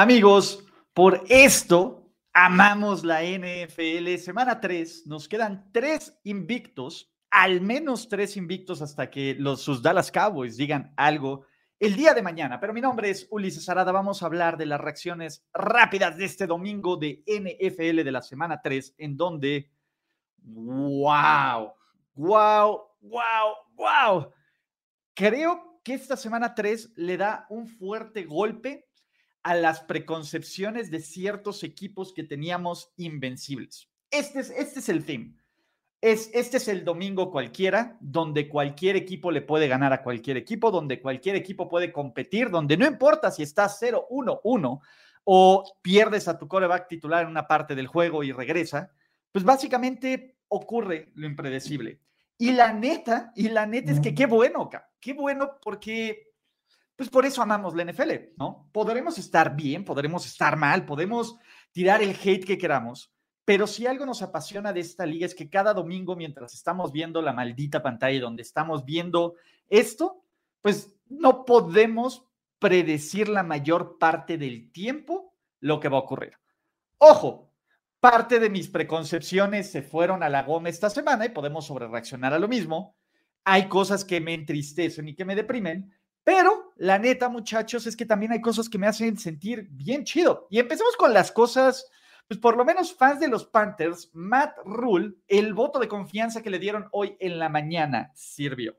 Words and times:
Amigos, 0.00 0.64
por 0.94 1.24
esto 1.28 2.08
amamos 2.32 3.02
la 3.02 3.24
NFL. 3.24 4.14
Semana 4.18 4.60
3, 4.60 5.08
nos 5.08 5.26
quedan 5.26 5.72
tres 5.72 6.16
invictos, 6.22 7.12
al 7.30 7.62
menos 7.62 8.08
tres 8.08 8.36
invictos 8.36 8.80
hasta 8.80 9.10
que 9.10 9.34
los 9.36 9.60
sus 9.60 9.82
Dallas 9.82 10.12
Cowboys 10.12 10.56
digan 10.56 10.94
algo 10.96 11.46
el 11.80 11.96
día 11.96 12.14
de 12.14 12.22
mañana. 12.22 12.60
Pero 12.60 12.72
mi 12.72 12.80
nombre 12.80 13.10
es 13.10 13.26
Ulises 13.32 13.68
Arada. 13.68 13.90
Vamos 13.90 14.22
a 14.22 14.26
hablar 14.26 14.56
de 14.56 14.66
las 14.66 14.80
reacciones 14.80 15.44
rápidas 15.52 16.16
de 16.16 16.26
este 16.26 16.46
domingo 16.46 16.96
de 16.96 17.24
NFL 17.26 18.04
de 18.04 18.12
la 18.12 18.22
semana 18.22 18.60
3, 18.62 18.94
en 18.98 19.16
donde, 19.16 19.68
wow, 20.36 21.72
wow, 22.14 22.82
wow, 23.00 23.54
wow. 23.74 24.32
Creo 25.12 25.80
que 25.82 25.94
esta 25.94 26.16
semana 26.16 26.54
3 26.54 26.92
le 26.94 27.16
da 27.16 27.46
un 27.50 27.66
fuerte 27.66 28.22
golpe 28.22 28.87
a 29.48 29.54
las 29.54 29.80
preconcepciones 29.80 30.90
de 30.90 31.00
ciertos 31.00 31.64
equipos 31.64 32.12
que 32.12 32.22
teníamos 32.22 32.92
invencibles. 32.98 33.88
Este 34.10 34.40
es, 34.40 34.50
este 34.50 34.80
es 34.80 34.90
el 34.90 35.06
theme. 35.06 35.36
Es, 36.02 36.30
este 36.34 36.58
es 36.58 36.68
el 36.68 36.84
domingo 36.84 37.30
cualquiera, 37.30 37.96
donde 37.98 38.46
cualquier 38.46 38.96
equipo 38.96 39.30
le 39.30 39.40
puede 39.40 39.66
ganar 39.66 39.94
a 39.94 40.02
cualquier 40.02 40.36
equipo, 40.36 40.70
donde 40.70 41.00
cualquier 41.00 41.34
equipo 41.34 41.66
puede 41.66 41.90
competir, 41.90 42.50
donde 42.50 42.76
no 42.76 42.86
importa 42.86 43.30
si 43.30 43.42
estás 43.42 43.80
0-1-1 43.80 44.80
o 45.24 45.64
pierdes 45.80 46.28
a 46.28 46.38
tu 46.38 46.46
coreback 46.46 46.86
titular 46.86 47.22
en 47.22 47.30
una 47.30 47.48
parte 47.48 47.74
del 47.74 47.86
juego 47.86 48.22
y 48.22 48.32
regresa, 48.32 48.92
pues 49.32 49.46
básicamente 49.46 50.36
ocurre 50.48 51.10
lo 51.14 51.26
impredecible. 51.26 52.02
Y 52.36 52.52
la 52.52 52.74
neta, 52.74 53.32
y 53.34 53.48
la 53.48 53.64
neta 53.64 53.92
es 53.92 54.00
que 54.00 54.14
qué 54.14 54.26
bueno, 54.26 54.68
qué 55.00 55.14
bueno 55.14 55.52
porque 55.62 56.27
pues 56.98 57.10
por 57.10 57.24
eso 57.24 57.40
amamos 57.40 57.76
la 57.76 57.84
NFL, 57.84 58.34
¿no? 58.38 58.68
Podremos 58.72 59.18
estar 59.18 59.54
bien, 59.54 59.84
podremos 59.84 60.26
estar 60.26 60.56
mal, 60.56 60.84
podemos 60.84 61.38
tirar 61.70 62.02
el 62.02 62.10
hate 62.10 62.44
que 62.44 62.58
queramos, 62.58 63.12
pero 63.44 63.68
si 63.68 63.86
algo 63.86 64.04
nos 64.04 64.20
apasiona 64.20 64.72
de 64.72 64.80
esta 64.80 65.06
liga 65.06 65.24
es 65.24 65.36
que 65.36 65.48
cada 65.48 65.72
domingo, 65.72 66.16
mientras 66.16 66.54
estamos 66.54 66.90
viendo 66.90 67.22
la 67.22 67.32
maldita 67.32 67.84
pantalla 67.84 68.20
donde 68.20 68.42
estamos 68.42 68.84
viendo 68.84 69.36
esto, 69.68 70.24
pues 70.60 70.92
no 71.08 71.44
podemos 71.44 72.26
predecir 72.58 73.28
la 73.28 73.44
mayor 73.44 73.98
parte 73.98 74.36
del 74.36 74.72
tiempo 74.72 75.36
lo 75.60 75.78
que 75.78 75.88
va 75.88 75.98
a 75.98 76.00
ocurrir. 76.00 76.32
Ojo, 76.98 77.52
parte 78.00 78.40
de 78.40 78.50
mis 78.50 78.66
preconcepciones 78.66 79.70
se 79.70 79.82
fueron 79.82 80.24
a 80.24 80.28
la 80.28 80.42
goma 80.42 80.68
esta 80.68 80.90
semana 80.90 81.26
y 81.26 81.28
podemos 81.28 81.64
sobrereaccionar 81.64 82.34
a 82.34 82.40
lo 82.40 82.48
mismo. 82.48 82.96
Hay 83.44 83.68
cosas 83.68 84.04
que 84.04 84.20
me 84.20 84.34
entristecen 84.34 85.06
y 85.06 85.14
que 85.14 85.24
me 85.24 85.36
deprimen, 85.36 85.94
pero 86.28 86.74
la 86.76 86.98
neta, 86.98 87.30
muchachos, 87.30 87.86
es 87.86 87.96
que 87.96 88.04
también 88.04 88.32
hay 88.32 88.42
cosas 88.42 88.68
que 88.68 88.76
me 88.76 88.86
hacen 88.86 89.16
sentir 89.16 89.66
bien 89.70 90.04
chido. 90.04 90.46
Y 90.50 90.58
empecemos 90.58 90.94
con 90.94 91.14
las 91.14 91.32
cosas, 91.32 91.90
pues 92.26 92.38
por 92.38 92.54
lo 92.54 92.66
menos 92.66 92.94
fans 92.94 93.18
de 93.18 93.28
los 93.28 93.46
Panthers, 93.46 94.10
Matt 94.12 94.58
Rule, 94.66 95.14
el 95.26 95.54
voto 95.54 95.78
de 95.78 95.88
confianza 95.88 96.42
que 96.42 96.50
le 96.50 96.58
dieron 96.58 96.86
hoy 96.92 97.16
en 97.18 97.38
la 97.38 97.48
mañana 97.48 98.12
sirvió. 98.14 98.76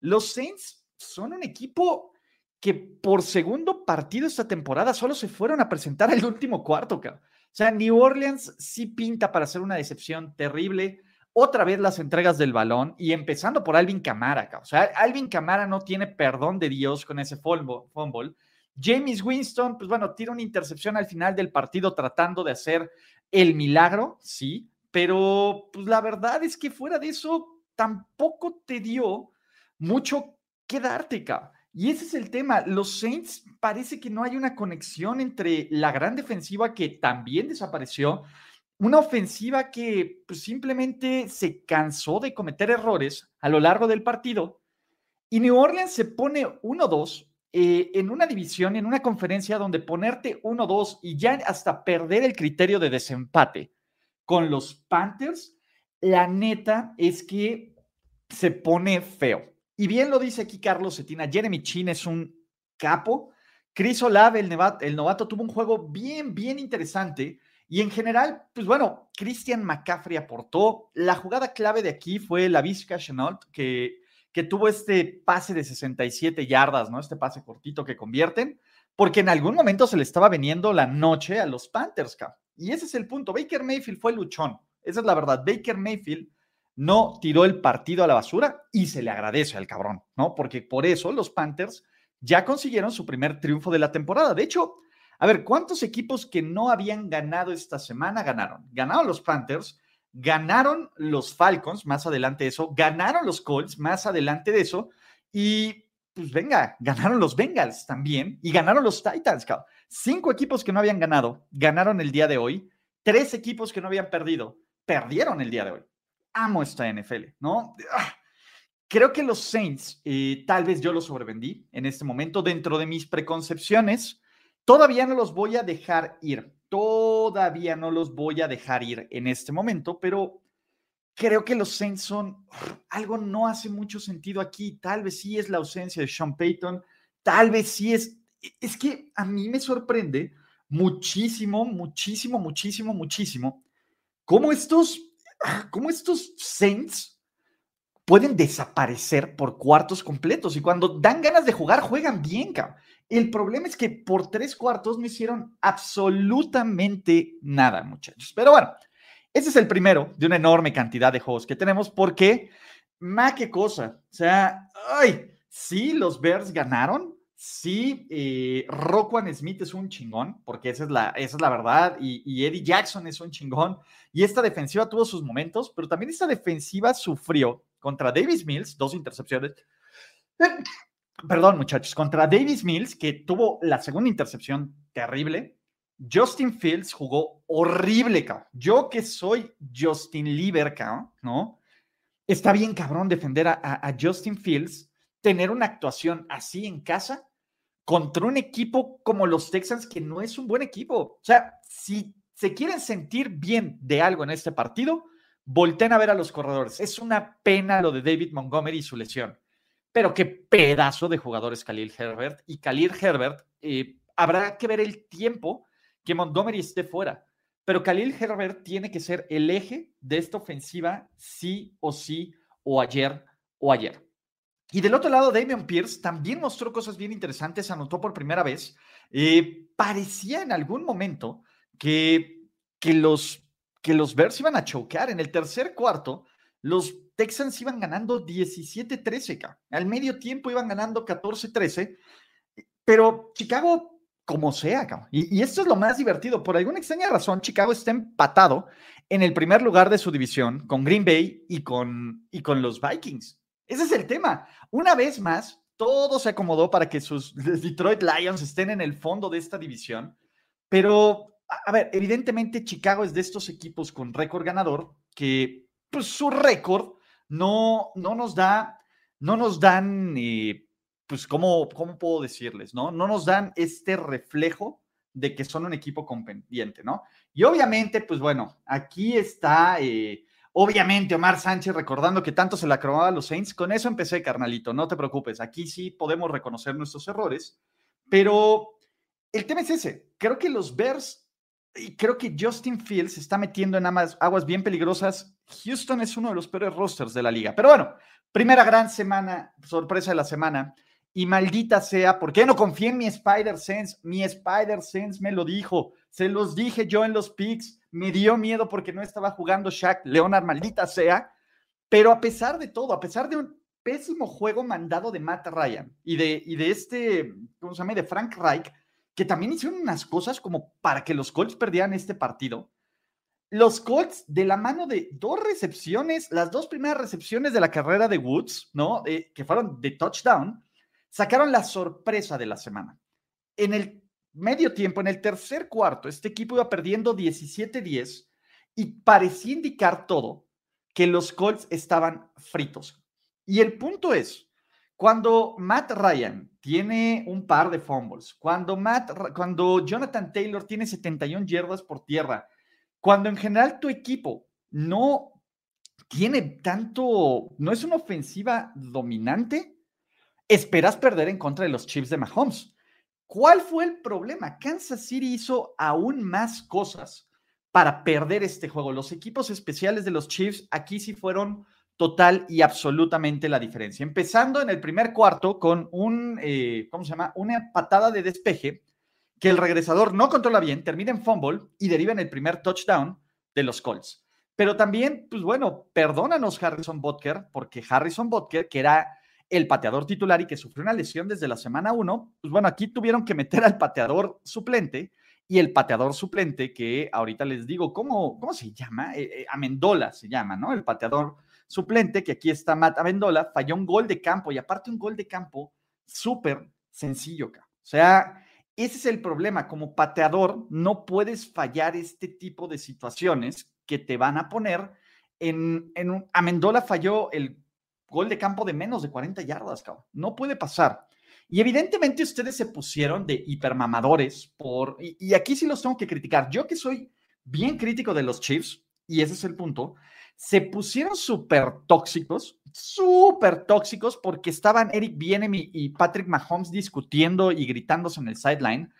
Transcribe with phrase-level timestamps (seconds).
[0.00, 2.12] Los Saints son un equipo
[2.58, 7.20] que por segundo partido esta temporada solo se fueron a presentar el último cuarto, O
[7.50, 11.02] sea, New Orleans sí pinta para ser una decepción terrible
[11.32, 14.50] otra vez las entregas del balón y empezando por Alvin Camara.
[14.60, 18.34] O sea, Alvin Camara no tiene perdón de Dios con ese fumble.
[18.80, 22.90] James Winston, pues bueno, tira una intercepción al final del partido tratando de hacer
[23.30, 29.30] el milagro, sí, pero pues la verdad es que fuera de eso tampoco te dio
[29.78, 30.36] mucho
[30.66, 31.24] que darte,
[31.72, 32.62] Y ese es el tema.
[32.66, 38.22] Los Saints parece que no hay una conexión entre la gran defensiva que también desapareció
[38.80, 44.62] una ofensiva que pues, simplemente se cansó de cometer errores a lo largo del partido
[45.28, 50.42] y New Orleans se pone 1-2 eh, en una división, en una conferencia donde ponerte
[50.42, 53.72] 1-2 y ya hasta perder el criterio de desempate
[54.24, 55.54] con los Panthers,
[56.00, 57.74] la neta es que
[58.28, 59.52] se pone feo.
[59.76, 62.34] Y bien lo dice aquí Carlos Cetina, Jeremy Chin es un
[62.76, 63.30] capo.
[63.74, 67.40] Chris Olave, el el novato, tuvo un juego bien, bien interesante
[67.72, 70.90] y en general, pues bueno, Christian McCaffrey aportó.
[70.92, 74.00] La jugada clave de aquí fue la Vizca Chenault, que,
[74.32, 76.98] que tuvo este pase de 67 yardas, ¿no?
[76.98, 78.60] Este pase cortito que convierten,
[78.96, 82.16] porque en algún momento se le estaba veniendo la noche a los Panthers,
[82.56, 83.32] Y ese es el punto.
[83.32, 84.58] Baker Mayfield fue luchón.
[84.82, 85.44] Esa es la verdad.
[85.46, 86.28] Baker Mayfield
[86.74, 90.34] no tiró el partido a la basura y se le agradece al cabrón, ¿no?
[90.34, 91.84] Porque por eso los Panthers
[92.18, 94.34] ya consiguieron su primer triunfo de la temporada.
[94.34, 94.74] De hecho,
[95.20, 98.66] a ver, ¿cuántos equipos que no habían ganado esta semana ganaron?
[98.72, 99.78] Ganaron los Panthers,
[100.14, 104.88] ganaron los Falcons, más adelante de eso, ganaron los Colts, más adelante de eso,
[105.30, 109.46] y pues venga, ganaron los Bengals también y ganaron los Titans.
[109.88, 112.70] Cinco equipos que no habían ganado, ganaron el día de hoy.
[113.02, 115.80] Tres equipos que no habían perdido, perdieron el día de hoy.
[116.32, 117.76] Amo esta NFL, ¿no?
[117.92, 118.14] Ah,
[118.88, 122.86] creo que los Saints, eh, tal vez yo los sobrevendí en este momento dentro de
[122.86, 124.22] mis preconcepciones.
[124.64, 129.26] Todavía no los voy a dejar ir, todavía no los voy a dejar ir en
[129.26, 130.42] este momento, pero
[131.14, 132.46] creo que los Saints son
[132.88, 134.78] algo no hace mucho sentido aquí.
[134.80, 136.82] Tal vez sí es la ausencia de Sean Payton,
[137.22, 138.16] tal vez sí es.
[138.60, 140.32] Es que a mí me sorprende
[140.68, 143.64] muchísimo, muchísimo, muchísimo, muchísimo
[144.30, 145.00] cómo estos,
[145.72, 147.20] cómo estos Saints
[148.04, 152.76] pueden desaparecer por cuartos completos y cuando dan ganas de jugar, juegan bien, cabrón.
[153.10, 158.32] El problema es que por tres cuartos no hicieron absolutamente nada, muchachos.
[158.34, 158.72] Pero bueno,
[159.34, 162.50] ese es el primero de una enorme cantidad de juegos que tenemos porque,
[163.00, 164.00] ma, qué cosa.
[164.10, 170.68] O sea, ay, sí, los Bears ganaron, Sí, eh, Roquan Smith es un chingón, porque
[170.68, 173.78] esa es la, esa es la verdad, y, Eddie Jackson es un chingón,
[174.12, 178.92] y esta defensiva tuvo sus momentos, pero también esta defensiva sufrió contra Davis Mills, dos
[178.92, 179.52] intercepciones.
[181.28, 185.58] Perdón, muchachos, contra Davis Mills, que tuvo la segunda intercepción terrible.
[186.10, 188.46] Justin Fields jugó horrible, cabrón.
[188.52, 190.74] Yo que soy Justin Lieber,
[191.22, 191.58] ¿no?
[192.26, 194.90] Está bien, cabrón, defender a Justin Fields,
[195.20, 197.26] tener una actuación así en casa
[197.84, 200.96] contra un equipo como los Texans, que no es un buen equipo.
[200.96, 205.06] O sea, si se quieren sentir bien de algo en este partido,
[205.44, 206.78] volten a ver a los corredores.
[206.80, 209.36] Es una pena lo de David Montgomery y su lesión.
[209.92, 212.40] Pero qué pedazo de jugadores Khalil Herbert.
[212.46, 215.66] Y Khalil Herbert, eh, habrá que ver el tiempo
[216.04, 217.24] que Montgomery esté fuera.
[217.64, 222.80] Pero Khalil Herbert tiene que ser el eje de esta ofensiva, sí o sí, o
[222.80, 223.24] ayer
[223.58, 224.04] o ayer.
[224.72, 228.76] Y del otro lado, Damian Pierce también mostró cosas bien interesantes, anotó por primera vez.
[229.10, 231.42] Eh, parecía en algún momento
[231.78, 232.48] que,
[232.78, 233.42] que, los,
[233.82, 235.10] que los Bears iban a chocar.
[235.10, 236.24] En el tercer cuarto,
[236.62, 239.58] los Texans iban ganando 17-13.
[239.70, 241.96] Al medio tiempo iban ganando 14-13.
[242.84, 246.42] Pero Chicago, como sea, y, y, esto es lo más divertido.
[246.42, 248.68] Por alguna extraña razón, Chicago está empatado
[249.08, 252.80] en el primer lugar de su división con Green Bay y con, y con los
[252.80, 253.38] Vikings.
[253.66, 254.46] Ese es el tema.
[254.70, 259.28] Una vez más, todo se acomodó para que sus Detroit Lions estén en el fondo
[259.28, 260.16] de esta división.
[260.68, 266.30] Pero, a ver, evidentemente Chicago es de estos equipos con récord ganador que pues, su
[266.30, 266.94] récord
[267.28, 268.80] no, no nos da,
[269.18, 270.66] no nos dan, eh,
[271.06, 272.74] pues, ¿cómo, ¿cómo puedo decirles?
[272.74, 272.90] No?
[272.90, 277.02] no nos dan este reflejo de que son un equipo compendiente, ¿no?
[277.32, 282.74] Y obviamente, pues bueno, aquí está eh, Obviamente, Omar Sánchez recordando que tanto se la
[282.74, 283.54] acrobaba a los Saints.
[283.54, 285.40] Con eso empecé, carnalito, no te preocupes.
[285.40, 287.60] Aquí sí podemos reconocer nuestros errores,
[288.08, 288.70] pero
[289.30, 290.10] el tema es ese.
[290.18, 291.29] Creo que los Bears
[291.74, 295.34] y creo que Justin Fields está metiendo en aguas bien peligrosas.
[295.64, 297.54] Houston es uno de los peores rosters de la liga.
[297.54, 297.94] Pero bueno,
[298.32, 300.74] primera gran semana, sorpresa de la semana.
[301.12, 303.98] Y maldita sea, ¿por qué no confié en mi Spider Sense?
[304.02, 305.92] Mi Spider Sense me lo dijo.
[306.08, 310.02] Se los dije yo en los picks me dio miedo porque no estaba jugando Shaq
[310.04, 311.32] Leonard, maldita sea.
[311.88, 315.92] Pero a pesar de todo, a pesar de un pésimo juego mandado de Matt Ryan
[316.04, 317.94] y de, y de este, ¿cómo se llama?
[317.94, 318.72] De Frank Reich,
[319.14, 322.70] que también hicieron unas cosas como para que los Colts perdieran este partido.
[323.50, 328.06] Los Colts, de la mano de dos recepciones, las dos primeras recepciones de la carrera
[328.06, 329.02] de Woods, ¿no?
[329.04, 330.64] que fueron de touchdown,
[331.08, 332.98] sacaron la sorpresa de la semana.
[333.56, 338.28] En el medio tiempo, en el tercer cuarto, este equipo iba perdiendo 17-10
[338.76, 340.46] y parecía indicar todo
[340.94, 343.02] que los Colts estaban fritos.
[343.46, 344.49] Y el punto es,
[345.00, 351.46] cuando Matt Ryan tiene un par de fumbles, cuando, Matt, cuando Jonathan Taylor tiene 71
[351.46, 352.46] yardas por tierra,
[353.00, 355.42] cuando en general tu equipo no
[356.06, 359.74] tiene tanto, no es una ofensiva dominante,
[360.46, 362.74] esperas perder en contra de los Chiefs de Mahomes.
[363.26, 364.58] ¿Cuál fue el problema?
[364.58, 367.26] Kansas City hizo aún más cosas
[367.72, 368.92] para perder este juego.
[368.92, 371.64] Los equipos especiales de los Chiefs aquí sí fueron
[372.00, 374.04] total y absolutamente la diferencia.
[374.04, 377.30] Empezando en el primer cuarto con un, eh, ¿cómo se llama?
[377.34, 378.84] Una patada de despeje
[379.38, 383.18] que el regresador no controla bien, termina en fumble y deriva en el primer touchdown
[383.54, 384.24] de los Colts.
[384.56, 389.18] Pero también, pues bueno, perdónanos Harrison Butker, porque Harrison Butker, que era
[389.50, 392.88] el pateador titular y que sufrió una lesión desde la semana 1, pues bueno, aquí
[392.88, 395.12] tuvieron que meter al pateador suplente
[395.46, 399.14] y el pateador suplente, que ahorita les digo, ¿cómo, cómo se llama?
[399.14, 400.72] Eh, eh, Amendola se llama, ¿no?
[400.72, 401.36] El pateador
[401.70, 405.14] suplente, que aquí está Matt Amendola, falló un gol de campo y aparte un gol
[405.14, 405.72] de campo
[406.04, 412.66] súper sencillo, o sea, ese es el problema, como pateador no puedes fallar este tipo
[412.66, 414.90] de situaciones que te van a poner
[415.38, 416.30] en, en un...
[416.32, 417.62] Amendola falló el
[418.08, 420.04] gol de campo de menos de 40 yardas, cabrón.
[420.12, 421.06] No puede pasar.
[421.48, 426.48] Y evidentemente ustedes se pusieron de hipermamadores por, y, aquí sí los tengo que criticar.
[426.50, 427.12] Yo que soy
[427.44, 429.96] bien crítico de los Chiefs, y ese es el punto,
[430.40, 437.66] se pusieron súper tóxicos, súper tóxicos porque estaban Eric Bienemy y Patrick Mahomes discutiendo y
[437.66, 438.90] gritándose en el sideline.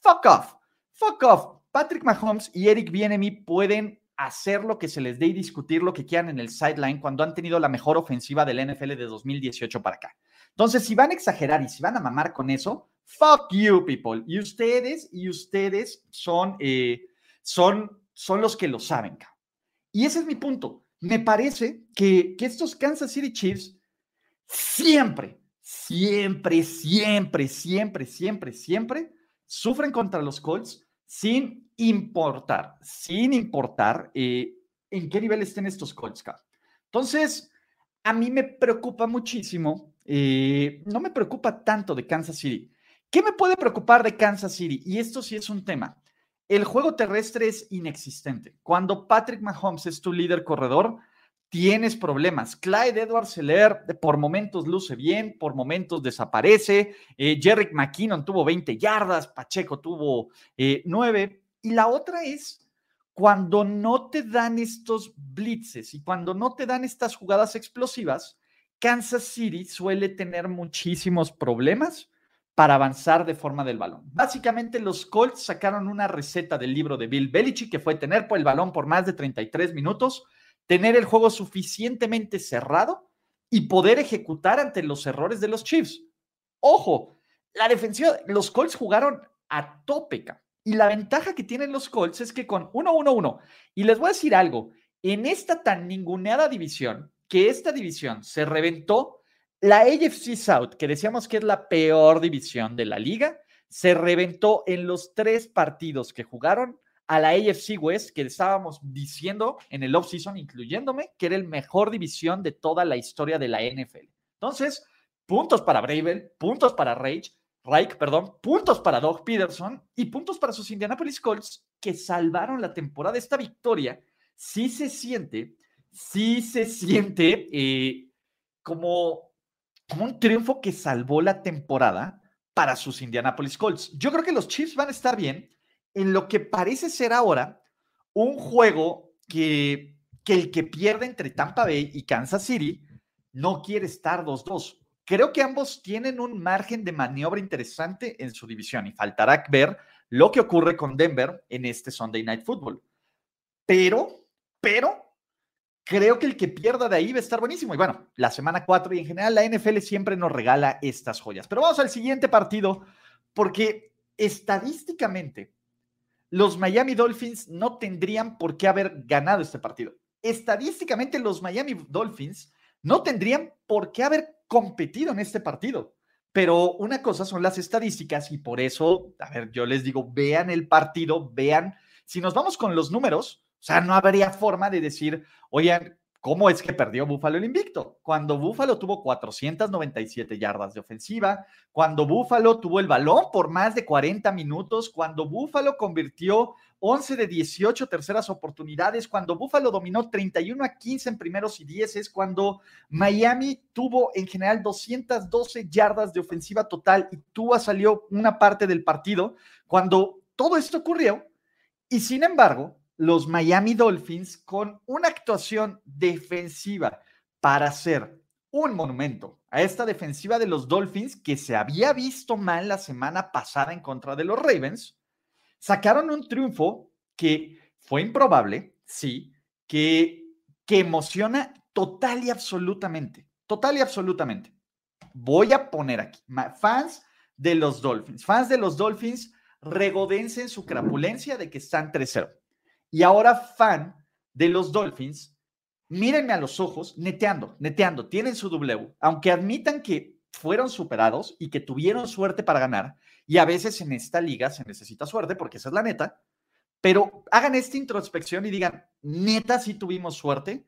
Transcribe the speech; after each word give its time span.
Fuck 0.00 0.24
off, 0.24 0.54
fuck 0.92 1.22
off. 1.22 1.46
Patrick 1.70 2.02
Mahomes 2.02 2.50
y 2.54 2.68
Eric 2.68 2.90
Bienemy 2.90 3.30
pueden 3.30 4.00
hacer 4.16 4.64
lo 4.64 4.78
que 4.78 4.88
se 4.88 5.02
les 5.02 5.18
dé 5.18 5.26
y 5.26 5.32
discutir 5.34 5.82
lo 5.82 5.92
que 5.92 6.06
quieran 6.06 6.30
en 6.30 6.40
el 6.40 6.48
sideline 6.48 6.98
cuando 6.98 7.22
han 7.22 7.34
tenido 7.34 7.60
la 7.60 7.68
mejor 7.68 7.98
ofensiva 7.98 8.46
del 8.46 8.66
NFL 8.66 8.96
de 8.96 9.04
2018 9.04 9.82
para 9.82 9.96
acá. 9.96 10.16
Entonces, 10.48 10.82
si 10.82 10.94
van 10.94 11.10
a 11.10 11.14
exagerar 11.14 11.60
y 11.60 11.68
si 11.68 11.82
van 11.82 11.98
a 11.98 12.00
mamar 12.00 12.32
con 12.32 12.48
eso, 12.48 12.88
fuck 13.04 13.52
you, 13.52 13.84
people. 13.84 14.24
Y 14.26 14.38
ustedes, 14.38 15.10
y 15.12 15.28
ustedes 15.28 16.06
son, 16.08 16.56
eh, 16.58 17.02
son, 17.42 18.00
son 18.14 18.40
los 18.40 18.56
que 18.56 18.66
lo 18.66 18.80
saben. 18.80 19.18
Y 19.92 20.06
ese 20.06 20.20
es 20.20 20.24
mi 20.24 20.36
punto. 20.36 20.85
Me 21.00 21.18
parece 21.18 21.84
que, 21.94 22.36
que 22.36 22.46
estos 22.46 22.74
Kansas 22.74 23.12
City 23.12 23.32
Chiefs 23.32 23.76
siempre, 24.46 25.40
siempre, 25.60 26.62
siempre, 26.62 27.48
siempre, 27.48 28.06
siempre, 28.06 28.52
siempre 28.52 29.12
sufren 29.46 29.90
contra 29.92 30.22
los 30.22 30.40
Colts 30.40 30.84
sin 31.04 31.70
importar, 31.76 32.74
sin 32.82 33.32
importar 33.32 34.10
eh, 34.14 34.54
en 34.90 35.08
qué 35.08 35.20
nivel 35.20 35.42
estén 35.42 35.66
estos 35.66 35.94
Colts. 35.94 36.24
Entonces, 36.86 37.50
a 38.02 38.12
mí 38.12 38.30
me 38.30 38.44
preocupa 38.44 39.06
muchísimo, 39.06 39.94
eh, 40.04 40.82
no 40.86 41.00
me 41.00 41.10
preocupa 41.10 41.64
tanto 41.64 41.94
de 41.94 42.06
Kansas 42.06 42.36
City. 42.36 42.70
¿Qué 43.10 43.22
me 43.22 43.32
puede 43.32 43.56
preocupar 43.56 44.02
de 44.02 44.16
Kansas 44.16 44.54
City? 44.54 44.82
Y 44.84 44.98
esto 44.98 45.22
sí 45.22 45.36
es 45.36 45.48
un 45.48 45.64
tema. 45.64 45.96
El 46.48 46.64
juego 46.64 46.94
terrestre 46.94 47.48
es 47.48 47.66
inexistente. 47.70 48.54
Cuando 48.62 49.08
Patrick 49.08 49.40
Mahomes 49.40 49.86
es 49.86 50.00
tu 50.00 50.12
líder 50.12 50.44
corredor, 50.44 50.98
tienes 51.48 51.96
problemas. 51.96 52.54
Clyde 52.54 53.02
Edwards 53.02 53.30
Seller 53.30 53.84
por 54.00 54.16
momentos 54.16 54.66
luce 54.66 54.94
bien, 54.94 55.36
por 55.38 55.54
momentos 55.54 56.02
desaparece. 56.02 56.94
Eh, 57.16 57.40
Jerry 57.42 57.70
McKinnon 57.72 58.24
tuvo 58.24 58.44
20 58.44 58.78
yardas, 58.78 59.26
Pacheco 59.28 59.80
tuvo 59.80 60.28
9. 60.56 61.22
Eh, 61.22 61.42
y 61.62 61.70
la 61.70 61.88
otra 61.88 62.22
es 62.22 62.66
cuando 63.12 63.64
no 63.64 64.10
te 64.10 64.22
dan 64.22 64.58
estos 64.58 65.14
blitzes 65.16 65.94
y 65.94 66.02
cuando 66.02 66.34
no 66.34 66.54
te 66.54 66.66
dan 66.66 66.84
estas 66.84 67.16
jugadas 67.16 67.56
explosivas, 67.56 68.38
Kansas 68.78 69.24
City 69.24 69.64
suele 69.64 70.10
tener 70.10 70.48
muchísimos 70.48 71.32
problemas 71.32 72.10
para 72.56 72.74
avanzar 72.76 73.26
de 73.26 73.34
forma 73.34 73.64
del 73.64 73.76
balón. 73.76 74.00
Básicamente 74.14 74.80
los 74.80 75.04
Colts 75.04 75.44
sacaron 75.44 75.88
una 75.88 76.08
receta 76.08 76.56
del 76.56 76.72
libro 76.72 76.96
de 76.96 77.06
Bill 77.06 77.28
Belichick 77.28 77.70
que 77.70 77.78
fue 77.78 77.96
tener 77.96 78.26
por 78.26 78.38
el 78.38 78.44
balón 78.44 78.72
por 78.72 78.86
más 78.86 79.04
de 79.04 79.12
33 79.12 79.74
minutos, 79.74 80.24
tener 80.66 80.96
el 80.96 81.04
juego 81.04 81.28
suficientemente 81.28 82.38
cerrado 82.38 83.10
y 83.50 83.68
poder 83.68 83.98
ejecutar 83.98 84.58
ante 84.58 84.82
los 84.82 85.06
errores 85.06 85.38
de 85.38 85.48
los 85.48 85.64
Chiefs. 85.64 86.02
Ojo, 86.60 87.14
la 87.52 87.68
defensiva, 87.68 88.16
los 88.26 88.50
Colts 88.50 88.74
jugaron 88.74 89.20
a 89.50 89.84
tope. 89.84 90.24
Y 90.64 90.72
la 90.72 90.88
ventaja 90.88 91.34
que 91.34 91.44
tienen 91.44 91.72
los 91.72 91.90
Colts 91.90 92.22
es 92.22 92.32
que 92.32 92.46
con 92.46 92.72
1-1-1, 92.72 93.38
y 93.74 93.84
les 93.84 93.98
voy 93.98 94.06
a 94.06 94.12
decir 94.12 94.34
algo, 94.34 94.70
en 95.02 95.26
esta 95.26 95.62
tan 95.62 95.86
ninguneada 95.86 96.48
división, 96.48 97.12
que 97.28 97.50
esta 97.50 97.70
división 97.70 98.24
se 98.24 98.46
reventó, 98.46 99.20
la 99.60 99.80
AFC 99.80 100.36
South, 100.36 100.74
que 100.78 100.88
decíamos 100.88 101.28
que 101.28 101.38
es 101.38 101.44
la 101.44 101.68
peor 101.68 102.20
división 102.20 102.76
de 102.76 102.86
la 102.86 102.98
liga, 102.98 103.38
se 103.68 103.94
reventó 103.94 104.62
en 104.66 104.86
los 104.86 105.14
tres 105.14 105.48
partidos 105.48 106.12
que 106.12 106.24
jugaron 106.24 106.78
a 107.06 107.20
la 107.20 107.30
AFC 107.30 107.76
West, 107.80 108.10
que 108.10 108.22
estábamos 108.22 108.80
diciendo 108.82 109.58
en 109.70 109.82
el 109.82 109.94
offseason, 109.94 110.36
incluyéndome, 110.36 111.12
que 111.16 111.26
era 111.26 111.36
el 111.36 111.44
mejor 111.44 111.90
división 111.90 112.42
de 112.42 112.52
toda 112.52 112.84
la 112.84 112.96
historia 112.96 113.38
de 113.38 113.48
la 113.48 113.62
NFL. 113.62 114.08
Entonces, 114.34 114.84
puntos 115.24 115.62
para 115.62 115.80
Bravel, 115.80 116.32
puntos 116.38 116.74
para 116.74 116.94
Rage, 116.94 117.32
Reich, 117.66 117.96
perdón, 117.96 118.36
puntos 118.40 118.80
para 118.80 119.00
Doug 119.00 119.24
Peterson 119.24 119.82
y 119.96 120.04
puntos 120.04 120.38
para 120.38 120.52
sus 120.52 120.70
Indianapolis 120.70 121.20
Colts 121.20 121.66
que 121.80 121.94
salvaron 121.94 122.60
la 122.60 122.72
temporada. 122.72 123.18
Esta 123.18 123.36
victoria 123.36 124.00
sí 124.36 124.68
se 124.68 124.88
siente, 124.88 125.56
sí 125.90 126.42
se 126.42 126.64
siente 126.64 127.48
eh, 127.52 128.08
como, 128.62 129.25
como 129.88 130.04
un 130.04 130.20
triunfo 130.20 130.60
que 130.60 130.72
salvó 130.72 131.22
la 131.22 131.42
temporada 131.42 132.22
para 132.54 132.76
sus 132.76 133.02
Indianapolis 133.02 133.58
Colts. 133.58 133.92
Yo 133.98 134.10
creo 134.10 134.24
que 134.24 134.32
los 134.32 134.48
Chiefs 134.48 134.74
van 134.74 134.88
a 134.88 134.92
estar 134.92 135.16
bien 135.16 135.54
en 135.94 136.12
lo 136.12 136.28
que 136.28 136.40
parece 136.40 136.90
ser 136.90 137.12
ahora 137.12 137.62
un 138.12 138.38
juego 138.38 139.14
que, 139.28 139.98
que 140.24 140.34
el 140.34 140.50
que 140.50 140.64
pierde 140.64 141.06
entre 141.06 141.30
Tampa 141.30 141.64
Bay 141.64 141.90
y 141.92 142.04
Kansas 142.04 142.44
City 142.44 142.86
no 143.32 143.62
quiere 143.62 143.86
estar 143.86 144.24
2-2 144.24 144.78
Creo 145.06 145.32
que 145.32 145.40
ambos 145.40 145.82
tienen 145.82 146.18
un 146.18 146.42
margen 146.42 146.84
de 146.84 146.90
maniobra 146.90 147.38
interesante 147.38 148.20
en 148.22 148.34
su 148.34 148.44
división 148.44 148.88
y 148.88 148.92
faltará 148.92 149.44
ver 149.48 149.78
lo 150.08 150.32
que 150.32 150.40
ocurre 150.40 150.76
con 150.76 150.96
Denver 150.96 151.44
en 151.48 151.64
este 151.64 151.92
Sunday 151.92 152.24
Night 152.24 152.42
Football. 152.42 152.82
Pero, 153.64 154.26
pero, 154.60 155.05
creo 155.86 156.18
que 156.18 156.26
el 156.26 156.36
que 156.36 156.48
pierda 156.48 156.88
de 156.88 156.96
ahí 156.96 157.12
va 157.12 157.18
a 157.18 157.20
estar 157.20 157.38
buenísimo. 157.38 157.72
Y 157.72 157.76
bueno, 157.76 158.08
la 158.16 158.30
semana 158.32 158.66
4 158.66 158.92
y 158.92 158.98
en 158.98 159.06
general 159.06 159.34
la 159.36 159.44
NFL 159.48 159.78
siempre 159.78 160.16
nos 160.16 160.32
regala 160.32 160.78
estas 160.82 161.20
joyas. 161.20 161.46
Pero 161.46 161.62
vamos 161.62 161.78
al 161.78 161.88
siguiente 161.88 162.28
partido 162.28 162.84
porque 163.32 163.94
estadísticamente 164.16 165.54
los 166.30 166.58
Miami 166.58 166.96
Dolphins 166.96 167.48
no 167.48 167.78
tendrían 167.78 168.36
por 168.36 168.56
qué 168.56 168.66
haber 168.66 169.04
ganado 169.04 169.42
este 169.42 169.60
partido. 169.60 169.94
Estadísticamente 170.22 171.20
los 171.20 171.40
Miami 171.40 171.74
Dolphins 171.88 172.52
no 172.82 173.04
tendrían 173.04 173.54
por 173.66 173.92
qué 173.92 174.02
haber 174.02 174.40
competido 174.48 175.12
en 175.12 175.20
este 175.20 175.38
partido. 175.38 175.94
Pero 176.32 176.72
una 176.72 177.00
cosa 177.00 177.24
son 177.24 177.42
las 177.42 177.58
estadísticas 177.58 178.32
y 178.32 178.38
por 178.38 178.60
eso, 178.60 179.14
a 179.20 179.30
ver, 179.30 179.52
yo 179.52 179.64
les 179.64 179.84
digo, 179.84 180.10
vean 180.12 180.50
el 180.50 180.66
partido, 180.66 181.30
vean, 181.32 181.76
si 182.04 182.20
nos 182.20 182.34
vamos 182.34 182.58
con 182.58 182.74
los 182.74 182.90
números, 182.90 183.45
o 183.58 183.62
sea, 183.62 183.80
no 183.80 183.94
habría 183.94 184.30
forma 184.30 184.70
de 184.70 184.80
decir, 184.80 185.24
oigan, 185.50 185.96
¿Cómo 186.26 186.50
es 186.50 186.60
que 186.60 186.72
perdió 186.72 187.06
Búfalo 187.06 187.38
el 187.38 187.44
invicto? 187.44 188.00
Cuando 188.02 188.36
Búfalo 188.36 188.80
tuvo 188.80 189.00
497 189.00 190.36
yardas 190.36 190.74
de 190.74 190.80
ofensiva, 190.80 191.46
cuando 191.70 192.04
Búfalo 192.04 192.58
tuvo 192.58 192.80
el 192.80 192.88
balón 192.88 193.26
por 193.32 193.48
más 193.48 193.76
de 193.76 193.84
40 193.84 194.32
minutos, 194.32 194.90
cuando 194.90 195.28
Búfalo 195.28 195.76
convirtió 195.76 196.54
11 196.80 197.14
de 197.14 197.28
18 197.28 197.86
terceras 197.86 198.28
oportunidades, 198.28 199.06
cuando 199.06 199.36
Búfalo 199.36 199.70
dominó 199.70 200.10
31 200.10 200.64
a 200.64 200.70
15 200.70 201.10
en 201.10 201.16
primeros 201.16 201.60
y 201.60 201.64
10, 201.64 201.94
es 201.94 202.10
cuando 202.10 202.60
Miami 202.88 203.62
tuvo 203.72 204.10
en 204.12 204.26
general 204.26 204.64
212 204.64 205.68
yardas 205.68 206.12
de 206.12 206.18
ofensiva 206.18 206.66
total 206.66 207.08
y 207.12 207.18
Tua 207.32 207.60
salió 207.60 208.08
una 208.10 208.36
parte 208.36 208.66
del 208.66 208.82
partido, 208.82 209.36
cuando 209.68 210.18
todo 210.34 210.56
esto 210.56 210.78
ocurrió. 210.78 211.24
Y 211.88 212.00
sin 212.00 212.24
embargo, 212.24 212.76
los 212.96 213.28
Miami 213.28 213.74
Dolphins 213.74 214.38
con 214.38 214.80
una 214.86 215.08
actuación 215.08 215.80
defensiva 215.84 217.00
para 217.40 217.68
hacer 217.68 218.22
un 218.50 218.74
monumento 218.74 219.40
a 219.50 219.62
esta 219.62 219.84
defensiva 219.84 220.38
de 220.38 220.46
los 220.46 220.66
Dolphins 220.66 221.16
que 221.16 221.36
se 221.36 221.56
había 221.56 221.92
visto 221.92 222.36
mal 222.36 222.68
la 222.68 222.78
semana 222.78 223.30
pasada 223.32 223.72
en 223.72 223.80
contra 223.80 224.16
de 224.16 224.24
los 224.24 224.38
Ravens, 224.38 224.98
sacaron 225.58 226.10
un 226.10 226.26
triunfo 226.26 226.90
que 227.14 227.74
fue 227.78 228.00
improbable, 228.00 228.78
sí, 228.84 229.32
que, 229.66 230.24
que 230.64 230.78
emociona 230.78 231.52
total 231.72 232.24
y 232.24 232.30
absolutamente, 232.30 233.28
total 233.46 233.76
y 233.76 233.80
absolutamente. 233.80 234.54
Voy 235.12 235.52
a 235.52 235.70
poner 235.70 236.00
aquí, 236.00 236.20
fans 236.58 237.02
de 237.36 237.54
los 237.54 237.82
Dolphins, 237.82 238.24
fans 238.24 238.48
de 238.48 238.58
los 238.58 238.76
Dolphins, 238.76 239.32
regodense 239.60 240.42
en 240.42 240.48
su 240.48 240.64
crapulencia 240.64 241.36
de 241.36 241.50
que 241.50 241.58
están 241.58 241.92
3-0 241.92 242.30
y 242.90 243.02
ahora 243.02 243.34
fan 243.34 243.94
de 244.32 244.48
los 244.48 244.72
Dolphins, 244.72 245.36
mírenme 245.88 246.32
a 246.32 246.40
los 246.40 246.60
ojos, 246.60 246.96
neteando, 246.98 247.56
neteando, 247.58 248.08
tienen 248.08 248.34
su 248.36 248.48
W, 248.48 248.94
aunque 249.00 249.30
admitan 249.30 249.82
que 249.82 250.18
fueron 250.32 250.68
superados 250.68 251.36
y 251.38 251.48
que 251.48 251.60
tuvieron 251.60 252.08
suerte 252.08 252.42
para 252.42 252.60
ganar, 252.60 252.96
y 253.26 253.38
a 253.38 253.44
veces 253.44 253.80
en 253.80 253.92
esta 253.92 254.20
liga 254.20 254.50
se 254.50 254.64
necesita 254.64 255.06
suerte, 255.06 255.36
porque 255.36 255.56
esa 255.56 255.70
es 255.70 255.74
la 255.74 255.82
neta, 255.82 256.20
pero 256.80 257.24
hagan 257.30 257.54
esta 257.54 257.76
introspección 257.76 258.44
y 258.46 258.50
digan, 258.50 258.84
neta, 259.02 259.58
sí 259.58 259.74
tuvimos 259.74 260.16
suerte, 260.16 260.66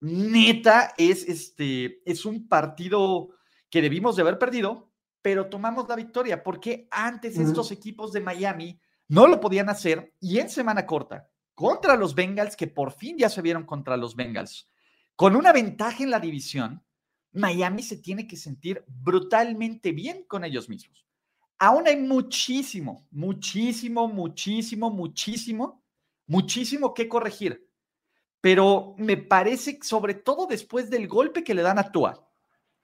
neta, 0.00 0.94
es, 0.96 1.28
este, 1.28 2.02
es 2.10 2.24
un 2.24 2.48
partido 2.48 3.28
que 3.70 3.82
debimos 3.82 4.16
de 4.16 4.22
haber 4.22 4.38
perdido, 4.38 4.90
pero 5.20 5.48
tomamos 5.48 5.88
la 5.88 5.96
victoria, 5.96 6.42
porque 6.42 6.88
antes 6.90 7.38
estos 7.38 7.70
equipos 7.70 8.12
de 8.12 8.20
Miami 8.20 8.80
no 9.08 9.28
lo 9.28 9.38
podían 9.40 9.68
hacer 9.68 10.14
y 10.18 10.38
en 10.38 10.50
semana 10.50 10.84
corta 10.86 11.31
contra 11.62 11.94
los 11.94 12.16
Bengals, 12.16 12.56
que 12.56 12.66
por 12.66 12.90
fin 12.90 13.16
ya 13.16 13.28
se 13.28 13.40
vieron 13.40 13.64
contra 13.64 13.96
los 13.96 14.16
Bengals. 14.16 14.68
Con 15.14 15.36
una 15.36 15.52
ventaja 15.52 16.02
en 16.02 16.10
la 16.10 16.18
división, 16.18 16.82
Miami 17.30 17.84
se 17.84 17.98
tiene 17.98 18.26
que 18.26 18.36
sentir 18.36 18.84
brutalmente 18.88 19.92
bien 19.92 20.24
con 20.24 20.42
ellos 20.42 20.68
mismos. 20.68 21.06
Aún 21.60 21.86
hay 21.86 21.94
muchísimo, 21.94 23.06
muchísimo, 23.12 24.08
muchísimo, 24.08 24.90
muchísimo, 24.90 25.84
muchísimo 26.26 26.94
que 26.94 27.06
corregir. 27.06 27.70
Pero 28.40 28.96
me 28.98 29.16
parece, 29.16 29.78
sobre 29.82 30.14
todo 30.14 30.48
después 30.48 30.90
del 30.90 31.06
golpe 31.06 31.44
que 31.44 31.54
le 31.54 31.62
dan 31.62 31.78
a 31.78 31.92
Tua, 31.92 32.28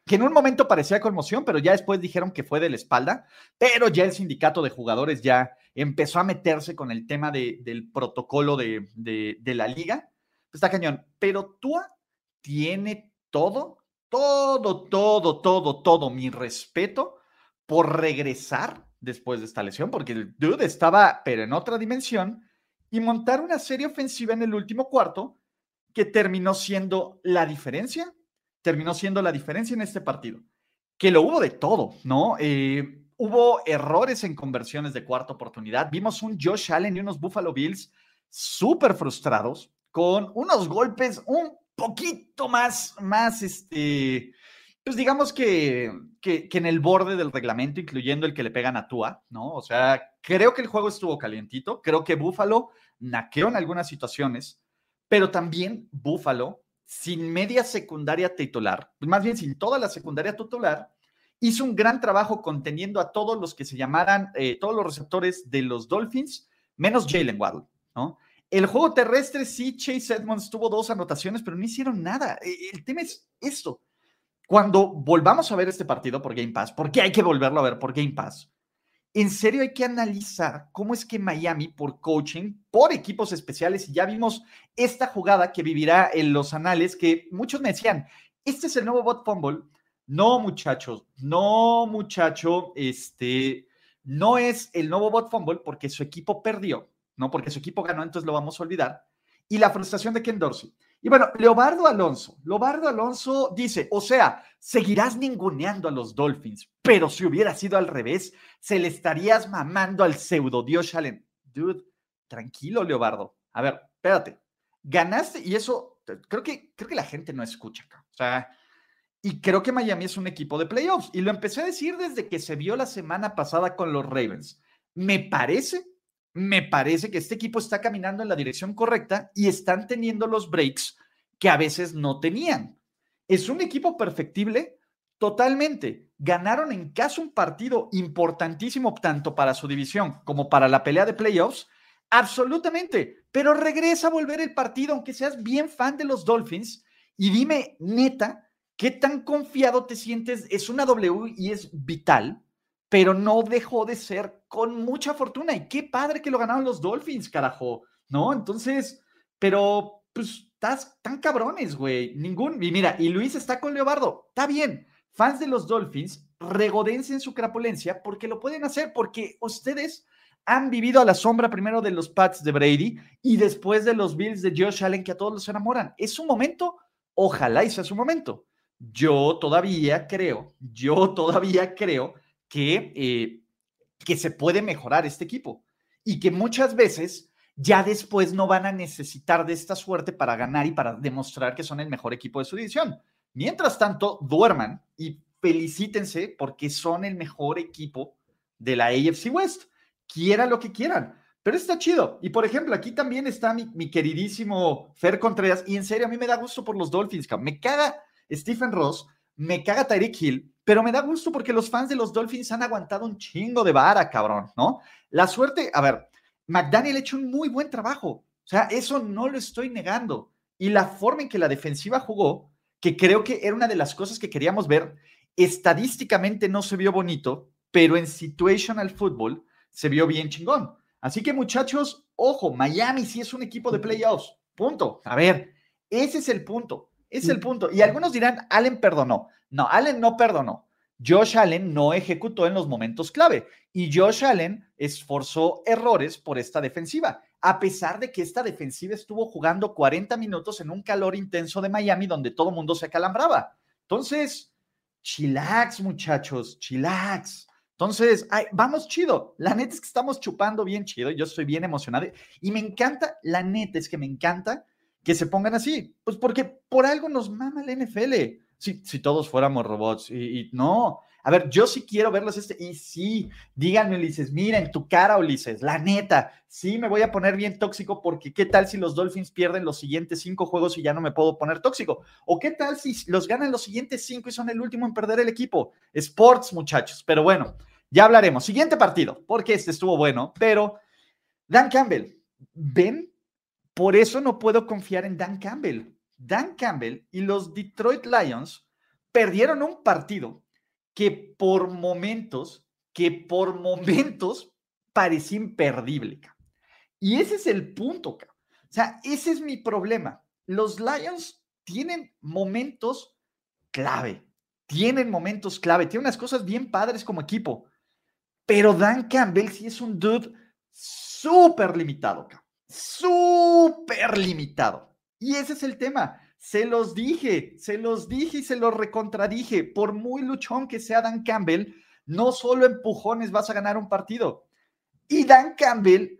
que 0.06 0.14
en 0.14 0.23
un 0.23 0.32
momento 0.32 0.68
parecía 0.68 1.00
conmoción, 1.00 1.44
pero 1.44 1.58
ya 1.58 1.73
después 1.73 2.00
dijeron 2.00 2.30
que 2.30 2.44
fue 2.44 2.61
de 2.61 2.70
la 2.70 2.76
espalda, 2.76 3.26
pero 3.58 3.88
ya 3.88 4.04
el 4.04 4.12
sindicato 4.12 4.62
de 4.62 4.70
jugadores 4.70 5.20
ya 5.20 5.57
empezó 5.82 6.18
a 6.20 6.25
meterse 6.25 6.75
con 6.75 6.90
el 6.90 7.06
tema 7.06 7.30
del 7.30 7.90
protocolo 7.92 8.56
de, 8.56 8.88
de, 8.94 9.54
la 9.54 9.68
liga. 9.68 10.11
Está 10.52 10.70
cañón, 10.70 11.04
pero 11.18 11.58
Tua 11.61 11.92
tiene 12.40 13.12
todo, 13.30 13.78
todo, 14.08 14.85
todo, 14.88 15.40
todo, 15.40 15.82
todo 15.82 16.11
mi 16.11 16.30
respeto 16.30 17.16
por 17.66 18.00
regresar 18.00 18.87
después 19.00 19.40
de 19.40 19.47
esta 19.47 19.62
lesión, 19.62 19.90
porque 19.90 20.12
el 20.12 20.35
dude 20.38 20.64
estaba, 20.64 21.23
pero 21.25 21.42
en 21.42 21.52
otra 21.52 21.78
dimensión, 21.78 22.42
y 22.90 23.00
montar 23.00 23.40
una 23.40 23.58
serie 23.58 23.87
ofensiva 23.87 24.32
en 24.32 24.42
el 24.42 24.54
último 24.54 24.88
cuarto 24.88 25.38
que 25.92 26.06
terminó 26.06 26.54
siendo 26.54 27.20
la 27.23 27.44
diferencia 27.44 28.12
terminó 28.62 28.94
siendo 28.94 29.23
la 29.23 29.32
diferencia 29.32 29.75
en 29.75 29.82
este 29.82 30.00
partido. 30.00 30.40
que 30.99 31.12
lo 31.12 31.23
hubo 31.23 31.38
de 31.38 31.50
todo, 31.50 31.94
¿no? 32.02 32.37
Eh, 32.40 33.04
hubo 33.18 33.60
errores 33.66 34.25
en 34.25 34.34
conversiones 34.34 34.94
de 34.94 35.04
cuarta 35.04 35.34
oportunidad. 35.34 35.90
Vimos 35.90 36.22
un 36.22 36.38
Josh 36.40 36.72
Allen 36.72 36.96
y 36.96 37.00
unos 37.00 37.20
Buffalo 37.20 37.52
Bills 37.52 37.92
súper 38.30 38.94
frustrados, 38.94 39.70
con 39.90 40.30
unos 40.34 40.68
golpes 40.68 41.20
un 41.26 41.52
poquito 41.75 42.48
más, 42.48 42.94
más, 43.00 43.42
este, 43.42 44.32
pues 44.84 44.96
digamos 44.96 45.32
que, 45.32 45.92
que, 46.20 46.48
en 46.52 46.66
el 46.66 46.80
borde 46.80 47.16
del 47.16 47.32
reglamento, 47.32 47.80
incluyendo 47.80 48.26
el 48.26 48.34
que 48.34 48.42
le 48.42 48.50
pegan 48.50 48.76
a 48.76 48.87
Tua, 48.87 49.22
¿no? 49.30 49.52
O 49.52 49.62
sea, 49.62 50.12
creo 50.20 50.54
que 50.54 50.62
el 50.62 50.68
juego 50.68 50.88
estuvo 50.88 51.18
calientito, 51.18 51.82
creo 51.82 52.04
que 52.04 52.14
Buffalo 52.14 52.70
naqueó 53.00 53.48
en 53.48 53.56
algunas 53.56 53.88
situaciones, 53.88 54.62
pero 55.08 55.30
también 55.30 55.88
Buffalo, 55.90 56.62
sin 56.84 57.32
media 57.32 57.64
secundaria 57.64 58.34
titular, 58.34 58.92
más 59.00 59.22
bien 59.25 59.37
sin 59.37 59.58
toda 59.58 59.78
la 59.78 59.88
secundaria 59.88 60.37
titular, 60.37 60.90
hizo 61.40 61.64
un 61.64 61.76
gran 61.76 62.00
trabajo 62.00 62.42
conteniendo 62.42 63.00
a 63.00 63.12
todos 63.12 63.38
los 63.38 63.54
que 63.54 63.64
se 63.64 63.76
llamaran, 63.76 64.30
eh, 64.35 64.59
todos 64.59 64.75
los 64.75 64.85
receptores 64.85 65.50
de 65.50 65.62
los 65.62 65.88
Dolphins, 65.88 66.49
menos 66.76 67.07
Jalen 67.09 67.40
Waddle, 67.40 67.64
¿no? 67.95 68.18
El 68.50 68.66
juego 68.66 68.95
terrestre, 68.95 69.45
sí, 69.45 69.76
Chase 69.76 70.14
Edmonds 70.14 70.49
tuvo 70.49 70.71
dos 70.71 70.88
anotaciones, 70.88 71.42
pero 71.42 71.57
no 71.57 71.64
hicieron 71.64 72.02
nada. 72.02 72.38
E, 72.42 72.71
el 72.73 72.85
tema 72.85 73.02
es 73.02 73.28
esto. 73.40 73.83
Cuando 74.47 74.88
volvamos 74.88 75.52
a 75.52 75.57
ver 75.57 75.68
este 75.68 75.85
partido 75.85 76.23
por 76.23 76.35
Game 76.35 76.52
Pass, 76.52 76.73
porque 76.73 77.02
hay 77.02 77.12
que 77.12 77.23
volverlo 77.23 77.61
a 77.61 77.64
ver 77.64 77.78
por 77.78 77.92
Game 77.92 78.12
Pass, 78.12 78.50
en 79.12 79.30
serio 79.30 79.62
hay 79.62 79.75
que 79.75 79.85
analizar 79.85 80.68
cómo 80.73 80.95
es 80.95 81.04
que 81.04 81.18
Miami, 81.18 81.68
por 81.68 82.00
coaching, 82.00 82.54
por 82.71 82.92
equipos 82.92 83.33
especiales, 83.33 83.88
y 83.88 83.92
ya 83.92 84.07
vimos 84.07 84.42
esta 84.76 85.09
jugada 85.09 85.52
que 85.52 85.62
vivirá 85.62 86.11
en 86.12 86.33
los 86.33 86.54
anales, 86.54 86.97
que 86.97 87.28
muchos 87.30 87.61
me 87.61 87.71
decían, 87.71 88.07
este 88.45 88.68
es 88.68 88.76
el 88.76 88.85
nuevo 88.85 89.02
bot 89.02 89.25
fumble. 89.25 89.59
No, 90.08 90.40
muchachos, 90.40 91.04
no, 91.18 91.86
muchacho, 91.86 92.72
este, 92.74 93.68
no 94.02 94.36
es 94.36 94.70
el 94.72 94.90
nuevo 94.90 95.10
bot 95.10 95.30
fumble 95.30 95.60
porque 95.64 95.88
su 95.88 96.02
equipo 96.02 96.42
perdió 96.42 96.88
¿no? 97.18 97.30
Porque 97.30 97.50
su 97.50 97.58
equipo 97.58 97.82
ganó, 97.82 98.02
entonces 98.02 98.26
lo 98.26 98.32
vamos 98.32 98.58
a 98.58 98.62
olvidar. 98.62 99.04
Y 99.48 99.58
la 99.58 99.70
frustración 99.70 100.14
de 100.14 100.22
Ken 100.22 100.38
Dorsey. 100.38 100.72
Y 101.02 101.08
bueno, 101.08 101.28
Leobardo 101.38 101.86
Alonso, 101.86 102.38
Leobardo 102.44 102.88
Alonso 102.88 103.52
dice, 103.54 103.88
o 103.90 104.00
sea, 104.00 104.42
seguirás 104.58 105.16
ninguneando 105.16 105.88
a 105.88 105.92
los 105.92 106.14
Dolphins, 106.14 106.68
pero 106.82 107.08
si 107.08 107.24
hubiera 107.24 107.54
sido 107.54 107.76
al 107.78 107.86
revés, 107.86 108.32
se 108.58 108.78
le 108.78 108.88
estarías 108.88 109.48
mamando 109.48 110.02
al 110.02 110.14
pseudo 110.14 110.62
Dios 110.62 110.94
Allen. 110.94 111.24
Dude, 111.44 111.84
tranquilo, 112.26 112.82
Leobardo. 112.82 113.36
A 113.52 113.62
ver, 113.62 113.80
espérate. 113.94 114.40
Ganaste 114.82 115.40
y 115.40 115.54
eso, 115.54 116.00
creo 116.28 116.42
que, 116.42 116.72
creo 116.74 116.88
que 116.88 116.94
la 116.94 117.04
gente 117.04 117.32
no 117.32 117.42
escucha 117.42 117.84
acá. 117.84 118.04
O 118.10 118.16
sea, 118.16 118.48
y 119.22 119.40
creo 119.40 119.62
que 119.62 119.72
Miami 119.72 120.04
es 120.04 120.16
un 120.16 120.26
equipo 120.26 120.58
de 120.58 120.66
playoffs. 120.66 121.10
Y 121.12 121.20
lo 121.20 121.30
empecé 121.30 121.60
a 121.60 121.66
decir 121.66 121.96
desde 121.96 122.28
que 122.28 122.38
se 122.38 122.56
vio 122.56 122.76
la 122.76 122.87
semana 122.87 123.34
pasada 123.34 123.76
con 123.76 123.92
los 123.92 124.06
Ravens. 124.06 124.60
Me 124.94 125.18
parece 125.18 125.84
me 126.38 126.62
parece 126.62 127.10
que 127.10 127.18
este 127.18 127.34
equipo 127.34 127.58
está 127.58 127.80
caminando 127.80 128.22
en 128.22 128.28
la 128.28 128.37
dirección 128.37 128.75
correcta 128.75 129.32
y 129.34 129.48
están 129.48 129.88
teniendo 129.88 130.28
los 130.28 130.50
breaks 130.50 130.96
que 131.38 131.48
a 131.48 131.56
veces 131.56 131.94
no 131.94 132.20
tenían. 132.20 132.78
Es 133.26 133.48
un 133.48 133.60
equipo 133.60 133.96
perfectible 133.96 134.78
totalmente. 135.18 136.10
Ganaron 136.16 136.70
en 136.70 136.92
casa 136.92 137.20
un 137.20 137.32
partido 137.32 137.88
importantísimo 137.90 138.94
tanto 138.94 139.34
para 139.34 139.52
su 139.52 139.66
división 139.66 140.20
como 140.25 140.48
para 140.48 140.68
la 140.68 140.84
pelea 140.84 141.06
de 141.06 141.14
playoffs. 141.14 141.66
Absolutamente. 142.10 143.25
Pero 143.32 143.52
regresa 143.52 144.06
a 144.06 144.10
volver 144.10 144.40
el 144.40 144.54
partido, 144.54 144.94
aunque 144.94 145.14
seas 145.14 145.42
bien 145.42 145.68
fan 145.68 145.96
de 145.96 146.04
los 146.04 146.25
Dolphins. 146.25 146.84
Y 147.16 147.30
dime, 147.30 147.76
neta, 147.80 148.48
¿qué 148.78 148.90
tan 148.90 149.20
confiado 149.20 149.85
te 149.85 149.97
sientes? 149.97 150.47
Es 150.49 150.70
una 150.70 150.87
W 150.87 151.34
y 151.36 151.52
es 151.52 151.69
vital 151.73 152.43
pero 152.88 153.14
no 153.14 153.43
dejó 153.43 153.84
de 153.84 153.97
ser 153.97 154.43
con 154.49 154.84
mucha 154.84 155.14
fortuna. 155.14 155.54
Y 155.54 155.69
qué 155.69 155.82
padre 155.82 156.23
que 156.23 156.30
lo 156.30 156.38
ganaron 156.38 156.64
los 156.64 156.80
Dolphins, 156.80 157.28
carajo, 157.28 157.82
¿no? 158.08 158.32
Entonces, 158.32 159.02
pero 159.38 160.04
pues 160.12 160.49
estás 160.54 160.99
tan 161.02 161.19
cabrones, 161.19 161.76
güey. 161.76 162.14
Ningún. 162.17 162.62
Y 162.62 162.73
mira, 162.73 162.97
y 162.99 163.10
Luis 163.10 163.34
está 163.34 163.60
con 163.60 163.75
Leobardo. 163.75 164.26
Está 164.28 164.47
bien. 164.47 164.86
Fans 165.12 165.41
de 165.41 165.49
los 165.49 165.67
Dolphins, 165.67 166.26
regodense 166.38 167.12
en 167.12 167.21
su 167.21 167.34
crapulencia 167.34 168.02
porque 168.02 168.28
lo 168.28 168.41
pueden 168.41 168.64
hacer, 168.64 168.93
porque 168.95 169.36
ustedes 169.41 170.06
han 170.47 170.71
vivido 170.71 171.00
a 171.00 171.04
la 171.04 171.14
sombra 171.14 171.50
primero 171.50 171.82
de 171.82 171.91
los 171.91 172.08
Pats 172.08 172.43
de 172.43 172.52
Brady 172.52 172.97
y 173.21 173.36
después 173.36 173.84
de 173.84 173.95
los 173.95 174.17
Bills 174.17 174.41
de 174.41 174.54
Josh 174.56 174.82
Allen 174.82 175.04
que 175.04 175.12
a 175.12 175.17
todos 175.17 175.32
los 175.32 175.49
enamoran. 175.49 175.93
Es 175.99 176.14
su 176.14 176.25
momento, 176.25 176.78
ojalá 177.14 177.64
y 177.64 177.71
sea 177.71 177.84
su 177.84 177.95
momento. 177.95 178.48
Yo 178.78 179.38
todavía 179.41 180.06
creo, 180.06 180.54
yo 180.60 181.10
todavía 181.10 181.75
creo 181.75 182.14
que, 182.49 182.93
eh, 182.95 183.43
que 183.99 184.17
se 184.17 184.30
puede 184.30 184.62
mejorar 184.62 185.04
este 185.04 185.25
equipo 185.25 185.64
y 186.04 186.21
que 186.21 186.30
muchas 186.30 186.76
veces 186.76 187.30
ya 187.56 187.82
después 187.82 188.32
no 188.32 188.47
van 188.47 188.67
a 188.67 188.73
necesitar 188.73 189.45
de 189.45 189.52
esta 189.52 189.75
suerte 189.75 190.12
para 190.12 190.36
ganar 190.36 190.64
y 190.67 190.71
para 190.71 190.95
demostrar 190.95 191.56
que 191.56 191.64
son 191.64 191.80
el 191.80 191.88
mejor 191.88 192.14
equipo 192.14 192.38
de 192.38 192.45
su 192.45 192.54
división. 192.54 192.97
Mientras 193.34 193.78
tanto, 193.78 194.19
duerman 194.23 194.80
y 194.97 195.21
felicítense 195.41 196.34
porque 196.38 196.71
son 196.71 197.04
el 197.04 197.17
mejor 197.17 197.58
equipo 197.58 198.17
de 198.58 198.76
la 198.76 198.86
AFC 198.86 199.32
West. 199.32 199.64
Quiera 200.06 200.47
lo 200.47 200.60
que 200.60 200.71
quieran. 200.71 201.14
Pero 201.43 201.56
está 201.56 201.78
chido. 201.78 202.21
Y 202.23 202.30
por 202.30 202.45
ejemplo, 202.45 202.75
aquí 202.75 202.93
también 202.93 203.26
está 203.26 203.52
mi, 203.52 203.67
mi 203.75 203.91
queridísimo 203.91 204.93
Fer 204.95 205.19
Contreras. 205.19 205.64
Y 205.67 205.76
en 205.76 205.84
serio, 205.84 206.06
a 206.06 206.10
mí 206.10 206.17
me 206.17 206.26
da 206.26 206.36
gusto 206.36 206.62
por 206.62 206.76
los 206.76 206.91
Dolphins. 206.91 207.28
Me 207.41 207.58
caga 207.58 207.97
Stephen 208.30 208.73
Ross, 208.73 209.06
me 209.36 209.62
caga 209.62 209.86
Tyreek 209.86 210.23
Hill, 210.23 210.54
pero 210.64 210.82
me 210.82 210.93
da 210.93 211.00
gusto 211.00 211.32
porque 211.32 211.52
los 211.52 211.71
fans 211.71 211.88
de 211.88 211.97
los 211.97 212.12
Dolphins 212.12 212.52
han 212.52 212.62
aguantado 212.62 213.06
un 213.06 213.17
chingo 213.17 213.64
de 213.64 213.73
vara, 213.73 214.10
cabrón, 214.10 214.50
¿no? 214.56 214.80
La 215.10 215.26
suerte, 215.26 215.71
a 215.73 215.80
ver, 215.80 216.08
McDaniel 216.47 216.97
ha 216.97 217.00
hecho 217.00 217.17
un 217.17 217.30
muy 217.30 217.49
buen 217.49 217.71
trabajo, 217.71 218.08
o 218.08 218.25
sea, 218.45 218.62
eso 218.64 218.99
no 218.99 219.28
lo 219.28 219.38
estoy 219.38 219.71
negando. 219.71 220.32
Y 220.58 220.71
la 220.71 220.86
forma 220.86 221.23
en 221.23 221.28
que 221.28 221.38
la 221.38 221.49
defensiva 221.49 222.00
jugó, 222.00 222.50
que 222.80 222.97
creo 222.97 223.23
que 223.23 223.41
era 223.43 223.54
una 223.54 223.69
de 223.69 223.76
las 223.76 223.95
cosas 223.95 224.19
que 224.19 224.30
queríamos 224.30 224.67
ver, 224.67 224.97
estadísticamente 225.36 226.49
no 226.49 226.62
se 226.62 226.76
vio 226.76 226.91
bonito, 226.91 227.50
pero 227.71 227.97
en 227.97 228.06
situational 228.06 228.91
football 228.91 229.45
se 229.71 229.88
vio 229.88 230.06
bien 230.06 230.30
chingón. 230.30 230.75
Así 231.00 231.23
que 231.23 231.32
muchachos, 231.32 232.08
ojo, 232.17 232.52
Miami 232.52 233.04
sí 233.04 233.21
es 233.21 233.32
un 233.32 233.43
equipo 233.43 233.71
de 233.71 233.78
playoffs, 233.78 234.34
punto. 234.54 235.00
A 235.04 235.14
ver, 235.14 235.54
ese 235.88 236.19
es 236.19 236.28
el 236.28 236.45
punto, 236.45 236.91
es 237.10 237.28
el 237.28 237.40
punto. 237.40 237.71
Y 237.71 237.82
algunos 237.82 238.12
dirán, 238.12 238.47
Allen 238.50 238.80
perdonó. 238.80 239.28
No, 239.50 239.68
Allen 239.68 240.00
no 240.00 240.16
perdonó. 240.16 240.68
Josh 241.04 241.38
Allen 241.38 241.73
no 241.73 241.92
ejecutó 241.92 242.47
en 242.47 242.54
los 242.54 242.66
momentos 242.66 243.12
clave 243.12 243.47
y 243.73 243.92
Josh 243.92 244.25
Allen 244.25 244.68
esforzó 244.76 245.62
errores 245.64 246.18
por 246.18 246.38
esta 246.38 246.60
defensiva, 246.60 247.23
a 247.40 247.60
pesar 247.60 248.00
de 248.00 248.10
que 248.10 248.23
esta 248.23 248.42
defensiva 248.42 248.94
estuvo 248.94 249.26
jugando 249.26 249.75
40 249.75 250.16
minutos 250.16 250.60
en 250.60 250.71
un 250.71 250.82
calor 250.82 251.14
intenso 251.14 251.60
de 251.60 251.68
Miami 251.68 252.08
donde 252.08 252.32
todo 252.32 252.49
el 252.49 252.56
mundo 252.56 252.75
se 252.75 252.86
acalambraba. 252.86 253.56
Entonces, 253.82 254.52
chilax, 255.02 255.80
muchachos, 255.80 256.58
chilax. 256.58 257.47
Entonces, 257.73 258.26
vamos 258.50 258.88
chido. 258.88 259.36
La 259.38 259.54
neta 259.54 259.75
es 259.75 259.80
que 259.80 259.86
estamos 259.86 260.18
chupando 260.18 260.64
bien 260.64 260.84
chido. 260.84 261.12
Yo 261.12 261.26
estoy 261.26 261.44
bien 261.44 261.62
emocionado 261.62 262.08
y 262.40 262.50
me 262.50 262.58
encanta, 262.58 263.18
la 263.23 263.44
neta 263.44 263.78
es 263.78 263.88
que 263.88 263.99
me 263.99 264.06
encanta 264.06 264.64
que 265.08 265.14
se 265.14 265.26
pongan 265.26 265.54
así. 265.54 265.97
Pues 266.04 266.18
porque 266.18 266.44
por 266.44 266.84
algo 266.84 267.08
nos 267.08 267.30
mama 267.30 267.64
la 267.64 267.75
NFL 267.75 268.12
si, 268.58 268.84
si 268.84 268.99
todos 268.99 269.26
fuéramos 269.26 269.64
robots. 269.64 270.10
Y, 270.10 270.50
no, 270.52 271.00
a 271.25 271.30
ver, 271.30 271.49
yo 271.49 271.66
sí 271.66 271.86
quiero 271.86 272.10
verlos 272.10 272.36
este. 272.36 272.62
Y 272.62 272.75
sí, 272.75 273.30
díganme, 273.54 273.97
Ulises, 273.97 274.30
mira 274.32 274.58
en 274.58 274.71
tu 274.71 274.86
cara, 274.86 275.16
Ulises, 275.16 275.62
la 275.62 275.78
neta, 275.78 276.30
sí 276.47 276.76
me 276.76 276.90
voy 276.90 277.00
a 277.00 277.10
poner 277.10 277.36
bien 277.38 277.58
tóxico 277.58 278.02
porque 278.02 278.34
qué 278.34 278.44
tal 278.44 278.68
si 278.68 278.76
los 278.76 278.94
Dolphins 278.94 279.30
pierden 279.30 279.64
los 279.64 279.78
siguientes 279.78 280.21
cinco 280.21 280.44
juegos 280.44 280.76
y 280.76 280.82
ya 280.82 280.92
no 280.92 281.00
me 281.00 281.12
puedo 281.12 281.38
poner 281.38 281.60
tóxico. 281.60 282.02
O 282.26 282.38
qué 282.38 282.50
tal 282.50 282.76
si 282.76 282.94
los 283.10 283.26
ganan 283.26 283.50
los 283.50 283.62
siguientes 283.62 284.04
cinco 284.04 284.28
y 284.28 284.32
son 284.32 284.50
el 284.50 284.60
último 284.60 284.84
en 284.84 284.92
perder 284.92 285.21
el 285.21 285.30
equipo. 285.30 285.73
Sports, 285.94 286.52
muchachos. 286.52 287.02
Pero 287.06 287.23
bueno, 287.23 287.56
ya 287.88 288.04
hablaremos. 288.04 288.44
Siguiente 288.44 288.76
partido, 288.76 289.25
porque 289.26 289.54
este 289.54 289.71
estuvo 289.71 289.97
bueno, 289.97 290.34
pero 290.38 290.75
Dan 291.47 291.71
Campbell, 291.71 292.12
ven, 292.52 293.10
por 293.78 293.95
eso 293.95 294.21
no 294.21 294.41
puedo 294.41 294.67
confiar 294.67 295.04
en 295.04 295.17
Dan 295.17 295.38
Campbell 295.38 295.95
Dan 296.19 296.56
Campbell 296.56 297.06
y 297.12 297.21
los 297.21 297.54
Detroit 297.54 298.04
Lions 298.04 298.69
perdieron 299.12 299.62
un 299.62 299.84
partido 299.84 300.43
que 300.93 301.12
por 301.12 301.71
momentos, 301.71 302.67
que 302.93 303.12
por 303.12 303.54
momentos 303.60 304.52
parecía 304.93 305.38
imperdible. 305.38 306.21
Y 306.99 307.21
ese 307.21 307.36
es 307.36 307.47
el 307.47 307.73
punto. 307.73 308.10
O 308.10 308.19
sea, 308.69 308.99
ese 309.04 309.30
es 309.30 309.41
mi 309.41 309.58
problema. 309.58 310.25
Los 310.47 310.80
Lions 310.80 311.45
tienen 311.62 312.12
momentos 312.21 313.17
clave, 313.71 314.26
tienen 314.67 315.08
momentos 315.08 315.60
clave, 315.60 315.86
tienen 315.86 316.06
unas 316.06 316.17
cosas 316.17 316.45
bien 316.45 316.73
padres 316.73 317.04
como 317.04 317.21
equipo, 317.21 317.67
pero 318.45 318.75
Dan 318.75 319.06
Campbell 319.06 319.50
sí 319.50 319.67
es 319.67 319.80
un 319.80 320.00
dude 320.00 320.32
súper 320.73 321.76
limitado, 321.76 322.26
súper 322.69 324.19
limitado. 324.19 324.95
Y 325.19 325.37
ese 325.37 325.54
es 325.54 325.63
el 325.63 325.78
tema. 325.78 326.21
Se 326.37 326.65
los 326.65 326.95
dije, 326.95 327.57
se 327.59 327.78
los 327.78 328.09
dije 328.09 328.39
y 328.39 328.43
se 328.43 328.57
los 328.57 328.75
recontradije. 328.75 329.65
Por 329.65 329.93
muy 329.93 330.23
luchón 330.23 330.69
que 330.69 330.78
sea 330.78 331.02
Dan 331.02 331.23
Campbell, 331.23 331.75
no 332.07 332.33
solo 332.33 332.67
empujones 332.67 333.31
vas 333.31 333.50
a 333.50 333.54
ganar 333.54 333.76
un 333.76 333.89
partido. 333.89 334.47
Y 335.09 335.25
Dan 335.25 335.54
Campbell, 335.57 336.19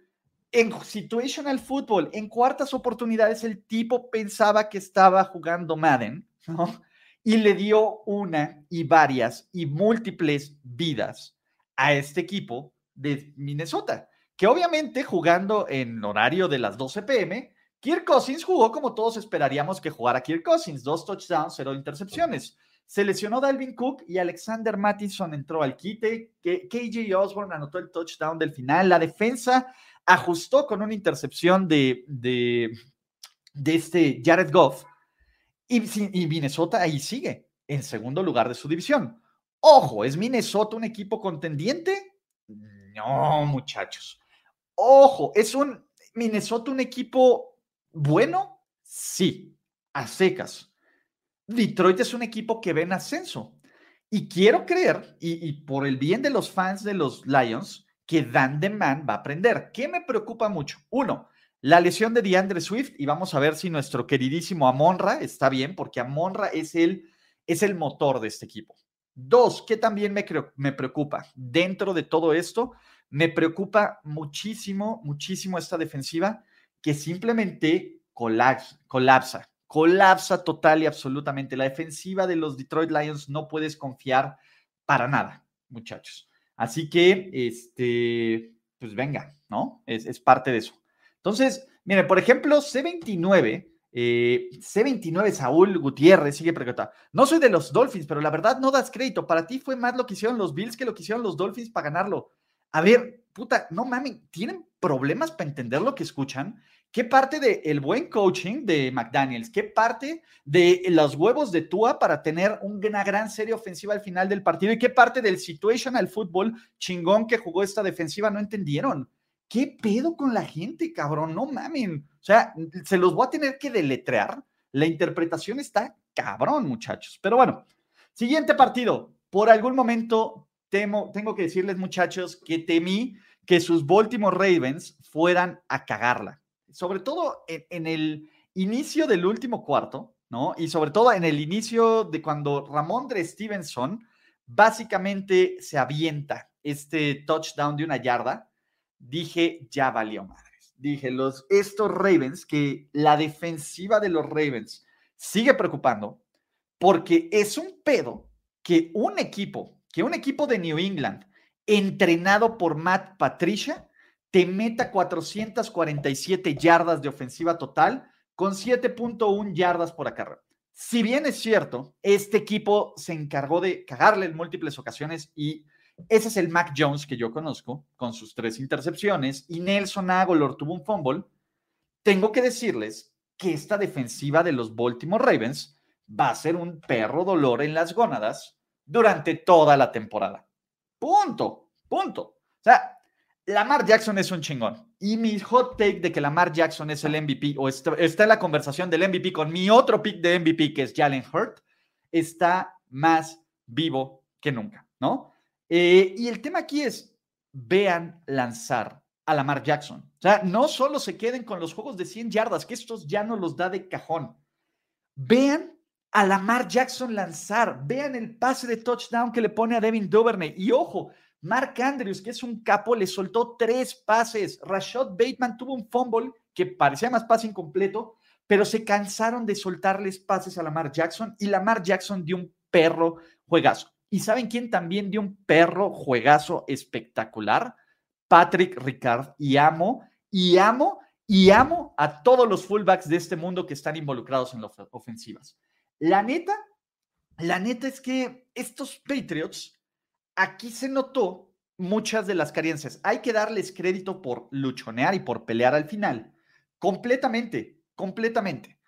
en 0.51 0.73
situational 0.83 1.59
football, 1.59 2.11
en 2.13 2.29
cuartas 2.29 2.73
oportunidades, 2.75 3.45
el 3.45 3.65
tipo 3.65 4.11
pensaba 4.11 4.69
que 4.69 4.79
estaba 4.79 5.23
jugando 5.25 5.77
Madden, 5.77 6.27
¿no? 6.47 6.83
Y 7.23 7.37
le 7.37 7.55
dio 7.55 8.01
una 8.07 8.65
y 8.71 8.85
varias 8.85 9.49
y 9.53 9.67
múltiples 9.67 10.57
vidas 10.63 11.37
a 11.77 11.93
este 11.93 12.23
equipo 12.23 12.75
de 12.95 13.35
Minnesota, 13.37 14.09
que 14.38 14.46
obviamente 14.46 15.03
jugando 15.03 15.66
en 15.68 16.03
horario 16.05 16.46
de 16.46 16.61
las 16.61 16.79
12 16.79 17.03
pm, 17.03 17.53
Kirk 17.81 18.05
Cousins 18.05 18.44
jugó 18.44 18.70
como 18.70 18.94
todos 18.94 19.16
esperaríamos 19.16 19.81
que 19.81 19.90
jugara 19.90 20.22
Kirk 20.22 20.44
Cousins, 20.44 20.85
dos 20.85 21.05
touchdowns, 21.05 21.55
cero 21.57 21.74
intercepciones. 21.74 22.57
Se 22.87 23.05
lesionó 23.05 23.40
Dalvin 23.40 23.74
Cook 23.74 24.05
y 24.07 24.16
Alexander 24.18 24.77
Mattison 24.77 25.35
entró 25.35 25.64
al 25.64 25.77
quite. 25.77 26.35
Que 26.40 26.68
KJ 26.68 27.12
Osborne 27.16 27.53
anotó 27.53 27.79
el 27.79 27.90
touchdown 27.90 28.38
del 28.38 28.53
final. 28.53 28.88
La 28.88 29.01
defensa 29.01 29.74
ajustó 30.07 30.68
con 30.68 30.83
una 30.83 30.94
intercepción 30.94 31.66
de, 31.66 32.05
de, 32.07 32.70
este 33.64 34.22
Jared 34.24 34.53
Goff. 34.53 34.85
Y, 35.66 35.83
y 36.16 36.29
Minnesota 36.29 36.81
ahí 36.81 37.01
sigue, 37.01 37.48
en 37.66 37.83
segundo 37.83 38.22
lugar 38.22 38.48
de 38.48 38.55
su 38.55 38.68
división. 38.68 39.20
Ojo, 39.59 40.05
¿es 40.05 40.16
Minnesota 40.16 40.77
un 40.77 40.85
equipo 40.85 41.20
contendiente? 41.20 42.12
No, 42.46 43.44
muchachos. 43.44 44.20
Ojo, 44.81 45.33
¿es 45.35 45.57
un 45.57 45.85
Minnesota 46.14 46.71
un 46.71 46.79
equipo 46.79 47.59
bueno? 47.91 48.62
Sí, 48.81 49.59
a 49.93 50.07
secas. 50.07 50.73
Detroit 51.49 51.99
es 51.99 52.14
un 52.14 52.23
equipo 52.23 52.61
que 52.61 52.73
ve 52.73 52.83
en 52.83 52.93
ascenso. 52.93 53.59
Y 54.09 54.29
quiero 54.29 54.64
creer, 54.64 55.17
y, 55.19 55.64
por 55.64 55.85
el 55.85 55.97
bien 55.97 56.23
de 56.23 56.31
los 56.31 56.53
fans 56.53 56.85
de 56.85 56.95
los 56.95 57.27
Lions, 57.27 57.88
que 58.07 58.23
Dan 58.23 58.61
Man 58.79 59.05
va 59.07 59.14
a 59.14 59.17
aprender. 59.17 59.73
¿Qué 59.75 59.88
me 59.88 60.03
preocupa 60.03 60.49
mucho? 60.49 60.79
Uno, 60.91 61.29
la 61.61 61.81
lesión 61.81 62.14
de 62.14 62.23
DeAndre 62.23 62.61
Swift, 62.61 62.93
y 62.99 63.05
vamos 63.05 63.35
a 63.35 63.41
ver 63.41 63.57
si 63.57 63.71
nuestro 63.71 64.07
queridísimo 64.07 64.69
Amonra 64.69 65.19
está 65.21 65.49
bien, 65.49 65.75
porque 65.75 65.99
Amonra 65.99 66.47
es 66.47 66.77
el, 66.77 67.11
es 67.49 67.64
el 67.64 67.75
motor 67.75 68.21
de 68.21 68.29
este 68.29 68.45
equipo. 68.45 68.77
Dos, 69.12 69.62
que 69.62 69.77
también 69.77 70.12
me, 70.12 70.25
me 70.55 70.73
preocupa 70.73 71.27
dentro 71.35 71.95
de 71.95 72.05
todo 72.05 72.33
esto, 72.33 72.75
me 73.11 73.29
preocupa 73.29 74.01
muchísimo, 74.05 75.01
muchísimo 75.05 75.59
esta 75.59 75.79
defensiva 75.79 76.44
que 76.81 76.94
simplemente 76.94 78.03
colapsa, 78.12 79.49
colapsa, 79.66 80.44
total 80.44 80.83
y 80.83 80.87
absolutamente. 80.87 81.57
La 81.57 81.64
defensiva 81.64 82.27
de 82.27 82.37
los 82.37 82.57
Detroit 82.57 82.90
Lions 82.90 83.29
no 83.29 83.49
puedes 83.49 83.77
confiar 83.77 84.37
para 84.85 85.09
nada, 85.09 85.44
muchachos. 85.68 86.29
Así 86.57 86.90
que, 86.90 87.31
este, 87.33 88.55
pues 88.79 88.94
venga, 88.94 89.37
¿no? 89.49 89.83
Es, 89.87 90.18
parte 90.21 90.51
de 90.51 90.59
eso. 90.59 90.75
Entonces, 91.16 91.66
mire, 91.85 92.05
por 92.05 92.18
ejemplo, 92.18 92.59
C29 92.61 93.68
eh, 93.90 94.51
C29 94.53 95.33
Saúl 95.33 95.79
Gutiérrez 95.79 96.37
sigue 96.37 96.53
preguntando. 96.53 96.92
No 97.12 97.27
soy 97.27 97.38
de 97.38 97.49
los 97.49 97.73
Dolphins, 97.73 98.07
pero 98.07 98.21
la 98.21 98.31
verdad 98.31 98.59
no 98.59 98.71
das 98.71 98.90
crédito. 98.90 99.27
Para 99.27 99.47
ti 99.47 99.59
fue 99.61 99.77
más 99.77 99.97
lo 99.97 100.07
que 100.07 100.14
hicieron 100.14 100.38
los 100.38 100.55
Bills 100.55 100.77
que 100.77 100.85
lo 100.85 100.94
que 100.94 101.03
hicieron 101.03 101.23
los 101.23 101.37
Dolphins 101.37 101.71
para 101.71 101.85
ganarlo. 101.90 102.33
A 102.72 102.81
ver, 102.81 103.24
puta, 103.33 103.66
no 103.70 103.85
mames, 103.85 104.18
¿tienen 104.31 104.66
problemas 104.81 105.31
para 105.31 105.48
entender 105.48 105.81
lo 105.81 105.94
que 105.94 106.02
escuchan? 106.02 106.61
¿Qué 106.90 107.04
parte 107.04 107.38
del 107.38 107.61
el 107.64 107.81
buen 107.81 108.09
coaching 108.09 108.64
de 108.64 108.90
McDaniels? 108.90 109.50
¿Qué 109.50 109.64
parte 109.64 110.22
de 110.44 110.83
los 110.88 111.14
huevos 111.16 111.52
de 111.52 111.62
Tua 111.62 111.98
para 111.98 112.22
tener 112.22 112.59
una 112.62 113.04
gran 113.04 113.31
serie 113.31 113.52
ofensiva 113.52 113.92
al 113.92 114.00
final 114.00 114.28
del 114.28 114.42
partido? 114.42 114.72
¿Y 114.72 114.78
qué 114.78 114.88
parte 114.88 115.20
del 115.20 115.38
situational 115.38 116.09
fútbol 116.09 116.54
chingón 116.78 117.26
que 117.26 117.37
jugó 117.37 117.62
esta 117.62 117.83
defensiva 117.83 118.31
no 118.31 118.40
entendieron? 118.40 119.11
¿Qué 119.48 119.76
pedo 119.81 120.16
con 120.16 120.33
la 120.33 120.44
gente, 120.44 120.92
cabrón? 120.92 121.35
No 121.35 121.46
mamen. 121.46 122.09
O 122.11 122.24
sea, 122.24 122.54
se 122.85 122.96
los 122.96 123.14
voy 123.14 123.26
a 123.26 123.31
tener 123.31 123.59
que 123.59 123.70
deletrear. 123.70 124.42
La 124.72 124.87
interpretación 124.87 125.61
está 125.61 125.94
cabrón, 126.14 126.66
muchachos. 126.66 127.18
Pero 127.22 127.37
bueno, 127.37 127.64
siguiente 128.12 128.54
partido. 128.54 129.14
Por 129.31 129.50
algún 129.50 129.74
momento 129.74 130.48
temo, 130.68 131.11
tengo 131.12 131.35
que 131.35 131.42
decirles, 131.42 131.76
muchachos, 131.76 132.40
que 132.44 132.59
temí 132.59 133.16
que 133.46 133.61
sus 133.61 133.87
Baltimore 133.87 134.37
Ravens 134.37 134.98
fueran 135.02 135.61
a 135.68 135.85
cagarla. 135.85 136.42
Sobre 136.70 137.00
todo 137.00 137.44
en, 137.48 137.87
el 137.87 138.31
inicio 138.54 139.07
del 139.07 139.24
último 139.24 139.64
cuarto, 139.64 140.14
¿no? 140.28 140.54
Y 140.59 140.68
sobre 140.68 140.90
todo 140.90 141.12
en 141.12 141.24
el 141.24 141.40
inicio 141.40 142.04
de 142.04 142.20
cuando 142.20 142.66
Ramondre 142.66 143.24
Stevenson 143.24 144.07
básicamente 144.44 145.57
se 145.61 145.78
avienta 145.78 146.50
este 146.62 147.24
touchdown 147.26 147.76
de 147.76 147.85
una 147.85 147.96
yarda 147.96 148.48
dije, 148.98 149.66
ya 149.70 149.90
valió 149.90 150.24
madres. 150.24 150.74
Dije, 150.76 151.11
los, 151.11 151.46
estos 151.48 151.90
Ravens, 151.90 152.46
que 152.46 152.88
la 152.92 153.16
defensiva 153.16 154.00
de 154.00 154.09
los 154.09 154.26
Ravens 154.26 154.85
sigue 155.16 155.54
preocupando, 155.54 156.22
porque 156.78 157.28
es 157.33 157.59
un 157.59 157.81
pedo 157.83 158.28
que 158.62 158.90
un 158.94 159.18
equipo, 159.18 159.78
que 159.92 160.03
un 160.03 160.14
equipo 160.14 160.46
de 160.46 160.59
New 160.59 160.79
England, 160.79 161.24
entrenado 161.66 162.59
por 162.59 162.77
Matt 162.77 163.16
Patricia, 163.18 163.88
te 164.31 164.46
meta 164.46 164.90
447 164.90 166.55
yardas 166.55 167.01
de 167.01 167.09
ofensiva 167.09 167.59
total 167.59 168.11
con 168.35 168.53
7.1 168.53 169.55
yardas 169.55 169.92
por 169.92 170.07
acarreo. 170.07 170.40
Si 170.72 171.03
bien 171.03 171.27
es 171.27 171.40
cierto, 171.40 171.94
este 172.03 172.37
equipo 172.37 172.94
se 172.96 173.12
encargó 173.12 173.61
de 173.61 173.85
cagarle 173.85 174.27
en 174.27 174.37
múltiples 174.37 174.79
ocasiones 174.79 175.33
y 175.35 175.64
ese 176.09 176.29
es 176.29 176.37
el 176.37 176.48
Mac 176.48 176.72
Jones 176.77 177.07
que 177.07 177.16
yo 177.16 177.33
conozco, 177.33 177.87
con 177.96 178.12
sus 178.12 178.35
tres 178.35 178.61
intercepciones, 178.61 179.44
y 179.48 179.61
Nelson 179.61 180.11
Aguilar 180.11 180.55
tuvo 180.55 180.74
un 180.74 180.85
fumble. 180.85 181.24
Tengo 182.05 182.31
que 182.31 182.42
decirles 182.42 183.12
que 183.37 183.53
esta 183.53 183.77
defensiva 183.77 184.44
de 184.44 184.53
los 184.53 184.74
Baltimore 184.74 185.24
Ravens 185.24 185.77
va 186.09 186.31
a 186.31 186.35
ser 186.35 186.57
un 186.57 186.81
perro 186.81 187.24
dolor 187.24 187.62
en 187.62 187.74
las 187.74 187.94
gónadas 187.94 188.58
durante 188.88 189.35
toda 189.35 189.77
la 189.77 189.92
temporada. 189.92 190.44
Punto, 190.98 191.72
punto. 191.88 192.22
O 192.22 192.62
sea, 192.62 192.98
Lamar 193.46 193.85
Jackson 193.85 194.18
es 194.18 194.31
un 194.31 194.40
chingón. 194.40 194.94
Y 194.98 195.16
mi 195.16 195.38
hot 195.38 195.77
take 195.77 196.01
de 196.01 196.11
que 196.11 196.20
Lamar 196.20 196.53
Jackson 196.53 196.90
es 196.90 197.05
el 197.05 197.20
MVP, 197.22 197.55
o 197.59 197.68
está, 197.68 197.94
en 198.22 198.29
la 198.29 198.38
conversación 198.38 198.90
del 198.90 199.09
MVP 199.09 199.33
con 199.33 199.53
mi 199.53 199.70
otro 199.70 200.03
pick 200.03 200.20
de 200.20 200.40
MVP, 200.40 200.74
que 200.74 200.83
es 200.83 200.94
Jalen 200.94 201.24
Hurt, 201.33 201.61
está 202.11 202.74
más 202.88 203.40
vivo 203.66 204.24
que 204.40 204.51
nunca, 204.51 204.87
¿no? 204.98 205.33
Eh, 205.68 206.14
y 206.16 206.29
el 206.29 206.40
tema 206.40 206.61
aquí 206.61 206.83
es, 206.83 207.14
vean 207.53 208.22
lanzar 208.27 209.03
a 209.27 209.35
Lamar 209.35 209.62
Jackson. 209.62 210.01
O 210.01 210.20
sea, 210.20 210.42
no 210.42 210.66
solo 210.66 210.98
se 210.98 211.16
queden 211.16 211.44
con 211.44 211.61
los 211.61 211.74
juegos 211.74 211.96
de 211.96 212.07
100 212.07 212.31
yardas, 212.31 212.64
que 212.64 212.74
estos 212.74 213.07
ya 213.07 213.22
no 213.22 213.37
los 213.37 213.55
da 213.55 213.68
de 213.68 213.87
cajón. 213.88 214.37
Vean 215.14 215.78
a 216.12 216.27
Lamar 216.27 216.68
Jackson 216.68 217.14
lanzar. 217.14 217.83
Vean 217.87 218.14
el 218.14 218.37
pase 218.37 218.66
de 218.66 218.79
touchdown 218.79 219.33
que 219.33 219.40
le 219.40 219.51
pone 219.51 219.77
a 219.77 219.81
Devin 219.81 220.09
Duvernay. 220.09 220.55
Y 220.57 220.73
ojo, 220.73 221.11
Mark 221.40 221.75
Andrews, 221.81 222.21
que 222.21 222.31
es 222.31 222.42
un 222.42 222.62
capo, 222.62 222.94
le 222.94 223.07
soltó 223.07 223.57
tres 223.59 223.94
pases. 223.94 224.59
Rashad 224.62 225.11
Bateman 225.11 225.57
tuvo 225.57 225.75
un 225.75 225.88
fumble 225.88 226.33
que 226.53 226.66
parecía 226.66 227.11
más 227.11 227.25
pase 227.25 227.47
incompleto, 227.47 228.16
pero 228.47 228.64
se 228.64 228.85
cansaron 228.85 229.47
de 229.47 229.55
soltarles 229.55 230.18
pases 230.18 230.59
a 230.59 230.62
Lamar 230.62 230.90
Jackson 230.90 231.37
y 231.38 231.47
Lamar 231.47 231.83
Jackson 231.83 232.25
dio 232.25 232.37
un 232.37 232.53
perro 232.71 233.16
juegazo. 233.47 233.90
¿Y 234.11 234.21
saben 234.21 234.49
quién 234.49 234.71
también 234.71 235.11
dio 235.11 235.21
un 235.21 235.37
perro 235.44 235.90
juegazo 235.90 236.64
espectacular? 236.66 237.77
Patrick 238.27 238.77
Ricard. 238.77 239.35
Y 239.38 239.57
amo, 239.57 240.03
y 240.31 240.59
amo, 240.59 241.01
y 241.27 241.51
amo 241.51 241.94
a 241.97 242.23
todos 242.23 242.49
los 242.49 242.64
fullbacks 242.64 243.09
de 243.09 243.16
este 243.16 243.37
mundo 243.37 243.66
que 243.66 243.75
están 243.75 243.97
involucrados 243.97 244.55
en 244.55 244.62
las 244.62 244.73
ofensivas. 244.90 245.59
La 245.99 246.23
neta, 246.23 246.55
la 247.39 247.59
neta 247.59 247.89
es 247.89 248.01
que 248.01 248.49
estos 248.55 248.97
Patriots, 248.99 249.79
aquí 250.37 250.71
se 250.71 250.89
notó 250.89 251.53
muchas 251.77 252.27
de 252.27 252.35
las 252.35 252.53
carencias. 252.53 253.01
Hay 253.03 253.21
que 253.21 253.33
darles 253.33 253.73
crédito 253.73 254.21
por 254.21 254.49
luchonear 254.51 255.15
y 255.15 255.21
por 255.21 255.45
pelear 255.45 255.75
al 255.75 255.85
final. 255.85 256.35
Completamente, 256.79 257.81
completamente. 257.95 258.79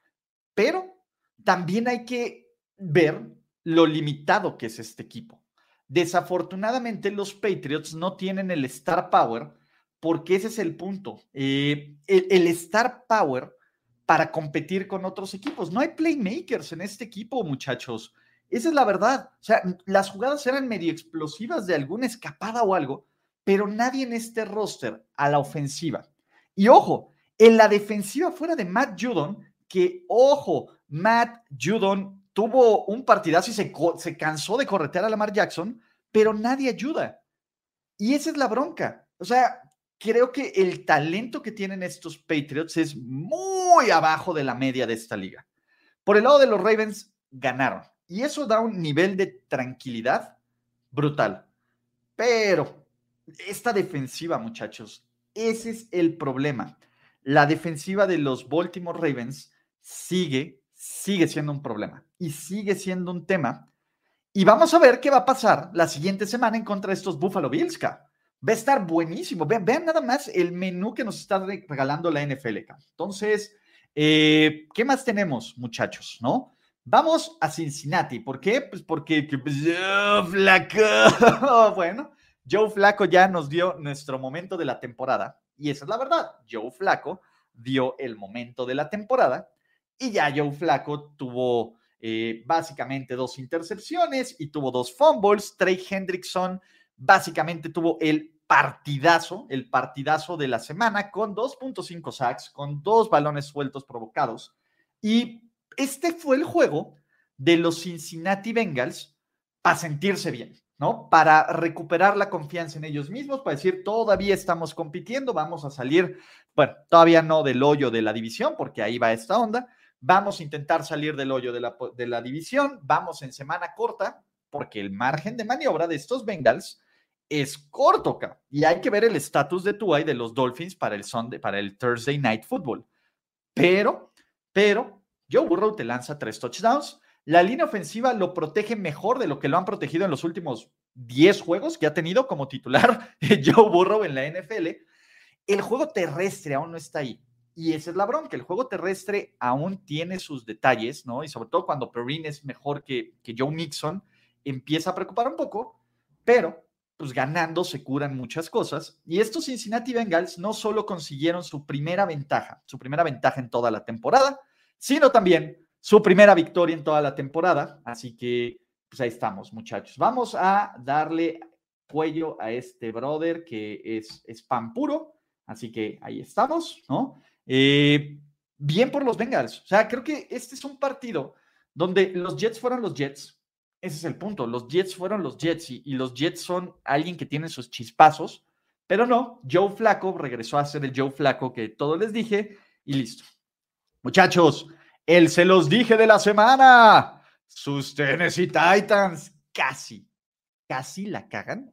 Pero 0.54 1.04
también 1.44 1.88
hay 1.88 2.04
que 2.04 2.54
ver 2.76 3.20
lo 3.64 3.86
limitado 3.86 4.58
que 4.58 4.66
es 4.66 4.78
este 4.78 5.02
equipo. 5.02 5.42
Desafortunadamente, 5.88 7.10
los 7.10 7.34
Patriots 7.34 7.94
no 7.94 8.16
tienen 8.16 8.50
el 8.50 8.64
star 8.64 9.10
power 9.10 9.52
porque 9.98 10.36
ese 10.36 10.48
es 10.48 10.58
el 10.58 10.76
punto. 10.76 11.20
Eh, 11.32 11.96
el, 12.06 12.46
star 12.48 13.04
power 13.06 13.54
para 14.10 14.32
competir 14.32 14.88
con 14.88 15.04
otros 15.04 15.34
equipos. 15.34 15.70
No 15.70 15.78
hay 15.78 15.90
playmakers 15.90 16.72
en 16.72 16.80
este 16.80 17.04
equipo, 17.04 17.44
muchachos. 17.44 18.12
Esa 18.48 18.66
es 18.66 18.74
la 18.74 18.84
verdad. 18.84 19.30
O 19.34 19.38
sea, 19.44 19.62
las 19.86 20.10
jugadas 20.10 20.44
eran 20.48 20.66
medio 20.66 20.90
explosivas 20.90 21.64
de 21.64 21.76
alguna 21.76 22.06
escapada 22.06 22.64
o 22.64 22.74
algo, 22.74 23.06
pero 23.44 23.68
nadie 23.68 24.02
en 24.02 24.12
este 24.12 24.44
roster 24.44 25.06
a 25.14 25.30
la 25.30 25.38
ofensiva. 25.38 26.08
Y 26.56 26.66
ojo, 26.66 27.12
en 27.38 27.56
la 27.56 27.68
defensiva 27.68 28.32
fuera 28.32 28.56
de 28.56 28.64
Matt 28.64 29.00
Judon, 29.00 29.44
que, 29.68 30.04
ojo, 30.08 30.72
Matt 30.88 31.44
Judon 31.56 32.24
tuvo 32.32 32.86
un 32.86 33.04
partidazo 33.04 33.52
y 33.52 33.54
se, 33.54 34.16
cansó 34.16 34.56
de 34.56 34.66
corretear 34.66 35.04
a 35.04 35.08
Lamar 35.08 35.32
Jackson, 35.32 35.80
pero 36.10 36.34
nadie 36.34 36.68
ayuda. 36.68 37.22
Y 37.96 38.14
esa 38.14 38.30
es 38.30 38.36
la 38.36 38.48
bronca. 38.48 39.06
O 39.18 39.24
sea, 39.24 39.62
creo 40.00 40.32
que 40.32 40.48
el 40.56 40.86
talento 40.86 41.42
que 41.42 41.52
tienen 41.52 41.82
estos 41.82 42.16
Patriots 42.16 42.78
es 42.78 42.96
muy 42.96 43.90
abajo 43.90 44.32
de 44.32 44.42
la 44.42 44.54
media 44.54 44.86
de 44.86 44.94
esta 44.94 45.16
liga. 45.16 45.46
Por 46.02 46.16
el 46.16 46.24
lado 46.24 46.38
de 46.38 46.46
los 46.46 46.60
Ravens, 46.60 47.12
ganaron. 47.30 47.82
Y 48.08 48.22
eso 48.22 48.46
da 48.46 48.60
un 48.60 48.80
nivel 48.80 49.16
de 49.16 49.26
tranquilidad 49.46 50.38
brutal. 50.90 51.46
Pero 52.16 52.86
esta 53.46 53.72
defensiva, 53.74 54.38
muchachos, 54.38 55.04
ese 55.34 55.70
es 55.70 55.86
el 55.92 56.16
problema. 56.16 56.78
La 57.22 57.44
defensiva 57.44 58.06
de 58.06 58.18
los 58.18 58.48
Baltimore 58.48 58.98
Ravens 58.98 59.52
sigue, 59.80 60.62
sigue 60.72 61.28
siendo 61.28 61.52
un 61.52 61.62
problema 61.62 62.02
y 62.18 62.30
sigue 62.30 62.74
siendo 62.74 63.10
un 63.10 63.26
tema. 63.26 63.70
Y 64.32 64.44
vamos 64.44 64.72
a 64.72 64.78
ver 64.78 64.98
qué 64.98 65.10
va 65.10 65.18
a 65.18 65.24
pasar 65.26 65.70
la 65.74 65.86
siguiente 65.86 66.26
semana 66.26 66.56
en 66.56 66.64
contra 66.64 66.88
de 66.88 66.94
estos 66.94 67.18
Buffalo 67.18 67.50
Bills. 67.50 67.78
Va 68.46 68.52
a 68.52 68.56
estar 68.56 68.86
buenísimo. 68.86 69.44
Vean, 69.44 69.64
vean, 69.64 69.84
nada 69.84 70.00
más 70.00 70.28
el 70.28 70.52
menú 70.52 70.94
que 70.94 71.04
nos 71.04 71.20
está 71.20 71.38
regalando 71.38 72.10
la 72.10 72.24
NFL. 72.24 72.58
Entonces, 72.90 73.54
eh, 73.94 74.66
¿qué 74.74 74.84
más 74.84 75.04
tenemos, 75.04 75.58
muchachos? 75.58 76.18
¿No? 76.22 76.56
Vamos 76.84 77.36
a 77.40 77.50
Cincinnati. 77.50 78.20
¿Por 78.20 78.40
qué? 78.40 78.62
Pues 78.62 78.82
porque 78.82 79.28
pues, 79.42 79.56
Flaco. 80.30 81.74
bueno, 81.76 82.12
Joe 82.50 82.70
Flaco 82.70 83.04
ya 83.04 83.28
nos 83.28 83.48
dio 83.48 83.76
nuestro 83.78 84.18
momento 84.18 84.56
de 84.56 84.64
la 84.64 84.80
temporada. 84.80 85.40
Y 85.56 85.70
esa 85.70 85.84
es 85.84 85.88
la 85.90 85.98
verdad. 85.98 86.30
Joe 86.50 86.70
Flaco 86.70 87.20
dio 87.52 87.94
el 87.98 88.16
momento 88.16 88.64
de 88.64 88.74
la 88.74 88.88
temporada. 88.88 89.50
Y 89.98 90.12
ya 90.12 90.32
Joe 90.34 90.50
Flaco 90.50 91.12
tuvo 91.16 91.78
eh, 92.00 92.42
básicamente 92.46 93.14
dos 93.14 93.38
intercepciones 93.38 94.34
y 94.38 94.46
tuvo 94.46 94.70
dos 94.70 94.96
fumbles. 94.96 95.56
Trey 95.58 95.84
Hendrickson 95.88 96.60
básicamente 97.00 97.70
tuvo 97.70 97.96
el 98.00 98.38
partidazo, 98.46 99.46
el 99.48 99.68
partidazo 99.70 100.36
de 100.36 100.48
la 100.48 100.58
semana 100.58 101.10
con 101.10 101.34
2.5 101.34 102.12
sacks, 102.12 102.50
con 102.50 102.82
dos 102.82 103.08
balones 103.08 103.46
sueltos 103.46 103.84
provocados. 103.84 104.54
Y 105.00 105.50
este 105.76 106.12
fue 106.12 106.36
el 106.36 106.44
juego 106.44 106.94
de 107.36 107.56
los 107.56 107.82
Cincinnati 107.82 108.52
Bengals 108.52 109.16
para 109.62 109.76
sentirse 109.76 110.30
bien, 110.30 110.60
¿no? 110.78 111.08
Para 111.08 111.44
recuperar 111.44 112.16
la 112.16 112.28
confianza 112.28 112.78
en 112.78 112.84
ellos 112.84 113.08
mismos, 113.08 113.40
para 113.40 113.56
decir, 113.56 113.82
todavía 113.82 114.34
estamos 114.34 114.74
compitiendo, 114.74 115.32
vamos 115.32 115.64
a 115.64 115.70
salir, 115.70 116.18
bueno, 116.54 116.74
todavía 116.88 117.22
no 117.22 117.42
del 117.42 117.62
hoyo 117.62 117.90
de 117.90 118.02
la 118.02 118.12
división, 118.12 118.54
porque 118.58 118.82
ahí 118.82 118.98
va 118.98 119.12
esta 119.12 119.38
onda, 119.38 119.68
vamos 120.00 120.40
a 120.40 120.42
intentar 120.42 120.84
salir 120.84 121.16
del 121.16 121.32
hoyo 121.32 121.52
de 121.52 121.60
la, 121.60 121.76
de 121.96 122.06
la 122.06 122.20
división, 122.20 122.78
vamos 122.82 123.22
en 123.22 123.32
semana 123.32 123.74
corta, 123.74 124.22
porque 124.50 124.80
el 124.80 124.90
margen 124.90 125.36
de 125.36 125.44
maniobra 125.44 125.86
de 125.86 125.94
estos 125.94 126.24
Bengals 126.24 126.80
es 127.30 127.56
corto, 127.56 128.18
y 128.50 128.64
hay 128.64 128.80
que 128.80 128.90
ver 128.90 129.04
el 129.04 129.14
estatus 129.14 129.62
de 129.62 129.72
Tua 129.72 130.00
y 130.00 130.04
de 130.04 130.14
los 130.14 130.34
Dolphins 130.34 130.74
para 130.74 130.96
el, 130.96 131.04
Sunday, 131.04 131.38
para 131.38 131.60
el 131.60 131.78
Thursday 131.78 132.18
Night 132.18 132.44
Football. 132.44 132.84
Pero, 133.54 134.12
pero, 134.52 135.04
Joe 135.30 135.46
Burrow 135.46 135.76
te 135.76 135.84
lanza 135.84 136.18
tres 136.18 136.40
touchdowns. 136.40 137.00
La 137.24 137.44
línea 137.44 137.66
ofensiva 137.66 138.12
lo 138.14 138.34
protege 138.34 138.74
mejor 138.74 139.20
de 139.20 139.28
lo 139.28 139.38
que 139.38 139.48
lo 139.48 139.56
han 139.58 139.64
protegido 139.64 140.04
en 140.04 140.10
los 140.10 140.24
últimos 140.24 140.72
10 140.94 141.40
juegos 141.40 141.78
que 141.78 141.86
ha 141.86 141.94
tenido 141.94 142.26
como 142.26 142.48
titular 142.48 143.14
Joe 143.44 143.70
Burrow 143.70 144.02
en 144.02 144.16
la 144.16 144.28
NFL. 144.28 144.68
El 145.46 145.60
juego 145.60 145.88
terrestre 145.88 146.54
aún 146.54 146.72
no 146.72 146.76
está 146.76 146.98
ahí. 146.98 147.22
Y 147.54 147.74
esa 147.74 147.90
es 147.90 147.96
la 147.96 148.06
bronca. 148.06 148.36
El 148.36 148.42
juego 148.42 148.66
terrestre 148.66 149.36
aún 149.38 149.84
tiene 149.84 150.18
sus 150.18 150.44
detalles, 150.44 151.06
¿no? 151.06 151.22
Y 151.22 151.28
sobre 151.28 151.48
todo 151.48 151.64
cuando 151.64 151.92
Perrine 151.92 152.28
es 152.28 152.44
mejor 152.44 152.82
que, 152.82 153.14
que 153.22 153.34
Joe 153.38 153.50
Mixon, 153.50 154.02
empieza 154.44 154.90
a 154.90 154.94
preocupar 154.94 155.28
un 155.28 155.36
poco, 155.36 155.78
pero 156.24 156.64
pues 157.00 157.14
ganando 157.14 157.64
se 157.64 157.82
curan 157.82 158.14
muchas 158.14 158.50
cosas. 158.50 159.00
Y 159.06 159.20
estos 159.20 159.46
Cincinnati 159.46 159.94
Bengals 159.94 160.38
no 160.38 160.52
solo 160.52 160.84
consiguieron 160.84 161.42
su 161.42 161.64
primera 161.64 162.04
ventaja, 162.04 162.62
su 162.66 162.78
primera 162.78 163.02
ventaja 163.02 163.40
en 163.40 163.48
toda 163.48 163.70
la 163.70 163.86
temporada, 163.86 164.38
sino 164.76 165.10
también 165.10 165.66
su 165.80 166.02
primera 166.02 166.34
victoria 166.34 166.76
en 166.76 166.84
toda 166.84 167.00
la 167.00 167.14
temporada. 167.14 167.80
Así 167.86 168.14
que, 168.14 168.60
pues 168.86 169.00
ahí 169.00 169.08
estamos, 169.08 169.50
muchachos. 169.54 169.96
Vamos 169.96 170.34
a 170.34 170.74
darle 170.78 171.40
cuello 171.90 172.36
a 172.38 172.52
este 172.52 172.92
brother 172.92 173.44
que 173.44 173.80
es, 173.82 174.22
es 174.26 174.42
pan 174.42 174.74
puro. 174.74 175.14
Así 175.46 175.72
que 175.72 175.98
ahí 176.02 176.20
estamos, 176.20 176.82
¿no? 176.86 177.22
Eh, 177.46 178.20
bien 178.58 178.90
por 178.90 179.02
los 179.02 179.16
Bengals. 179.16 179.62
O 179.62 179.66
sea, 179.66 179.88
creo 179.88 180.04
que 180.04 180.28
este 180.30 180.54
es 180.54 180.62
un 180.66 180.78
partido 180.78 181.32
donde 181.72 182.10
los 182.10 182.36
Jets 182.36 182.60
fueron 182.60 182.82
los 182.82 182.92
Jets. 182.92 183.39
Ese 183.80 183.96
es 183.96 184.04
el 184.04 184.16
punto. 184.16 184.46
Los 184.46 184.68
Jets 184.68 184.94
fueron 184.94 185.22
los 185.22 185.38
Jets 185.38 185.70
y, 185.70 185.82
los 185.94 186.14
Jets 186.14 186.42
son 186.42 186.76
alguien 186.84 187.16
que 187.16 187.26
tiene 187.26 187.48
sus 187.48 187.70
chispazos. 187.70 188.44
Pero 188.86 189.06
no, 189.06 189.40
Joe 189.50 189.70
Flaco 189.70 190.16
regresó 190.18 190.58
a 190.58 190.66
ser 190.66 190.84
el 190.84 190.92
Joe 190.94 191.10
Flaco 191.10 191.52
que 191.52 191.68
todos 191.68 191.98
les 191.98 192.12
dije 192.12 192.58
y 192.84 192.94
listo. 192.94 193.24
Muchachos, 194.02 194.66
el 195.06 195.28
se 195.30 195.44
los 195.44 195.68
dije 195.68 195.96
de 195.96 196.06
la 196.06 196.18
semana. 196.18 197.22
Sus 197.46 197.94
Tennessee 197.94 198.48
Titans 198.48 199.32
casi, 199.52 200.08
casi 200.68 201.06
la 201.06 201.28
cagan, 201.28 201.72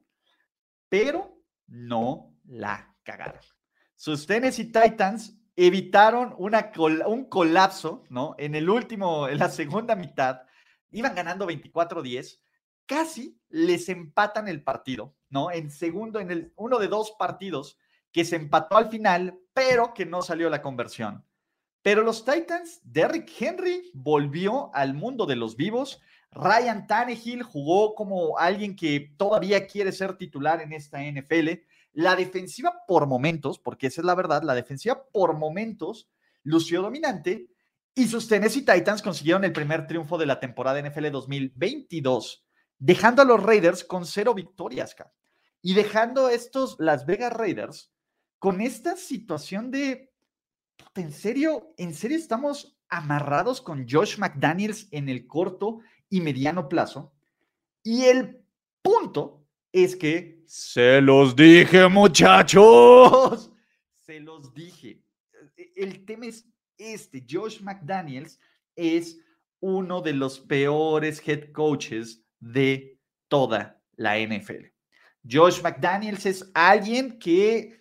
pero 0.89 1.43
no 1.67 2.35
la 2.45 2.95
cagaron. 3.03 3.41
Sus 3.95 4.25
Tennessee 4.25 4.71
Titans 4.71 5.35
evitaron 5.55 6.35
una 6.37 6.71
un 7.07 7.25
colapso, 7.25 8.03
¿no? 8.09 8.35
En 8.37 8.55
el 8.55 8.69
último, 8.69 9.27
en 9.27 9.39
la 9.39 9.49
segunda 9.49 9.95
mitad, 9.95 10.46
iban 10.97 11.15
ganando 11.15 11.47
24-10, 11.47 12.39
casi 12.85 13.39
les 13.49 13.89
empatan 13.89 14.47
el 14.47 14.63
partido, 14.63 15.15
¿no? 15.29 15.51
En 15.51 15.69
segundo, 15.69 16.19
en 16.19 16.31
el 16.31 16.53
uno 16.55 16.79
de 16.79 16.87
dos 16.87 17.13
partidos 17.17 17.77
que 18.11 18.25
se 18.25 18.35
empató 18.35 18.77
al 18.77 18.89
final, 18.89 19.39
pero 19.53 19.93
que 19.93 20.05
no 20.05 20.21
salió 20.21 20.49
la 20.49 20.61
conversión. 20.61 21.23
Pero 21.83 22.01
los 22.01 22.25
Titans, 22.25 22.81
Derrick 22.83 23.31
Henry 23.39 23.91
volvió 23.93 24.73
al 24.73 24.93
mundo 24.93 25.25
de 25.25 25.35
los 25.35 25.55
vivos. 25.55 26.01
Ryan 26.31 26.87
Tannehill 26.87 27.43
jugó 27.43 27.95
como 27.95 28.37
alguien 28.37 28.75
que 28.75 29.13
todavía 29.17 29.67
quiere 29.67 29.91
ser 29.91 30.17
titular 30.17 30.61
en 30.61 30.73
esta 30.73 31.01
NFL. 31.01 31.49
La 31.93 32.15
defensiva 32.15 32.83
por 32.87 33.07
momentos, 33.07 33.59
porque 33.59 33.87
esa 33.87 34.01
es 34.01 34.05
la 34.05 34.15
verdad, 34.15 34.43
la 34.43 34.55
defensiva 34.55 35.05
por 35.11 35.37
momentos 35.37 36.09
lució 36.43 36.81
dominante 36.81 37.49
y 37.97 38.07
sus 38.07 38.27
Tennessee 38.27 38.61
Titans 38.61 39.01
consiguieron 39.01 39.43
el 39.43 39.51
primer 39.51 39.87
triunfo 39.87 40.19
de 40.19 40.27
la 40.27 40.39
temporada 40.39 40.79
NFL 40.79 41.09
2022, 41.09 42.45
dejando 42.77 43.23
a 43.23 43.25
los 43.25 43.41
Raiders 43.41 43.83
con 43.83 44.05
cero 44.05 44.35
victorias 44.35 44.95
y 45.63 45.73
dejando 45.73 46.27
a 46.27 46.33
estos 46.33 46.75
Las 46.77 47.07
Vegas 47.07 47.33
Raiders 47.33 47.91
con 48.37 48.61
esta 48.61 48.95
situación 48.95 49.71
de 49.71 50.13
¿en 50.93 51.11
serio? 51.11 51.73
¿En 51.77 51.95
serio 51.95 52.17
estamos 52.17 52.77
amarrados 52.87 53.61
con 53.61 53.89
Josh 53.89 54.19
McDaniels 54.19 54.87
en 54.91 55.09
el 55.09 55.25
corto 55.25 55.79
y 56.07 56.21
mediano 56.21 56.69
plazo? 56.69 57.15
Y 57.81 58.03
el 58.03 58.45
punto 58.83 59.47
es 59.71 59.95
que 59.95 60.43
se 60.45 61.01
los 61.01 61.35
dije, 61.35 61.87
muchachos. 61.87 63.51
Se 64.05 64.21
los 64.21 64.53
dije. 64.53 65.03
El 65.75 66.05
tema 66.05 66.27
es 66.27 66.45
este. 66.77 67.25
Josh 67.29 67.61
McDaniels 67.61 68.39
es 68.75 69.19
uno 69.59 70.01
de 70.01 70.13
los 70.13 70.39
peores 70.39 71.21
head 71.27 71.51
coaches 71.51 72.23
de 72.39 72.99
toda 73.27 73.81
la 73.95 74.17
NFL. 74.19 74.67
Josh 75.29 75.61
McDaniels 75.61 76.25
es 76.25 76.49
alguien 76.53 77.19
que 77.19 77.77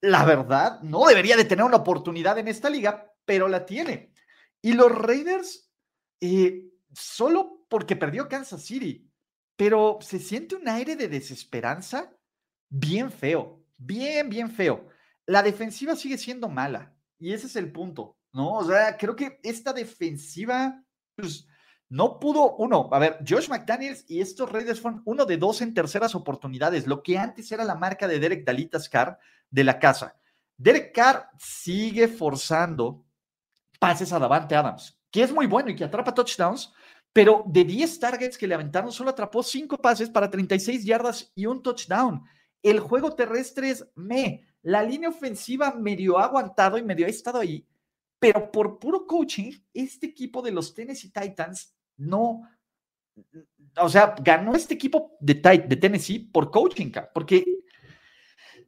la 0.00 0.24
verdad, 0.24 0.80
no 0.82 1.06
debería 1.06 1.36
de 1.36 1.44
tener 1.44 1.64
una 1.64 1.78
oportunidad 1.78 2.38
en 2.38 2.48
esta 2.48 2.70
liga, 2.70 3.12
pero 3.24 3.48
la 3.48 3.66
tiene. 3.66 4.12
Y 4.62 4.72
los 4.72 4.92
Raiders, 4.92 5.70
eh, 6.20 6.64
solo 6.92 7.64
porque 7.68 7.96
perdió 7.96 8.28
Kansas 8.28 8.64
City, 8.64 9.10
pero 9.56 9.98
se 10.00 10.18
siente 10.18 10.54
un 10.54 10.68
aire 10.68 10.96
de 10.96 11.08
desesperanza 11.08 12.12
bien 12.68 13.10
feo, 13.10 13.64
bien, 13.76 14.28
bien 14.28 14.50
feo. 14.50 14.88
La 15.26 15.42
defensiva 15.42 15.96
sigue 15.96 16.16
siendo 16.16 16.48
mala 16.48 16.94
y 17.18 17.32
ese 17.32 17.46
es 17.46 17.56
el 17.56 17.72
punto, 17.72 18.17
¿no? 18.32 18.54
O 18.54 18.64
sea, 18.64 18.96
creo 18.96 19.16
que 19.16 19.40
esta 19.42 19.72
defensiva, 19.72 20.82
pues, 21.14 21.46
no 21.88 22.18
pudo, 22.18 22.56
uno, 22.56 22.88
a 22.92 22.98
ver, 22.98 23.18
Josh 23.26 23.48
McDaniels 23.48 24.04
y 24.08 24.20
estos 24.20 24.50
Raiders 24.52 24.80
fueron 24.80 25.02
uno 25.06 25.24
de 25.24 25.38
dos 25.38 25.62
en 25.62 25.72
terceras 25.72 26.14
oportunidades, 26.14 26.86
lo 26.86 27.02
que 27.02 27.16
antes 27.16 27.50
era 27.50 27.64
la 27.64 27.74
marca 27.74 28.06
de 28.06 28.18
Derek 28.18 28.44
Dalitas 28.44 28.88
Carr 28.88 29.18
de 29.50 29.64
la 29.64 29.78
casa. 29.78 30.16
Derek 30.56 30.94
Carr 30.94 31.30
sigue 31.38 32.08
forzando 32.08 33.04
pases 33.78 34.12
a 34.12 34.18
Davante 34.18 34.54
Adams, 34.54 34.98
que 35.10 35.22
es 35.22 35.32
muy 35.32 35.46
bueno 35.46 35.70
y 35.70 35.76
que 35.76 35.84
atrapa 35.84 36.12
touchdowns, 36.12 36.72
pero 37.12 37.44
de 37.46 37.64
10 37.64 38.00
targets 38.00 38.36
que 38.36 38.46
le 38.46 38.54
aventaron, 38.54 38.92
solo 38.92 39.10
atrapó 39.10 39.42
5 39.42 39.78
pases 39.78 40.10
para 40.10 40.30
36 40.30 40.84
yardas 40.84 41.32
y 41.34 41.46
un 41.46 41.62
touchdown. 41.62 42.22
El 42.62 42.80
juego 42.80 43.14
terrestre 43.14 43.70
es 43.70 43.86
me. 43.94 44.44
La 44.62 44.82
línea 44.82 45.08
ofensiva 45.08 45.72
medio 45.72 46.18
ha 46.18 46.24
aguantado 46.24 46.76
y 46.76 46.82
medio 46.82 47.06
ha 47.06 47.08
estado 47.08 47.38
ahí, 47.38 47.66
pero 48.18 48.50
por 48.50 48.78
puro 48.78 49.06
coaching, 49.06 49.52
este 49.72 50.06
equipo 50.06 50.42
de 50.42 50.52
los 50.52 50.74
Tennessee 50.74 51.12
Titans 51.12 51.74
no, 51.96 52.42
o 53.76 53.88
sea, 53.88 54.14
ganó 54.20 54.54
este 54.54 54.74
equipo 54.74 55.16
de, 55.20 55.34
de 55.34 55.76
Tennessee 55.76 56.18
por 56.18 56.50
coaching, 56.50 56.92
porque 57.12 57.44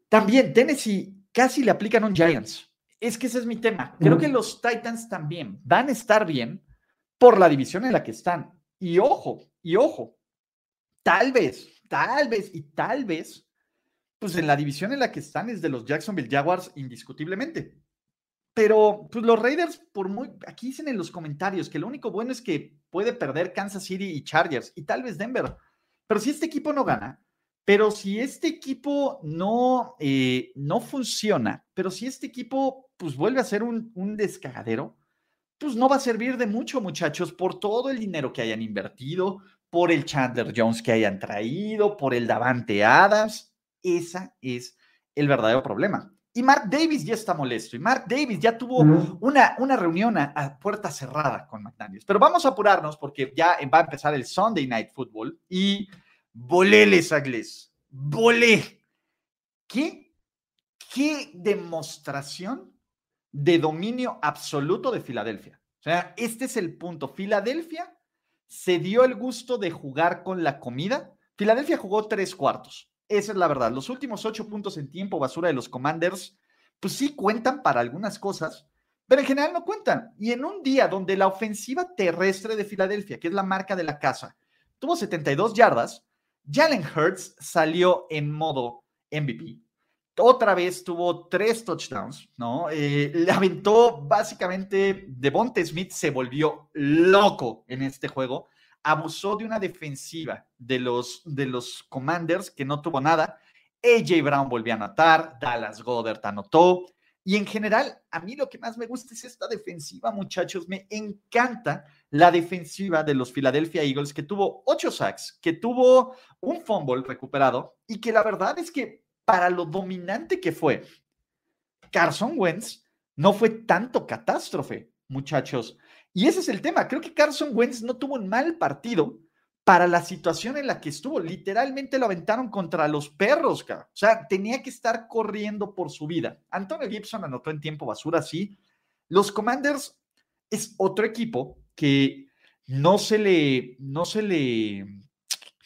también 0.08 0.52
Tennessee 0.52 1.14
casi 1.32 1.62
le 1.62 1.70
aplican 1.70 2.04
un 2.04 2.14
Giants. 2.14 2.68
Es 2.98 3.16
que 3.16 3.28
ese 3.28 3.38
es 3.38 3.46
mi 3.46 3.56
tema. 3.56 3.96
Creo 3.98 4.18
que 4.18 4.28
los 4.28 4.60
Titans 4.60 5.08
también 5.08 5.60
van 5.64 5.88
a 5.88 5.92
estar 5.92 6.26
bien 6.26 6.62
por 7.16 7.38
la 7.38 7.48
división 7.48 7.84
en 7.84 7.92
la 7.92 8.02
que 8.02 8.10
están. 8.10 8.52
Y 8.78 8.98
ojo, 8.98 9.50
y 9.62 9.76
ojo, 9.76 10.18
tal 11.02 11.32
vez, 11.32 11.68
tal 11.88 12.28
vez 12.28 12.50
y 12.54 12.62
tal 12.62 13.04
vez, 13.06 13.48
pues 14.18 14.36
en 14.36 14.46
la 14.46 14.56
división 14.56 14.92
en 14.92 14.98
la 14.98 15.10
que 15.10 15.20
están 15.20 15.48
es 15.48 15.62
de 15.62 15.70
los 15.70 15.86
Jacksonville 15.86 16.28
Jaguars 16.30 16.72
indiscutiblemente. 16.74 17.78
Pero 18.60 19.08
pues 19.10 19.24
los 19.24 19.38
Raiders, 19.38 19.80
por 19.90 20.10
muy, 20.10 20.32
aquí 20.46 20.66
dicen 20.66 20.86
en 20.86 20.98
los 20.98 21.10
comentarios 21.10 21.70
que 21.70 21.78
lo 21.78 21.86
único 21.86 22.10
bueno 22.10 22.30
es 22.30 22.42
que 22.42 22.76
puede 22.90 23.14
perder 23.14 23.54
Kansas 23.54 23.84
City 23.84 24.04
y 24.10 24.22
Chargers 24.22 24.74
y 24.76 24.82
tal 24.82 25.02
vez 25.02 25.16
Denver. 25.16 25.56
Pero 26.06 26.20
si 26.20 26.28
este 26.28 26.44
equipo 26.44 26.70
no 26.74 26.84
gana, 26.84 27.24
pero 27.64 27.90
si 27.90 28.20
este 28.20 28.48
equipo 28.48 29.18
no, 29.22 29.96
eh, 29.98 30.52
no 30.56 30.82
funciona, 30.82 31.64
pero 31.72 31.90
si 31.90 32.06
este 32.06 32.26
equipo 32.26 32.90
pues 32.98 33.16
vuelve 33.16 33.40
a 33.40 33.44
ser 33.44 33.62
un, 33.62 33.92
un 33.94 34.14
descagadero, 34.14 34.98
pues 35.56 35.74
no 35.74 35.88
va 35.88 35.96
a 35.96 36.00
servir 36.00 36.36
de 36.36 36.46
mucho, 36.46 36.82
muchachos, 36.82 37.32
por 37.32 37.58
todo 37.58 37.88
el 37.88 37.98
dinero 37.98 38.30
que 38.30 38.42
hayan 38.42 38.60
invertido, 38.60 39.38
por 39.70 39.90
el 39.90 40.04
Chandler 40.04 40.52
Jones 40.54 40.82
que 40.82 40.92
hayan 40.92 41.18
traído, 41.18 41.96
por 41.96 42.12
el 42.12 42.26
Davante 42.26 42.84
Adams. 42.84 43.54
Ese 43.82 44.34
es 44.42 44.76
el 45.14 45.28
verdadero 45.28 45.62
problema. 45.62 46.14
Y 46.32 46.42
Mark 46.42 46.64
Davis 46.70 47.04
ya 47.04 47.14
está 47.14 47.34
molesto. 47.34 47.76
Y 47.76 47.80
Mark 47.80 48.04
Davis 48.08 48.38
ya 48.38 48.56
tuvo 48.56 48.78
una, 49.20 49.56
una 49.58 49.76
reunión 49.76 50.16
a, 50.16 50.58
puerta 50.60 50.90
cerrada 50.90 51.46
con 51.46 51.62
McDaniels. 51.62 52.04
Pero 52.04 52.18
vamos 52.18 52.44
a 52.44 52.50
apurarnos 52.50 52.96
porque 52.96 53.32
ya 53.36 53.56
va 53.72 53.78
a 53.78 53.82
empezar 53.82 54.14
el 54.14 54.24
Sunday 54.24 54.66
Night 54.66 54.90
Football. 54.92 55.38
Y 55.48 55.88
volé 56.32 56.86
les 56.86 57.10
agles. 57.10 57.72
Volé. 57.88 58.84
¿Qué? 59.66 60.14
¿Qué 60.92 61.30
demostración 61.34 62.72
de 63.32 63.58
dominio 63.58 64.18
absoluto 64.22 64.90
de 64.90 65.00
Filadelfia? 65.00 65.60
O 65.80 65.82
sea, 65.82 66.14
este 66.16 66.44
es 66.44 66.56
el 66.56 66.76
punto. 66.76 67.08
Filadelfia 67.08 67.96
se 68.46 68.78
dio 68.78 69.04
el 69.04 69.14
gusto 69.14 69.58
de 69.58 69.70
jugar 69.70 70.22
con 70.22 70.44
la 70.44 70.60
comida. 70.60 71.12
Filadelfia 71.36 71.76
jugó 71.76 72.06
tres 72.06 72.36
cuartos. 72.36 72.89
Esa 73.10 73.32
es 73.32 73.38
la 73.38 73.48
verdad. 73.48 73.72
Los 73.72 73.90
últimos 73.90 74.24
ocho 74.24 74.46
puntos 74.46 74.76
en 74.78 74.88
tiempo 74.88 75.18
basura 75.18 75.48
de 75.48 75.54
los 75.54 75.68
Commanders, 75.68 76.38
pues 76.78 76.92
sí 76.92 77.16
cuentan 77.16 77.60
para 77.60 77.80
algunas 77.80 78.20
cosas, 78.20 78.68
pero 79.08 79.20
en 79.20 79.26
general 79.26 79.52
no 79.52 79.64
cuentan. 79.64 80.14
Y 80.16 80.30
en 80.30 80.44
un 80.44 80.62
día 80.62 80.86
donde 80.86 81.16
la 81.16 81.26
ofensiva 81.26 81.92
terrestre 81.96 82.54
de 82.54 82.64
Filadelfia, 82.64 83.18
que 83.18 83.26
es 83.26 83.34
la 83.34 83.42
marca 83.42 83.74
de 83.74 83.82
la 83.82 83.98
casa, 83.98 84.36
tuvo 84.78 84.94
72 84.94 85.54
yardas, 85.54 86.06
Jalen 86.48 86.84
Hurts 86.84 87.34
salió 87.40 88.06
en 88.10 88.30
modo 88.30 88.84
MVP. 89.10 89.58
Otra 90.16 90.54
vez 90.54 90.84
tuvo 90.84 91.26
tres 91.26 91.64
touchdowns, 91.64 92.28
¿no? 92.36 92.70
Eh, 92.70 93.10
le 93.12 93.32
aventó 93.32 94.02
básicamente, 94.02 95.06
Devonte 95.08 95.66
Smith 95.66 95.90
se 95.90 96.10
volvió 96.10 96.70
loco 96.74 97.64
en 97.66 97.82
este 97.82 98.06
juego 98.06 98.46
abusó 98.82 99.36
de 99.36 99.44
una 99.44 99.58
defensiva 99.58 100.46
de 100.58 100.78
los, 100.78 101.22
de 101.24 101.46
los 101.46 101.82
Commanders 101.84 102.50
que 102.50 102.64
no 102.64 102.80
tuvo 102.80 103.00
nada. 103.00 103.38
AJ 103.82 104.22
Brown 104.22 104.48
volvió 104.48 104.74
a 104.74 104.76
anotar, 104.76 105.38
Dallas 105.40 105.82
Goddard 105.82 106.20
anotó. 106.24 106.86
Y 107.22 107.36
en 107.36 107.46
general, 107.46 108.00
a 108.10 108.20
mí 108.20 108.34
lo 108.34 108.48
que 108.48 108.58
más 108.58 108.78
me 108.78 108.86
gusta 108.86 109.12
es 109.14 109.24
esta 109.24 109.46
defensiva, 109.46 110.10
muchachos. 110.10 110.66
Me 110.68 110.86
encanta 110.90 111.84
la 112.10 112.30
defensiva 112.30 113.02
de 113.02 113.14
los 113.14 113.30
Philadelphia 113.30 113.82
Eagles, 113.82 114.14
que 114.14 114.22
tuvo 114.22 114.62
ocho 114.66 114.90
sacks, 114.90 115.38
que 115.40 115.52
tuvo 115.52 116.16
un 116.40 116.62
fumble 116.62 117.02
recuperado 117.06 117.76
y 117.86 118.00
que 118.00 118.12
la 118.12 118.22
verdad 118.22 118.58
es 118.58 118.70
que 118.70 119.04
para 119.24 119.50
lo 119.50 119.66
dominante 119.66 120.40
que 120.40 120.50
fue, 120.50 120.84
Carson 121.92 122.34
Wentz 122.36 122.84
no 123.16 123.32
fue 123.32 123.50
tanto 123.50 124.06
catástrofe, 124.06 124.92
muchachos. 125.08 125.76
Y 126.12 126.26
ese 126.26 126.40
es 126.40 126.48
el 126.48 126.60
tema. 126.60 126.88
Creo 126.88 127.00
que 127.00 127.14
Carson 127.14 127.50
Wentz 127.52 127.82
no 127.82 127.96
tuvo 127.96 128.14
un 128.14 128.28
mal 128.28 128.56
partido 128.56 129.18
para 129.64 129.86
la 129.86 130.02
situación 130.02 130.56
en 130.56 130.66
la 130.66 130.80
que 130.80 130.88
estuvo. 130.88 131.20
Literalmente 131.20 131.98
lo 131.98 132.06
aventaron 132.06 132.50
contra 132.50 132.88
los 132.88 133.08
perros, 133.08 133.64
O 133.68 133.86
sea, 133.92 134.26
tenía 134.26 134.62
que 134.62 134.70
estar 134.70 135.06
corriendo 135.06 135.74
por 135.74 135.90
su 135.90 136.06
vida. 136.06 136.40
Antonio 136.50 136.88
Gibson 136.88 137.24
anotó 137.24 137.50
en 137.50 137.60
tiempo 137.60 137.86
basura, 137.86 138.22
sí. 138.22 138.58
Los 139.08 139.30
Commanders 139.30 139.96
es 140.50 140.74
otro 140.78 141.04
equipo 141.04 141.58
que 141.74 142.28
no 142.66 142.98
se 142.98 143.18
le, 143.18 143.76
no 143.78 144.04
se 144.04 144.22
le, 144.22 145.02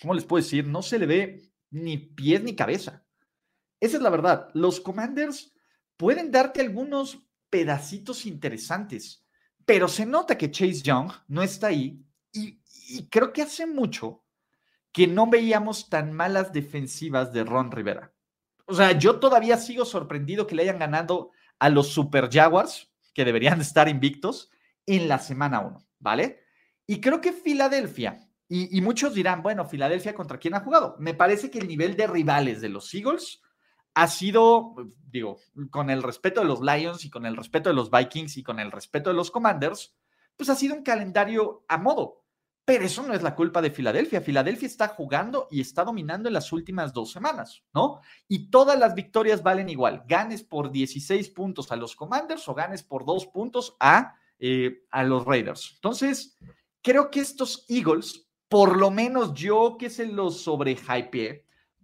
¿cómo 0.00 0.14
les 0.14 0.24
puedo 0.24 0.42
decir? 0.42 0.66
No 0.66 0.82
se 0.82 0.98
le 0.98 1.06
ve 1.06 1.52
ni 1.70 1.96
pies 1.98 2.42
ni 2.42 2.54
cabeza. 2.54 3.04
Esa 3.80 3.96
es 3.96 4.02
la 4.02 4.10
verdad. 4.10 4.48
Los 4.54 4.80
Commanders 4.80 5.54
pueden 5.96 6.30
darte 6.30 6.60
algunos 6.60 7.26
pedacitos 7.50 8.26
interesantes 8.26 9.23
pero 9.64 9.88
se 9.88 10.06
nota 10.06 10.36
que 10.36 10.50
Chase 10.50 10.82
Young 10.82 11.10
no 11.28 11.42
está 11.42 11.68
ahí 11.68 12.00
y, 12.32 12.58
creo 13.10 13.32
que 13.32 13.42
hace 13.42 13.66
mucho 13.66 14.22
que 14.92 15.06
no 15.06 15.26
veíamos 15.28 15.88
tan 15.88 16.12
malas 16.12 16.52
defensivas 16.52 17.32
de 17.32 17.42
Ron 17.42 17.72
Rivera. 17.72 18.12
O 18.66 18.74
sea, 18.74 18.92
yo 18.92 19.18
todavía 19.18 19.56
sigo 19.56 19.84
sorprendido 19.84 20.46
que 20.46 20.54
le 20.54 20.62
hayan 20.62 20.78
ganado 20.78 21.30
a 21.58 21.70
los 21.70 21.88
Super 21.88 22.30
Jaguars, 22.30 22.92
que 23.14 23.24
deberían 23.24 23.60
estar 23.60 23.88
invictos, 23.88 24.50
en 24.86 25.08
la 25.08 25.18
semana 25.18 25.60
1, 25.60 25.86
¿vale? 25.98 26.40
Y 26.86 27.00
creo 27.00 27.20
que 27.20 27.32
Filadelfia, 27.32 28.28
y, 28.48 28.76
y, 28.76 28.80
muchos 28.82 29.14
dirán, 29.14 29.42
bueno, 29.42 29.64
Filadelfia 29.64 30.14
contra 30.14 30.38
quién 30.38 30.54
ha 30.54 30.60
jugado. 30.60 30.96
Me 30.98 31.14
parece 31.14 31.50
que 31.50 31.58
el 31.58 31.66
nivel 31.66 31.96
de 31.96 32.06
rivales 32.06 32.60
de 32.60 32.68
los 32.68 32.92
Eagles 32.92 33.40
ha 33.94 34.08
sido, 34.08 34.74
digo, 35.10 35.38
con 35.70 35.88
el 35.88 36.02
respeto 36.02 36.40
de 36.40 36.46
los 36.46 36.60
Lions 36.60 37.04
y 37.04 37.10
con 37.10 37.26
el 37.26 37.36
respeto 37.36 37.68
de 37.68 37.74
los 37.74 37.90
Vikings 37.90 38.36
y 38.36 38.42
con 38.42 38.58
el 38.58 38.72
respeto 38.72 39.10
de 39.10 39.16
los 39.16 39.30
Commanders, 39.30 39.96
pues 40.36 40.48
ha 40.50 40.56
sido 40.56 40.74
un 40.74 40.82
calendario 40.82 41.64
a 41.68 41.78
modo. 41.78 42.24
Pero 42.64 42.86
eso 42.86 43.02
no 43.02 43.12
es 43.12 43.22
la 43.22 43.34
culpa 43.34 43.60
de 43.60 43.70
Filadelfia. 43.70 44.22
Filadelfia 44.22 44.66
está 44.66 44.88
jugando 44.88 45.48
y 45.50 45.60
está 45.60 45.84
dominando 45.84 46.28
en 46.28 46.32
las 46.32 46.50
últimas 46.50 46.94
dos 46.94 47.12
semanas, 47.12 47.62
¿no? 47.74 48.00
Y 48.26 48.50
todas 48.50 48.78
las 48.78 48.94
victorias 48.94 49.42
valen 49.42 49.68
igual. 49.68 50.02
Ganes 50.08 50.42
por 50.42 50.72
16 50.72 51.28
puntos 51.30 51.70
a 51.70 51.76
los 51.76 51.94
Commanders 51.94 52.48
o 52.48 52.54
ganes 52.54 52.82
por 52.82 53.04
dos 53.04 53.26
puntos 53.26 53.76
a, 53.80 54.16
eh, 54.38 54.82
a 54.90 55.04
los 55.04 55.26
Raiders. 55.26 55.72
Entonces, 55.74 56.38
creo 56.82 57.10
que 57.10 57.20
estos 57.20 57.66
Eagles, 57.68 58.30
por 58.48 58.78
lo 58.78 58.90
menos 58.90 59.34
yo 59.34 59.76
que 59.78 59.90
se 59.90 60.06
los 60.06 60.40
sobre 60.40 60.78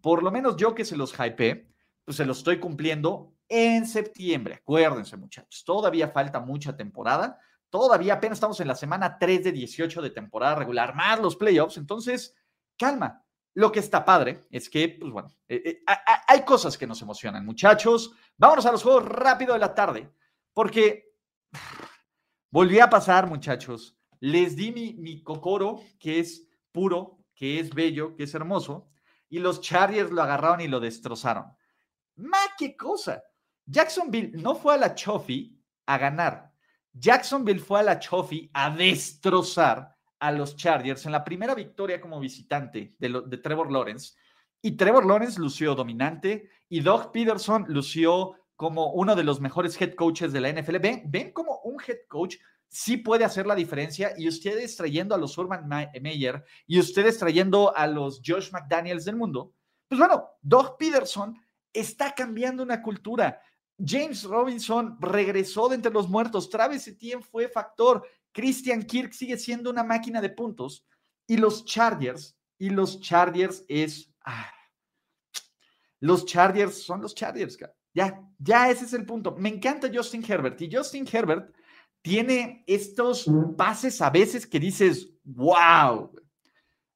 por 0.00 0.22
lo 0.22 0.30
menos 0.30 0.56
yo 0.56 0.74
que 0.74 0.86
se 0.86 0.96
los 0.96 1.14
hype, 1.14 1.69
pues 2.10 2.16
se 2.16 2.26
lo 2.26 2.32
estoy 2.32 2.58
cumpliendo 2.58 3.36
en 3.48 3.86
septiembre. 3.86 4.54
Acuérdense, 4.54 5.16
muchachos, 5.16 5.62
todavía 5.64 6.08
falta 6.08 6.40
mucha 6.40 6.76
temporada. 6.76 7.38
Todavía 7.68 8.14
apenas 8.14 8.38
estamos 8.38 8.58
en 8.58 8.66
la 8.66 8.74
semana 8.74 9.16
3 9.16 9.44
de 9.44 9.52
18 9.52 10.02
de 10.02 10.10
temporada 10.10 10.56
regular, 10.56 10.92
más 10.96 11.20
los 11.20 11.36
playoffs. 11.36 11.76
Entonces, 11.76 12.34
calma. 12.76 13.24
Lo 13.54 13.70
que 13.70 13.78
está 13.78 14.04
padre 14.04 14.40
es 14.50 14.68
que, 14.68 14.88
pues 14.88 15.12
bueno, 15.12 15.28
eh, 15.46 15.62
eh, 15.64 15.84
hay 16.26 16.44
cosas 16.44 16.76
que 16.76 16.84
nos 16.84 17.00
emocionan, 17.00 17.46
muchachos. 17.46 18.12
Vámonos 18.36 18.66
a 18.66 18.72
los 18.72 18.82
juegos 18.82 19.04
rápido 19.04 19.52
de 19.52 19.60
la 19.60 19.72
tarde, 19.72 20.12
porque 20.52 21.14
volví 22.50 22.80
a 22.80 22.90
pasar, 22.90 23.28
muchachos. 23.28 23.96
Les 24.18 24.56
di 24.56 24.72
mi, 24.72 24.94
mi 24.94 25.22
cocoro, 25.22 25.80
que 26.00 26.18
es 26.18 26.44
puro, 26.72 27.20
que 27.36 27.60
es 27.60 27.72
bello, 27.72 28.16
que 28.16 28.24
es 28.24 28.34
hermoso, 28.34 28.88
y 29.28 29.38
los 29.38 29.60
Chargers 29.60 30.10
lo 30.10 30.24
agarraron 30.24 30.60
y 30.60 30.66
lo 30.66 30.80
destrozaron. 30.80 31.54
¡Ma 32.20 32.38
qué 32.58 32.76
cosa! 32.76 33.22
Jacksonville 33.66 34.32
no 34.34 34.54
fue 34.54 34.74
a 34.74 34.78
la 34.78 34.94
Chofi 34.94 35.56
a 35.86 35.98
ganar. 35.98 36.52
Jacksonville 36.92 37.60
fue 37.60 37.80
a 37.80 37.82
la 37.84 37.98
Chofi 37.98 38.50
a 38.52 38.70
destrozar 38.70 39.96
a 40.18 40.32
los 40.32 40.56
Chargers 40.56 41.06
en 41.06 41.12
la 41.12 41.24
primera 41.24 41.54
victoria 41.54 42.00
como 42.00 42.20
visitante 42.20 42.94
de, 42.98 43.38
Trevor 43.38 43.70
Lawrence. 43.70 44.14
Y 44.60 44.72
Trevor 44.72 45.06
Lawrence 45.06 45.40
lució 45.40 45.74
dominante 45.74 46.50
y 46.68 46.80
Doug 46.80 47.12
Peterson 47.12 47.64
lució 47.68 48.34
como 48.56 48.92
uno 48.92 49.16
de 49.16 49.24
los 49.24 49.40
mejores 49.40 49.80
head 49.80 49.94
coaches 49.94 50.32
de 50.32 50.40
la 50.40 50.52
NFL. 50.52 50.78
Ven, 50.78 51.02
ven 51.06 51.32
como 51.32 51.60
un 51.64 51.80
head 51.80 52.00
coach 52.08 52.36
sí 52.70 52.98
puede 52.98 53.24
hacer 53.24 53.46
la 53.46 53.54
diferencia 53.54 54.12
y 54.16 54.28
ustedes 54.28 54.76
trayendo 54.76 55.14
a 55.14 55.18
los 55.18 55.36
Urban 55.36 55.66
Meyer 55.68 56.44
y 56.66 56.78
ustedes 56.78 57.18
trayendo 57.18 57.76
a 57.76 57.86
los 57.86 58.22
Josh 58.24 58.50
McDaniels 58.52 59.04
del 59.04 59.16
mundo, 59.16 59.54
pues 59.88 59.98
bueno, 59.98 60.30
Doug 60.40 60.76
Peterson 60.78 61.36
está 61.72 62.12
cambiando 62.14 62.62
una 62.62 62.82
cultura. 62.82 63.40
James 63.78 64.24
Robinson 64.24 64.98
regresó 65.00 65.68
de 65.68 65.76
entre 65.76 65.92
los 65.92 66.08
muertos. 66.08 66.50
Travis 66.50 66.86
Etienne 66.86 67.22
fue 67.22 67.48
factor. 67.48 68.06
Christian 68.32 68.82
Kirk 68.82 69.12
sigue 69.12 69.36
siendo 69.36 69.70
una 69.70 69.82
máquina 69.82 70.20
de 70.20 70.30
puntos. 70.30 70.84
Y 71.26 71.36
los 71.36 71.64
Chargers, 71.64 72.36
y 72.58 72.70
los 72.70 73.00
Chargers 73.00 73.64
es. 73.68 74.10
Ah, 74.24 74.52
los 76.00 76.24
Chargers 76.26 76.82
son 76.82 77.02
los 77.02 77.14
Chargers. 77.14 77.58
Ya, 77.92 78.20
ya 78.38 78.70
ese 78.70 78.84
es 78.84 78.92
el 78.92 79.04
punto. 79.06 79.36
Me 79.36 79.48
encanta 79.48 79.90
Justin 79.92 80.24
Herbert. 80.26 80.60
Y 80.60 80.70
Justin 80.74 81.06
Herbert 81.10 81.54
tiene 82.02 82.64
estos 82.66 83.26
pases 83.56 84.00
a 84.00 84.10
veces 84.10 84.46
que 84.46 84.58
dices, 84.58 85.10
wow. 85.24 86.12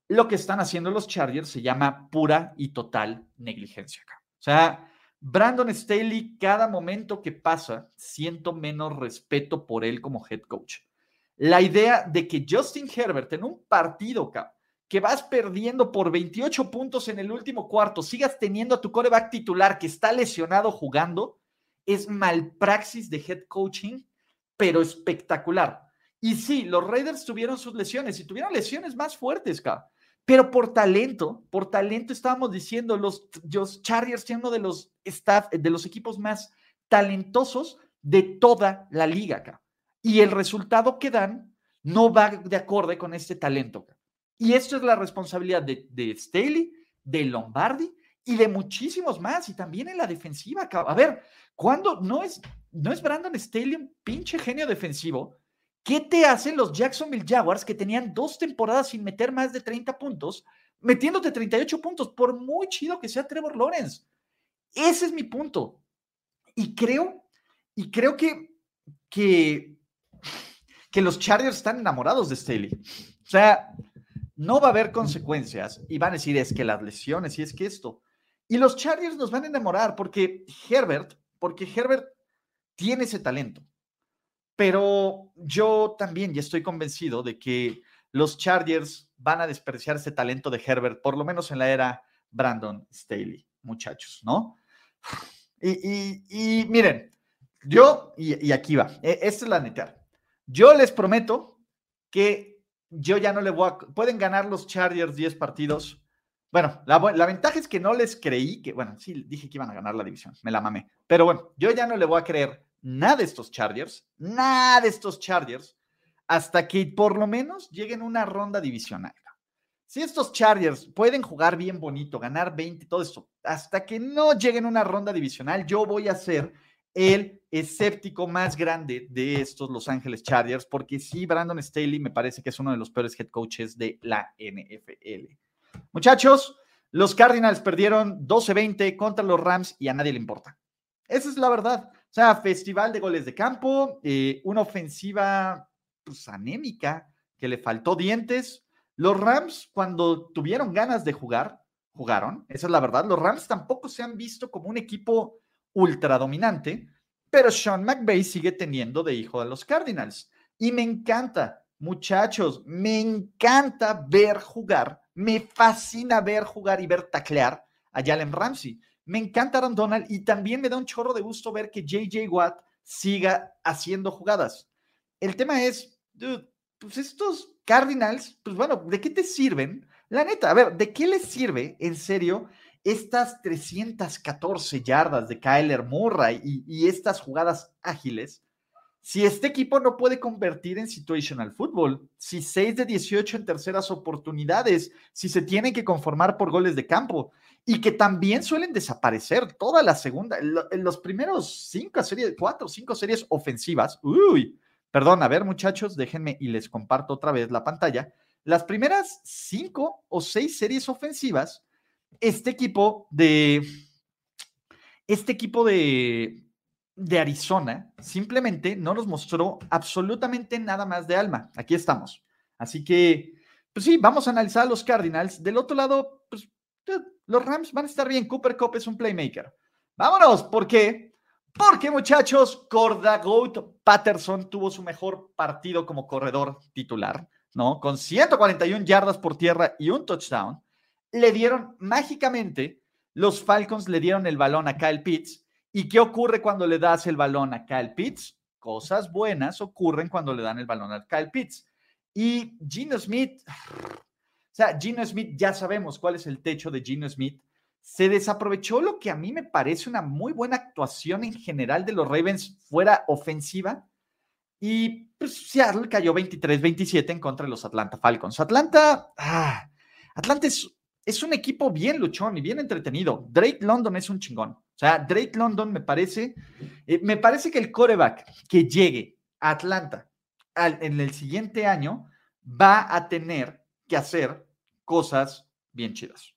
Lo 0.09 0.29
que 0.29 0.35
están 0.35 0.61
haciendo 0.61 0.91
los 0.91 1.07
Chargers 1.07 1.49
se 1.49 1.63
llama 1.63 2.09
pura 2.11 2.53
y 2.57 2.69
total 2.69 3.27
negligencia 3.37 4.03
acá. 4.03 4.24
Sea, 4.45 4.87
Brandon 5.21 5.75
Staley, 5.75 6.37
cada 6.37 6.69
momento 6.69 7.23
que 7.23 7.33
pasa, 7.33 7.91
siento 7.97 8.53
menos 8.53 8.95
respeto 8.95 9.67
por 9.67 9.87
él 9.87 10.03
como 10.03 10.23
head 10.29 10.43
coach. 10.43 10.81
La 11.37 11.63
idea 11.63 12.03
de 12.03 12.29
que 12.29 12.45
Justin 12.47 12.87
Herbert 12.95 13.33
en 13.33 13.45
un 13.45 13.65
partido 13.67 14.31
que 14.87 15.01
vas 15.01 15.23
perdiendo 15.23 15.91
por 15.91 16.11
28 16.11 16.71
puntos 16.71 17.09
en 17.09 17.21
el 17.21 17.33
último 17.33 17.71
cuarto, 17.71 18.03
sigas 18.03 18.39
teniendo 18.39 18.75
a 18.75 18.83
tu 18.83 18.93
coreback 18.93 19.31
titular 19.31 19.79
que 19.79 19.87
está 19.87 20.13
lesionado 20.13 20.71
jugando, 20.71 21.39
es 21.87 22.07
malpraxis 22.07 23.09
de 23.09 23.25
head 23.27 23.45
coaching, 23.49 24.03
pero 24.59 24.83
espectacular. 24.83 25.87
Y 26.21 26.35
sí, 26.35 26.65
los 26.65 26.87
Raiders 26.87 27.25
tuvieron 27.25 27.57
sus 27.57 27.75
lesiones 27.75 28.21
y 28.21 28.27
tuvieron 28.27 28.53
lesiones 28.53 28.95
más 28.95 29.17
fuertes, 29.17 29.61
acá. 29.61 29.89
Pero 30.25 30.51
por 30.51 30.73
talento, 30.73 31.45
por 31.51 31.71
talento 31.71 32.13
estábamos 32.13 32.51
diciendo, 32.51 32.97
los, 32.97 33.29
los 33.51 33.83
Chargers 33.83 34.25
tienen 34.25 34.45
uno 34.45 34.51
de 34.51 34.59
los 34.59 34.93
staff, 35.05 35.51
de 35.51 35.71
los 35.71 35.85
equipos 35.85 36.19
más 36.19 36.51
talentosos 36.89 37.79
de 38.01 38.23
toda 38.23 38.89
la 38.91 39.07
liga 39.07 39.39
acá. 39.39 39.63
Y 40.03 40.21
el 40.21 40.31
resultado 40.31 40.99
que 40.99 41.11
dan 41.11 41.55
no 41.83 42.13
va 42.13 42.31
de 42.31 42.57
acorde 42.57 42.97
con 42.97 43.13
este 43.13 43.37
talento. 43.37 43.87
Y 44.39 44.55
esto 44.55 44.77
es 44.77 44.83
la 44.83 44.97
responsabilidad 44.97 45.63
de, 45.63 45.87
de 45.91 46.17
Staley, 46.17 46.73
de 47.03 47.25
Lombardi 47.25 47.95
y 48.25 48.37
de 48.37 48.49
muchísimos 48.49 49.21
más, 49.21 49.49
y 49.51 49.55
también 49.55 49.89
en 49.89 49.99
la 49.99 50.07
defensiva. 50.07 50.63
A 50.63 50.95
ver, 50.95 51.23
¿cuándo 51.55 52.01
no 52.01 52.23
es, 52.23 52.41
no 52.73 52.91
es 52.91 53.03
Brandon 53.03 53.39
Staley 53.39 53.75
un 53.75 53.95
pinche 54.03 54.39
genio 54.39 54.67
defensivo? 54.67 55.37
¿Qué 55.85 56.01
te 56.01 56.25
hacen 56.25 56.57
los 56.57 56.73
Jacksonville 56.73 57.27
Jaguars 57.29 57.63
que 57.63 57.75
tenían 57.75 58.15
dos 58.15 58.39
temporadas 58.39 58.89
sin 58.89 59.05
meter 59.05 59.31
más 59.31 59.53
de 59.53 59.61
30 59.61 59.99
puntos, 59.99 60.43
metiéndote 60.81 61.31
38 61.31 61.79
puntos, 61.79 62.09
por 62.09 62.41
muy 62.41 62.69
chido 62.69 62.99
que 62.99 63.09
sea 63.09 63.29
Trevor 63.29 63.55
Lawrence? 63.55 64.03
Ese 64.75 65.05
es 65.05 65.13
mi 65.13 65.25
punto. 65.25 65.83
Y 66.55 66.75
creo, 66.75 67.23
y 67.75 67.91
creo 67.91 68.17
que, 68.17 68.57
que, 69.11 69.77
los 70.95 71.19
Chargers 71.19 71.57
están 71.57 71.81
enamorados 71.81 72.31
de 72.31 72.37
Staley. 72.37 72.71
O 72.73 73.27
sea, 73.27 73.69
no 74.37 74.61
va 74.61 74.69
a 74.69 74.71
haber 74.71 74.91
consecuencias 74.91 75.83
y 75.91 75.99
van 75.99 76.11
a 76.11 76.13
decir 76.15 76.39
es 76.39 76.55
que 76.55 76.65
las 76.65 76.83
lesiones 76.83 77.39
y 77.39 77.43
es 77.43 77.53
que 77.53 77.67
esto. 77.67 78.01
Y 78.49 78.57
los 78.57 78.77
Chargers 78.77 79.17
nos 79.17 79.31
van 79.31 79.45
a 79.45 79.49
enamorar 79.49 79.95
porque 79.97 80.47
Herbert, 80.71 81.15
porque 81.39 81.69
Herbert 81.71 82.07
tiene 82.75 83.05
ese 83.05 83.19
talento. 83.19 83.63
Pero 84.57 85.33
yo 85.37 85.97
también 85.99 86.33
ya 86.33 86.41
estoy 86.41 86.63
convencido 86.63 87.23
de 87.23 87.39
que 87.39 87.83
los 88.13 88.39
Chargers 88.39 89.11
van 89.17 89.41
a 89.41 89.47
despreciar 89.47 89.97
ese 89.97 90.13
talento 90.13 90.51
de 90.51 90.63
Herbert, 90.65 91.03
por 91.03 91.17
lo 91.17 91.25
menos 91.25 91.51
en 91.51 91.59
la 91.59 91.71
era 91.71 92.03
Brandon 92.31 92.87
Staley, 92.93 93.47
muchachos, 93.63 94.23
¿no? 94.25 94.57
Y, 95.67 96.67
miren, 96.69 97.17
yo, 97.63 98.13
y, 98.19 98.53
aquí 98.53 98.77
va, 98.77 98.91
e, 99.03 99.19
esta 99.23 99.47
es 99.47 99.49
la 99.49 99.61
neta. 99.61 99.97
Yo 100.45 100.75
les 100.75 100.93
prometo 100.93 101.59
que 102.11 102.63
yo 102.91 103.17
ya 103.17 103.33
no 103.33 103.41
le 103.41 103.49
voy 103.49 103.71
a. 103.71 103.79
Pueden 103.79 104.19
ganar 104.19 104.45
los 104.45 104.67
Chargers 104.67 105.17
10 105.17 105.37
partidos. 105.37 106.05
Bueno, 106.53 106.83
la, 106.85 106.99
la, 107.15 107.25
ventaja 107.25 107.59
es 107.59 107.67
que 107.67 107.81
no 107.81 107.95
les 107.95 108.15
creí 108.15 108.61
que, 108.61 108.75
bueno, 108.75 108.99
sí, 108.99 109.25
dije 109.27 109.49
que 109.49 109.57
iban 109.57 109.71
a 109.71 109.75
ganar 109.75 109.95
la 109.95 110.05
división, 110.05 110.35
me 110.43 110.51
la 110.51 110.61
mamé. 110.61 110.91
Pero 111.07 111.25
bueno, 111.25 111.55
yo 111.57 111.71
ya 111.71 111.87
no 111.87 111.97
le 111.97 112.05
voy 112.05 112.21
a 112.21 112.25
creer 112.25 112.63
nada 112.85 113.17
de 113.17 113.25
estos 113.25 113.51
Chargers, 113.51 114.07
nada 114.19 114.83
de 114.83 114.89
estos 114.89 115.19
Chargers, 115.19 115.77
hasta 116.29 116.69
que 116.69 116.87
por 116.87 117.19
lo 117.19 117.27
menos 117.27 117.69
lleguen 117.71 118.03
una 118.03 118.25
ronda 118.25 118.61
divisional. 118.61 119.15
Si 119.87 120.03
estos 120.03 120.33
Chargers 120.33 120.87
pueden 120.87 121.23
jugar 121.23 121.57
bien 121.57 121.81
bonito, 121.81 122.19
ganar 122.19 122.55
20, 122.55 122.87
todo 122.87 123.03
esto, 123.03 123.29
hasta 123.43 123.85
que 123.85 123.99
no 123.99 124.33
lleguen 124.37 124.67
una 124.67 124.85
ronda 124.85 125.13
divisional, 125.13 125.67
yo 125.67 125.87
voy 125.87 126.09
a 126.09 126.15
ser 126.15 126.53
el 126.93 127.41
escéptico 127.51 128.27
más 128.27 128.57
grande 128.57 129.07
de 129.11 129.41
estos 129.41 129.71
Los 129.71 129.89
Ángeles 129.89 130.23
Chargers, 130.23 130.67
porque 130.67 130.99
sí, 130.99 131.27
Brandon 131.27 131.63
Staley 131.63 132.01
me 132.01 132.11
parece 132.11 132.43
que 132.43 132.51
es 132.51 132.59
uno 132.59 132.71
de 132.71 132.77
los 132.77 132.91
peores 132.91 133.19
head 133.19 133.29
coaches 133.29 133.79
de 133.79 133.99
la 134.03 134.35
NFL. 134.39 135.33
Muchachos, 135.93 136.57
los 136.91 137.15
Cardinals 137.15 137.61
perdieron 137.61 138.27
12-20 138.27 138.97
contra 138.97 139.25
los 139.25 139.41
Rams 139.41 139.77
y 139.79 139.89
a 139.89 139.95
nadie 139.95 140.13
le 140.13 140.19
importa. 140.19 140.59
Esa 141.09 141.29
es 141.29 141.37
la 141.37 141.49
verdad. 141.49 141.91
O 142.15 142.21
sea, 142.23 142.37
festival 142.37 142.93
de 142.93 143.01
goles 143.01 143.25
de 143.25 143.35
campo, 143.35 143.99
eh, 144.05 144.41
una 144.45 144.61
ofensiva 144.61 145.69
pues, 146.05 146.29
anémica 146.29 147.13
que 147.37 147.49
le 147.49 147.59
faltó 147.59 147.97
dientes. 147.97 148.65
Los 148.95 149.19
Rams, 149.19 149.69
cuando 149.73 150.29
tuvieron 150.29 150.73
ganas 150.73 151.05
de 151.05 151.13
jugar, 151.13 151.61
jugaron. 151.91 152.47
Esa 152.49 152.69
es 152.69 152.71
la 152.71 152.79
verdad. 152.79 153.05
Los 153.05 153.19
Rams 153.19 153.49
tampoco 153.49 153.89
se 153.89 154.05
han 154.05 154.17
visto 154.17 154.49
como 154.49 154.69
un 154.69 154.77
equipo 154.77 155.41
ultra 155.73 156.17
dominante, 156.17 156.87
pero 157.29 157.51
Sean 157.51 157.83
McVay 157.83 158.23
sigue 158.23 158.53
teniendo 158.53 159.03
de 159.03 159.15
hijo 159.15 159.43
de 159.43 159.51
los 159.51 159.65
Cardinals. 159.65 160.31
Y 160.57 160.71
me 160.71 160.83
encanta, 160.83 161.65
muchachos, 161.81 162.63
me 162.65 163.01
encanta 163.01 164.07
ver 164.09 164.39
jugar, 164.39 165.01
me 165.15 165.41
fascina 165.41 166.21
ver 166.21 166.45
jugar 166.45 166.81
y 166.81 166.87
ver 166.87 167.11
taclear 167.11 167.67
a 167.91 168.05
Jalen 168.05 168.31
Ramsey. 168.31 168.81
Me 169.07 169.19
encanta 169.19 169.59
Aaron 169.59 169.75
Donald 169.75 170.07
y 170.09 170.21
también 170.21 170.61
me 170.61 170.69
da 170.69 170.77
un 170.77 170.87
chorro 170.87 171.13
de 171.13 171.21
gusto 171.21 171.53
ver 171.53 171.71
que 171.71 171.85
JJ 171.85 172.29
Watt 172.29 172.61
siga 172.83 173.55
haciendo 173.63 174.11
jugadas. 174.11 174.69
El 175.21 175.37
tema 175.37 175.63
es, 175.63 175.99
pues 176.79 176.99
estos 176.99 177.53
Cardinals, 177.65 178.39
pues 178.43 178.57
bueno, 178.57 178.77
¿de 178.87 179.01
qué 179.01 179.11
te 179.11 179.25
sirven? 179.25 179.89
La 180.09 180.25
neta, 180.25 180.51
a 180.51 180.55
ver, 180.55 180.77
¿de 180.77 180.93
qué 180.93 181.07
les 181.07 181.23
sirve 181.23 181.77
en 181.81 181.97
serio 181.97 182.49
estas 182.85 183.41
314 183.43 184.83
yardas 184.83 185.29
de 185.29 185.41
Kyler 185.41 185.83
Murray 185.85 186.41
y, 186.45 186.65
y 186.67 186.89
estas 186.89 187.21
jugadas 187.21 187.73
ágiles? 187.83 188.44
Si 189.07 189.23
este 189.23 189.49
equipo 189.49 189.81
no 189.81 189.99
puede 189.99 190.19
convertir 190.19 190.79
en 190.79 190.89
situational 190.89 191.53
football, 191.53 192.09
si 192.17 192.41
6 192.41 192.75
de 192.75 192.87
18 192.87 193.37
en 193.37 193.45
terceras 193.45 193.91
oportunidades, 193.91 194.93
si 195.13 195.29
se 195.29 195.43
tienen 195.43 195.75
que 195.75 195.85
conformar 195.85 196.39
por 196.39 196.51
goles 196.51 196.75
de 196.75 196.87
campo, 196.87 197.31
y 197.67 197.83
que 197.83 197.93
también 197.93 198.43
suelen 198.43 198.73
desaparecer 198.73 199.53
toda 199.53 199.83
la 199.83 199.95
segunda, 199.95 200.39
en 200.39 200.83
los 200.83 200.97
primeros 200.97 201.69
cinco 201.69 202.03
series, 202.03 202.35
cuatro 202.39 202.65
o 202.65 202.71
cinco 202.71 202.95
series 202.95 203.27
ofensivas. 203.29 204.01
Uy, 204.03 204.59
perdón, 204.91 205.23
a 205.23 205.29
ver 205.29 205.45
muchachos, 205.45 205.97
déjenme 205.97 206.39
y 206.41 206.49
les 206.49 206.71
comparto 206.71 207.13
otra 207.13 207.31
vez 207.31 207.51
la 207.51 207.63
pantalla. 207.63 208.11
Las 208.45 208.65
primeras 208.65 209.21
cinco 209.23 210.03
o 210.09 210.23
seis 210.23 210.57
series 210.57 210.89
ofensivas, 210.89 211.63
este 212.21 212.49
equipo 212.49 213.07
de, 213.11 213.67
este 215.07 215.33
equipo 215.33 215.63
de, 215.63 216.44
de 216.97 217.19
Arizona 217.19 217.93
simplemente 217.99 218.77
no 218.77 218.95
nos 218.95 219.07
mostró 219.07 219.59
absolutamente 219.71 220.59
nada 220.59 220.87
más 220.87 221.07
de 221.07 221.17
alma. 221.17 221.51
Aquí 221.57 221.75
estamos. 221.75 222.23
Así 222.59 222.85
que, 222.85 223.35
pues 223.73 223.85
sí, 223.85 223.97
vamos 223.97 224.27
a 224.27 224.31
analizar 224.31 224.63
a 224.63 224.69
los 224.69 224.85
Cardinals. 224.85 225.43
Del 225.43 225.57
otro 225.57 225.77
lado, 225.77 226.27
pues 226.31 226.49
los 227.27 227.45
Rams 227.45 227.73
van 227.73 227.87
a 227.87 227.89
estar 227.89 228.09
bien. 228.09 228.29
Cooper 228.29 228.57
Cup 228.57 228.77
es 228.77 228.87
un 228.87 228.97
playmaker. 228.97 229.53
Vámonos, 229.97 230.45
¿por 230.45 230.67
qué? 230.67 231.15
Porque, 231.53 231.91
muchachos, 231.91 232.67
Corda 232.69 233.19
Goat 233.19 233.59
Patterson 233.85 234.51
tuvo 234.51 234.71
su 234.71 234.83
mejor 234.83 235.33
partido 235.37 235.87
como 235.87 236.07
corredor 236.07 236.59
titular, 236.73 237.29
¿no? 237.55 237.79
Con 237.81 237.97
141 237.97 238.85
yardas 238.85 239.19
por 239.19 239.37
tierra 239.37 239.77
y 239.79 239.91
un 239.91 240.05
touchdown. 240.05 240.61
Le 241.13 241.31
dieron 241.31 241.77
mágicamente, 241.79 242.83
los 243.15 243.43
Falcons 243.45 243.89
le 243.89 244.01
dieron 244.01 244.27
el 244.27 244.37
balón 244.37 244.67
a 244.67 244.77
Kyle 244.77 245.03
Pitts. 245.03 245.44
¿Y 245.77 245.89
qué 245.89 245.99
ocurre 245.99 246.41
cuando 246.41 246.69
le 246.69 246.79
das 246.79 247.09
el 247.09 247.17
balón 247.17 247.53
a 247.53 247.67
Kyle 247.67 247.95
Pitts? 247.95 248.39
Cosas 248.61 249.11
buenas 249.11 249.61
ocurren 249.61 250.09
cuando 250.09 250.33
le 250.33 250.41
dan 250.41 250.61
el 250.61 250.67
balón 250.67 250.93
a 250.93 251.05
Kyle 251.05 251.33
Pitts. 251.33 251.67
Y 252.15 252.57
Gino 252.69 252.97
Smith, 252.97 253.43
o 253.49 254.53
sea, 254.53 254.79
Gino 254.81 255.05
Smith, 255.05 255.33
ya 255.37 255.53
sabemos 255.53 255.99
cuál 255.99 256.15
es 256.15 256.29
el 256.29 256.41
techo 256.41 256.71
de 256.71 256.81
Gino 256.81 257.09
Smith. 257.09 257.43
Se 257.81 258.09
desaprovechó 258.09 258.81
lo 258.81 259.01
que 259.01 259.11
a 259.11 259.17
mí 259.17 259.33
me 259.33 259.43
parece 259.43 259.91
una 259.91 260.01
muy 260.01 260.33
buena 260.33 260.55
actuación 260.55 261.25
en 261.25 261.33
general 261.33 261.85
de 261.85 261.93
los 261.93 262.07
Ravens 262.07 262.57
fuera 262.69 263.05
ofensiva. 263.09 263.85
Y 264.61 265.07
pues, 265.19 265.51
Seattle 265.51 265.89
cayó 265.89 266.15
23-27 266.15 267.11
en 267.11 267.19
contra 267.19 267.47
de 267.47 267.51
los 267.51 267.65
Atlanta 267.65 267.99
Falcons. 267.99 268.39
Atlanta, 268.39 269.13
ah, 269.19 269.69
Atlanta 270.15 270.47
es, 270.47 270.73
es, 271.05 271.23
un 271.23 271.33
equipo 271.33 271.71
bien 271.71 271.99
luchón 271.99 272.37
y 272.37 272.41
bien 272.41 272.59
entretenido. 272.59 273.27
Drake 273.31 273.59
London 273.61 273.97
es 273.97 274.11
un 274.11 274.19
chingón. 274.19 274.51
O 274.51 274.79
sea, 274.79 274.99
Drake 274.99 275.33
London 275.35 275.73
me 275.73 275.81
parece, 275.81 276.35
eh, 276.87 277.01
me 277.03 277.17
parece 277.17 277.51
que 277.51 277.59
el 277.59 277.71
coreback 277.71 278.25
que 278.49 278.65
llegue 278.65 279.19
a 279.41 279.51
Atlanta 279.51 280.09
en 280.57 281.01
el 281.01 281.13
siguiente 281.13 281.67
año 281.67 282.07
va 282.45 282.95
a 282.95 283.09
tener 283.09 283.63
que 283.87 283.97
hacer 283.97 284.47
cosas 284.85 285.47
bien 285.73 285.93
chidas, 285.95 286.35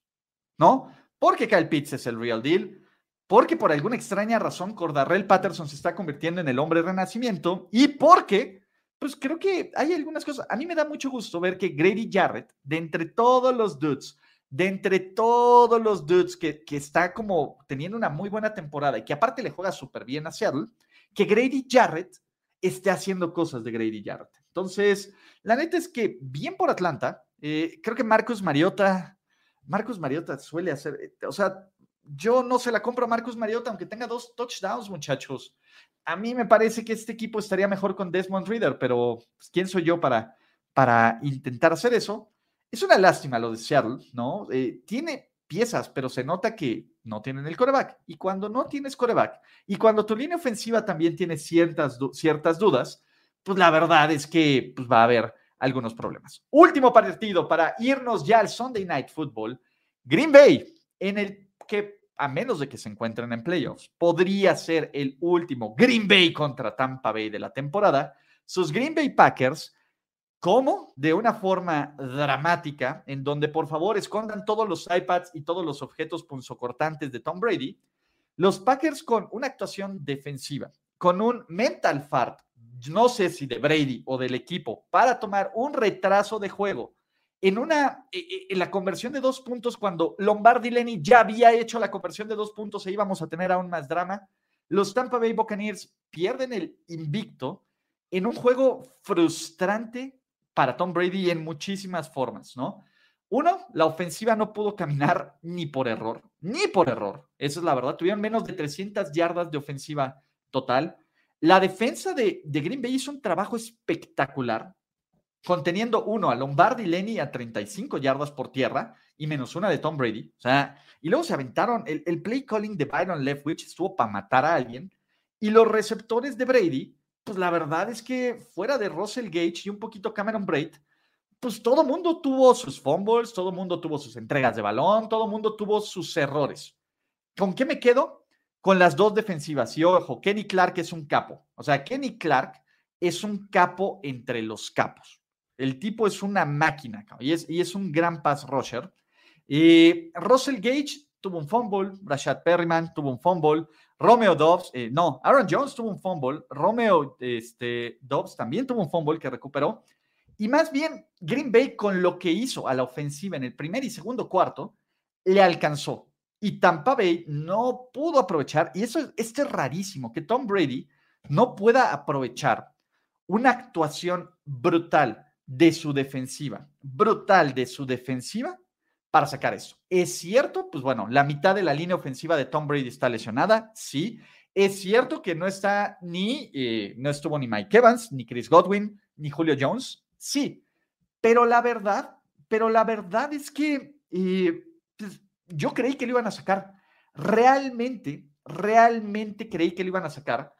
¿no? 0.57 0.91
Porque 1.19 1.47
Kyle 1.47 1.69
Pitts 1.69 1.93
es 1.93 2.07
el 2.07 2.19
real 2.19 2.41
deal. 2.41 2.81
porque 3.27 3.57
por 3.57 3.73
alguna 3.73 3.97
extraña 3.97 4.39
razón 4.39 4.73
Cordarrell 4.73 5.27
Patterson 5.27 5.67
se 5.67 5.75
está 5.75 5.93
convirtiendo 5.93 6.39
en 6.39 6.47
el 6.47 6.59
hombre 6.59 6.81
renacimiento 6.81 7.67
y 7.73 7.89
porque, 7.89 8.61
pues 8.97 9.17
creo 9.17 9.37
que 9.37 9.69
hay 9.75 9.91
algunas 9.91 10.23
cosas. 10.23 10.47
A 10.49 10.55
mí 10.55 10.65
me 10.65 10.75
da 10.75 10.85
mucho 10.85 11.09
gusto 11.09 11.41
ver 11.41 11.57
que 11.57 11.69
Grady 11.69 12.09
Jarrett, 12.09 12.53
de 12.63 12.77
entre 12.77 13.05
todos 13.07 13.53
los 13.53 13.77
dudes, 13.77 14.17
de 14.49 14.67
entre 14.67 14.99
todos 14.99 15.81
los 15.81 16.05
dudes 16.05 16.37
que, 16.37 16.63
que 16.63 16.77
está 16.77 17.13
como 17.13 17.57
teniendo 17.67 17.97
una 17.97 18.09
muy 18.09 18.29
buena 18.29 18.53
temporada 18.53 18.97
y 18.97 19.05
que 19.05 19.13
aparte 19.13 19.43
le 19.43 19.51
juega 19.51 19.71
súper 19.71 20.05
bien 20.05 20.25
a 20.27 20.31
Seattle, 20.31 20.67
que 21.13 21.25
Grady 21.25 21.67
Jarrett 21.69 22.17
esté 22.61 22.89
haciendo 22.89 23.33
cosas 23.33 23.63
de 23.63 23.71
Grady 23.71 24.03
Jarrett. 24.03 24.29
Entonces, 24.47 25.13
la 25.43 25.55
neta 25.55 25.77
es 25.77 25.87
que 25.87 26.17
bien 26.21 26.55
por 26.55 26.69
Atlanta, 26.69 27.23
eh, 27.41 27.79
creo 27.83 27.95
que 27.95 28.03
Marcus 28.03 28.41
Mariota, 28.41 29.17
Marcus 29.65 29.99
Mariota 29.99 30.39
suele 30.39 30.71
hacer, 30.71 30.97
eh, 31.01 31.25
o 31.25 31.31
sea, 31.31 31.69
yo 32.03 32.41
no 32.41 32.57
se 32.57 32.71
la 32.71 32.81
compro 32.81 33.05
a 33.05 33.09
Marcus 33.09 33.35
Mariota, 33.35 33.69
aunque 33.69 33.85
tenga 33.85 34.07
dos 34.07 34.33
touchdowns, 34.35 34.89
muchachos. 34.89 35.55
A 36.05 36.15
mí 36.15 36.33
me 36.33 36.45
parece 36.45 36.85
que 36.85 36.93
este 36.93 37.11
equipo 37.11 37.39
estaría 37.39 37.67
mejor 37.67 37.95
con 37.95 38.11
Desmond 38.11 38.47
Reader, 38.47 38.79
pero 38.79 39.19
pues, 39.37 39.49
¿quién 39.51 39.67
soy 39.67 39.83
yo 39.83 39.99
para, 39.99 40.35
para 40.73 41.19
intentar 41.21 41.73
hacer 41.73 41.93
eso? 41.93 42.31
Es 42.69 42.83
una 42.83 42.97
lástima 42.97 43.39
lo 43.39 43.51
de 43.51 43.57
Seattle, 43.57 43.97
¿no? 44.13 44.47
Eh, 44.51 44.83
tiene 44.85 45.31
piezas, 45.47 45.89
pero 45.89 46.09
se 46.09 46.23
nota 46.23 46.55
que 46.55 46.87
no 47.03 47.21
tienen 47.21 47.47
el 47.47 47.55
coreback. 47.55 47.99
Y 48.07 48.17
cuando 48.17 48.49
no 48.49 48.65
tienes 48.65 48.95
coreback, 48.95 49.39
y 49.65 49.77
cuando 49.77 50.05
tu 50.05 50.15
línea 50.15 50.37
ofensiva 50.37 50.85
también 50.85 51.15
tiene 51.15 51.37
ciertas, 51.37 51.97
ciertas 52.13 52.59
dudas, 52.59 53.03
pues 53.43 53.57
la 53.57 53.71
verdad 53.71 54.11
es 54.11 54.27
que 54.27 54.73
pues, 54.75 54.87
va 54.89 55.01
a 55.01 55.05
haber 55.05 55.33
algunos 55.59 55.93
problemas. 55.93 56.43
Último 56.51 56.91
partido 56.93 57.47
para 57.47 57.75
irnos 57.79 58.25
ya 58.25 58.39
al 58.39 58.49
Sunday 58.49 58.85
Night 58.85 59.09
Football. 59.09 59.59
Green 60.03 60.31
Bay, 60.31 60.73
en 60.99 61.17
el 61.17 61.49
que 61.67 61.97
a 62.17 62.27
menos 62.27 62.59
de 62.59 62.67
que 62.67 62.77
se 62.77 62.89
encuentren 62.89 63.31
en 63.31 63.43
playoffs, 63.43 63.91
podría 63.97 64.55
ser 64.55 64.89
el 64.93 65.17
último 65.21 65.75
Green 65.77 66.07
Bay 66.07 66.33
contra 66.33 66.75
Tampa 66.75 67.11
Bay 67.11 67.29
de 67.29 67.39
la 67.39 67.51
temporada. 67.51 68.15
Sus 68.45 68.71
Green 68.71 68.95
Bay 68.95 69.09
Packers, 69.09 69.75
como 70.39 70.93
de 70.95 71.13
una 71.13 71.33
forma 71.33 71.95
dramática, 71.97 73.03
en 73.07 73.23
donde 73.23 73.47
por 73.47 73.67
favor 73.67 73.97
escondan 73.97 74.45
todos 74.45 74.67
los 74.67 74.87
iPads 74.89 75.31
y 75.33 75.41
todos 75.41 75.65
los 75.65 75.81
objetos 75.81 76.23
punzocortantes 76.23 77.11
de 77.11 77.19
Tom 77.19 77.39
Brady, 77.39 77.79
los 78.35 78.59
Packers 78.59 79.03
con 79.03 79.27
una 79.31 79.47
actuación 79.47 80.03
defensiva, 80.05 80.71
con 80.97 81.21
un 81.21 81.43
mental 81.49 82.03
fart, 82.03 82.41
no 82.89 83.09
sé 83.09 83.29
si 83.29 83.47
de 83.47 83.57
Brady 83.57 84.03
o 84.05 84.17
del 84.17 84.35
equipo, 84.35 84.85
para 84.91 85.19
tomar 85.19 85.51
un 85.55 85.73
retraso 85.73 86.37
de 86.37 86.49
juego 86.49 86.93
en 87.41 87.57
una, 87.57 88.07
e, 88.11 88.19
e, 88.19 88.47
en 88.49 88.59
la 88.59 88.71
conversión 88.71 89.13
de 89.13 89.19
dos 89.19 89.41
puntos, 89.41 89.77
cuando 89.77 90.15
Lombardi 90.19 90.69
Lenny 90.69 91.01
ya 91.01 91.21
había 91.21 91.53
hecho 91.53 91.79
la 91.79 91.91
conversión 91.91 92.27
de 92.27 92.35
dos 92.35 92.51
puntos 92.51 92.85
e 92.85 92.91
íbamos 92.91 93.21
a 93.21 93.27
tener 93.27 93.51
aún 93.51 93.69
más 93.69 93.87
drama, 93.87 94.27
los 94.69 94.93
Tampa 94.93 95.17
Bay 95.17 95.33
Buccaneers 95.33 95.95
pierden 96.09 96.53
el 96.53 96.77
invicto 96.87 97.63
en 98.11 98.25
un 98.25 98.33
juego 98.33 98.97
frustrante 99.01 100.16
para 100.57 100.75
Tom 100.75 100.91
Brady 100.91 101.29
en 101.29 101.43
muchísimas 101.43 102.09
formas, 102.09 102.57
¿no? 102.57 102.83
Uno, 103.29 103.67
la 103.75 103.85
ofensiva 103.85 104.35
no 104.35 104.53
pudo 104.53 104.75
caminar 104.75 105.37
ni 105.43 105.67
por 105.67 105.87
error, 105.87 106.23
ni 106.39 106.65
por 106.65 106.89
error. 106.89 107.29
Esa 107.37 107.59
es 107.59 107.63
la 107.63 107.75
verdad. 107.75 107.95
Tuvieron 107.95 108.19
menos 108.19 108.43
de 108.43 108.53
300 108.53 109.11
yardas 109.11 109.51
de 109.51 109.59
ofensiva 109.59 110.19
total. 110.49 110.97
La 111.41 111.59
defensa 111.59 112.15
de, 112.15 112.41
Green 112.43 112.81
Bay 112.81 112.95
hizo 112.95 113.11
un 113.11 113.21
trabajo 113.21 113.55
espectacular 113.55 114.73
conteniendo 115.45 116.05
uno 116.05 116.31
a 116.31 116.35
Lombardi 116.35 116.87
Lenny 116.87 117.19
a 117.19 117.31
35 117.31 117.99
yardas 117.99 118.31
por 118.31 118.51
tierra 118.51 118.95
y 119.15 119.27
menos 119.27 119.55
una 119.55 119.69
de 119.69 119.77
Tom 119.77 119.95
Brady. 119.95 120.33
O 120.39 120.41
sea, 120.41 120.83
y 121.01 121.09
luego 121.09 121.23
se 121.23 121.35
aventaron, 121.35 121.83
el, 121.85 122.21
play 122.23 122.43
calling 122.47 122.75
de 122.75 122.85
Byron 122.85 123.23
Leftwich 123.23 123.67
estuvo 123.67 123.95
para 123.95 124.09
matar 124.11 124.43
a 124.43 124.55
alguien. 124.55 124.91
Y 125.39 125.51
los 125.51 125.67
receptores 125.67 126.35
de 126.35 126.45
Brady, 126.45 126.97
pues 127.27 127.37
la 127.37 127.49
verdad 127.49 127.89
es 127.89 128.01
que 128.01 128.35
fuera 128.35 128.77
de 128.77 128.87
Russell 128.87 129.25
Gage 129.25 129.63
y 129.65 129.69
un 129.69 129.79
poquito 129.79 130.13
Cameron 130.13 130.45
Braid, 130.45 130.77
pues 131.41 131.61
todo 131.61 131.83
mundo 131.83 132.21
tuvo 132.21 132.55
sus 132.55 132.79
fumbles, 132.79 133.33
todo 133.33 133.51
mundo 133.51 133.81
tuvo 133.81 133.97
sus 133.97 134.15
entregas 134.15 134.55
de 134.55 134.61
balón, 134.61 135.09
todo 135.09 135.27
mundo 135.27 135.57
tuvo 135.57 135.81
sus 135.81 136.15
errores. 136.15 136.77
¿Con 137.37 137.53
qué 137.53 137.65
me 137.65 137.81
quedo? 137.81 138.25
Con 138.61 138.79
las 138.79 138.95
dos 138.95 139.13
defensivas. 139.13 139.77
Y 139.77 139.83
ojo, 139.83 140.21
Kenny 140.21 140.45
Clark 140.45 140.77
es 140.77 140.93
un 140.93 141.05
capo. 141.05 141.45
O 141.55 141.63
sea, 141.63 141.83
Kenny 141.83 142.17
Clark 142.17 142.63
es 142.97 143.25
un 143.25 143.49
capo 143.49 143.99
entre 144.03 144.41
los 144.41 144.71
capos. 144.71 145.21
El 145.57 145.79
tipo 145.79 146.07
es 146.07 146.23
una 146.23 146.45
máquina 146.45 147.05
y 147.19 147.33
es, 147.33 147.49
y 147.49 147.59
es 147.59 147.75
un 147.75 147.91
gran 147.91 148.21
pass 148.21 148.47
rusher. 148.47 148.89
y 149.45 150.13
Russell 150.13 150.61
Gage 150.61 151.09
tuvo 151.19 151.39
un 151.39 151.47
fumble, 151.49 151.91
Rashad 152.03 152.41
Perryman 152.41 152.93
tuvo 152.93 153.09
un 153.09 153.19
fumble, 153.19 153.65
Romeo 153.99 154.35
Dobbs, 154.35 154.69
eh, 154.73 154.89
no, 154.91 155.19
Aaron 155.23 155.47
Jones 155.49 155.73
tuvo 155.73 155.89
un 155.89 155.99
fumble, 155.99 156.43
Romeo 156.49 157.17
este, 157.19 157.97
Dobbs 158.01 158.35
también 158.35 158.67
tuvo 158.67 158.81
un 158.81 158.89
fumble 158.89 159.17
que 159.17 159.29
recuperó. 159.29 159.83
Y 160.37 160.47
más 160.47 160.71
bien, 160.71 161.07
Green 161.19 161.51
Bay 161.51 161.75
con 161.75 162.01
lo 162.01 162.19
que 162.19 162.31
hizo 162.31 162.67
a 162.67 162.75
la 162.75 162.83
ofensiva 162.83 163.37
en 163.37 163.43
el 163.43 163.55
primer 163.55 163.83
y 163.83 163.89
segundo 163.89 164.29
cuarto, 164.29 164.75
le 165.25 165.41
alcanzó. 165.41 166.11
Y 166.39 166.59
Tampa 166.59 166.93
Bay 166.93 167.25
no 167.27 167.89
pudo 167.91 168.19
aprovechar, 168.19 168.71
y 168.75 168.83
eso 168.83 169.11
esto 169.17 169.41
es 169.41 169.51
rarísimo, 169.51 170.13
que 170.13 170.21
Tom 170.21 170.45
Brady 170.45 170.87
no 171.29 171.55
pueda 171.55 171.91
aprovechar 171.91 172.71
una 173.25 173.49
actuación 173.49 174.29
brutal 174.45 175.25
de 175.45 175.71
su 175.73 175.91
defensiva, 175.91 176.69
brutal 176.81 177.55
de 177.55 177.65
su 177.65 177.85
defensiva 177.85 178.57
para 179.17 179.25
sacar 179.25 179.55
eso. 179.55 179.75
¿Es 179.89 180.15
cierto? 180.19 180.69
Pues 180.69 180.83
bueno, 180.83 181.07
la 181.09 181.23
mitad 181.23 181.55
de 181.55 181.63
la 181.63 181.73
línea 181.73 181.95
ofensiva 181.95 182.37
de 182.37 182.45
Tom 182.45 182.67
Brady 182.67 182.87
está 182.87 183.09
lesionada, 183.09 183.71
sí. 183.73 184.19
Es 184.53 184.79
cierto 184.79 185.23
que 185.23 185.33
no 185.33 185.47
está 185.47 185.97
ni, 186.03 186.51
eh, 186.53 186.93
no 186.99 187.09
estuvo 187.09 187.39
ni 187.39 187.47
Mike 187.47 187.75
Evans, 187.75 188.11
ni 188.11 188.27
Chris 188.27 188.47
Godwin, 188.47 189.01
ni 189.15 189.31
Julio 189.31 189.55
Jones, 189.59 190.05
sí. 190.17 190.63
Pero 191.19 191.47
la 191.47 191.63
verdad, 191.63 192.15
pero 192.47 192.69
la 192.69 192.83
verdad 192.83 193.33
es 193.33 193.49
que 193.49 193.95
eh, 194.11 194.63
pues, 194.95 195.19
yo 195.47 195.73
creí 195.73 195.95
que 195.95 196.05
lo 196.05 196.11
iban 196.11 196.27
a 196.27 196.31
sacar. 196.31 196.75
Realmente, 197.15 198.29
realmente 198.45 199.49
creí 199.49 199.71
que 199.71 199.83
lo 199.83 199.87
iban 199.87 200.05
a 200.05 200.11
sacar 200.11 200.53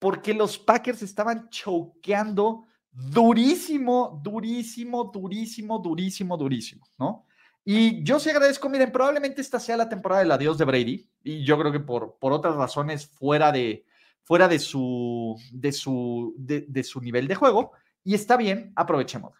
porque 0.00 0.34
los 0.34 0.58
Packers 0.58 1.02
estaban 1.02 1.48
choqueando 1.48 2.64
durísimo, 2.90 4.20
durísimo, 4.20 5.12
durísimo, 5.14 5.78
durísimo, 5.78 6.36
durísimo, 6.36 6.84
¿no? 6.98 7.26
Y 7.64 8.02
yo 8.02 8.18
sí 8.18 8.30
agradezco, 8.30 8.68
miren, 8.68 8.90
probablemente 8.90 9.40
esta 9.40 9.60
sea 9.60 9.76
la 9.76 9.88
temporada 9.88 10.22
del 10.22 10.32
adiós 10.32 10.58
de 10.58 10.64
Brady, 10.64 11.08
y 11.22 11.44
yo 11.44 11.58
creo 11.58 11.70
que 11.70 11.80
por, 11.80 12.16
por 12.18 12.32
otras 12.32 12.56
razones 12.56 13.06
fuera 13.06 13.52
de, 13.52 13.84
fuera 14.22 14.48
de 14.48 14.58
su, 14.58 15.36
de 15.52 15.72
su, 15.72 16.34
de, 16.38 16.84
su 16.84 17.00
nivel 17.00 17.28
de 17.28 17.34
juego, 17.34 17.72
y 18.02 18.14
está 18.14 18.36
bien, 18.36 18.72
aprovechemos. 18.76 19.34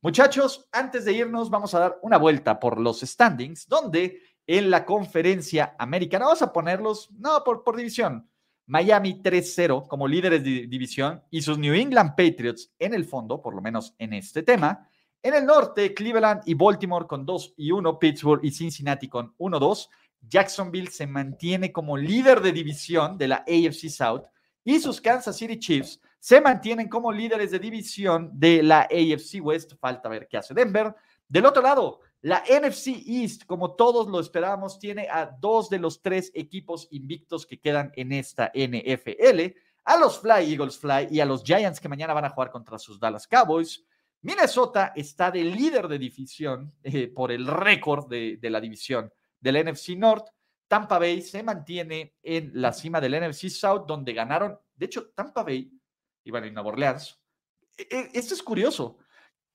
Muchachos, 0.00 0.68
antes 0.72 1.04
de 1.04 1.12
irnos, 1.12 1.50
vamos 1.50 1.74
a 1.74 1.80
dar 1.80 1.98
una 2.02 2.16
vuelta 2.16 2.58
por 2.58 2.80
los 2.80 3.00
standings, 3.00 3.68
donde 3.68 4.20
en 4.46 4.70
la 4.70 4.84
conferencia 4.84 5.74
americana, 5.78 6.26
vamos 6.26 6.42
a 6.42 6.52
ponerlos, 6.52 7.10
no, 7.12 7.42
por, 7.44 7.62
por 7.62 7.76
división, 7.76 8.28
Miami 8.66 9.22
3-0 9.22 9.86
como 9.86 10.08
líderes 10.08 10.42
de 10.42 10.66
división 10.66 11.22
y 11.30 11.42
sus 11.42 11.56
New 11.56 11.74
England 11.74 12.10
Patriots 12.16 12.72
en 12.78 12.94
el 12.94 13.04
fondo, 13.04 13.40
por 13.40 13.54
lo 13.54 13.62
menos 13.62 13.94
en 13.98 14.12
este 14.12 14.42
tema. 14.42 14.88
En 15.26 15.34
el 15.34 15.44
norte, 15.44 15.92
Cleveland 15.92 16.42
y 16.46 16.54
Baltimore 16.54 17.04
con 17.04 17.26
2 17.26 17.54
y 17.56 17.72
1, 17.72 17.98
Pittsburgh 17.98 18.44
y 18.44 18.52
Cincinnati 18.52 19.08
con 19.08 19.34
1-2. 19.38 19.88
Jacksonville 20.20 20.88
se 20.88 21.04
mantiene 21.08 21.72
como 21.72 21.96
líder 21.96 22.40
de 22.40 22.52
división 22.52 23.18
de 23.18 23.26
la 23.26 23.38
AFC 23.38 23.88
South 23.88 24.22
y 24.62 24.78
sus 24.78 25.00
Kansas 25.00 25.36
City 25.36 25.58
Chiefs 25.58 26.00
se 26.20 26.40
mantienen 26.40 26.88
como 26.88 27.10
líderes 27.10 27.50
de 27.50 27.58
división 27.58 28.30
de 28.34 28.62
la 28.62 28.82
AFC 28.82 29.40
West. 29.42 29.72
Falta 29.80 30.08
ver 30.08 30.28
qué 30.28 30.36
hace 30.36 30.54
Denver. 30.54 30.94
Del 31.26 31.46
otro 31.46 31.60
lado, 31.60 31.98
la 32.20 32.44
NFC 32.48 33.02
East, 33.04 33.46
como 33.46 33.74
todos 33.74 34.06
lo 34.06 34.20
esperábamos, 34.20 34.78
tiene 34.78 35.08
a 35.10 35.26
dos 35.40 35.68
de 35.68 35.80
los 35.80 36.02
tres 36.02 36.30
equipos 36.36 36.86
invictos 36.92 37.46
que 37.46 37.58
quedan 37.58 37.90
en 37.96 38.12
esta 38.12 38.52
NFL, 38.54 39.58
a 39.86 39.96
los 39.96 40.20
Fly 40.20 40.52
Eagles 40.52 40.78
Fly 40.78 41.08
y 41.10 41.18
a 41.18 41.26
los 41.26 41.42
Giants 41.42 41.80
que 41.80 41.88
mañana 41.88 42.14
van 42.14 42.26
a 42.26 42.30
jugar 42.30 42.52
contra 42.52 42.78
sus 42.78 43.00
Dallas 43.00 43.26
Cowboys. 43.26 43.84
Minnesota 44.22 44.92
está 44.94 45.30
de 45.30 45.44
líder 45.44 45.88
de 45.88 45.98
división 45.98 46.72
eh, 46.82 47.08
por 47.08 47.30
el 47.30 47.46
récord 47.46 48.08
de, 48.08 48.38
la 48.42 48.60
división 48.60 49.12
del 49.40 49.64
NFC 49.64 49.90
North. 49.90 50.28
Tampa 50.68 50.98
Bay 50.98 51.22
se 51.22 51.42
mantiene 51.42 52.16
en 52.22 52.50
la 52.54 52.72
cima 52.72 53.00
del 53.00 53.20
NFC 53.20 53.48
South, 53.48 53.86
donde 53.86 54.12
ganaron, 54.12 54.58
de 54.74 54.86
hecho, 54.86 55.10
Tampa 55.10 55.42
Bay 55.42 55.70
y 56.24 56.30
bueno, 56.30 56.46
y 56.46 56.50
Nueva 56.50 56.70
Orleans. 56.70 57.20
E, 57.76 57.86
e, 57.88 58.10
esto 58.14 58.34
es 58.34 58.42
curioso. 58.42 58.98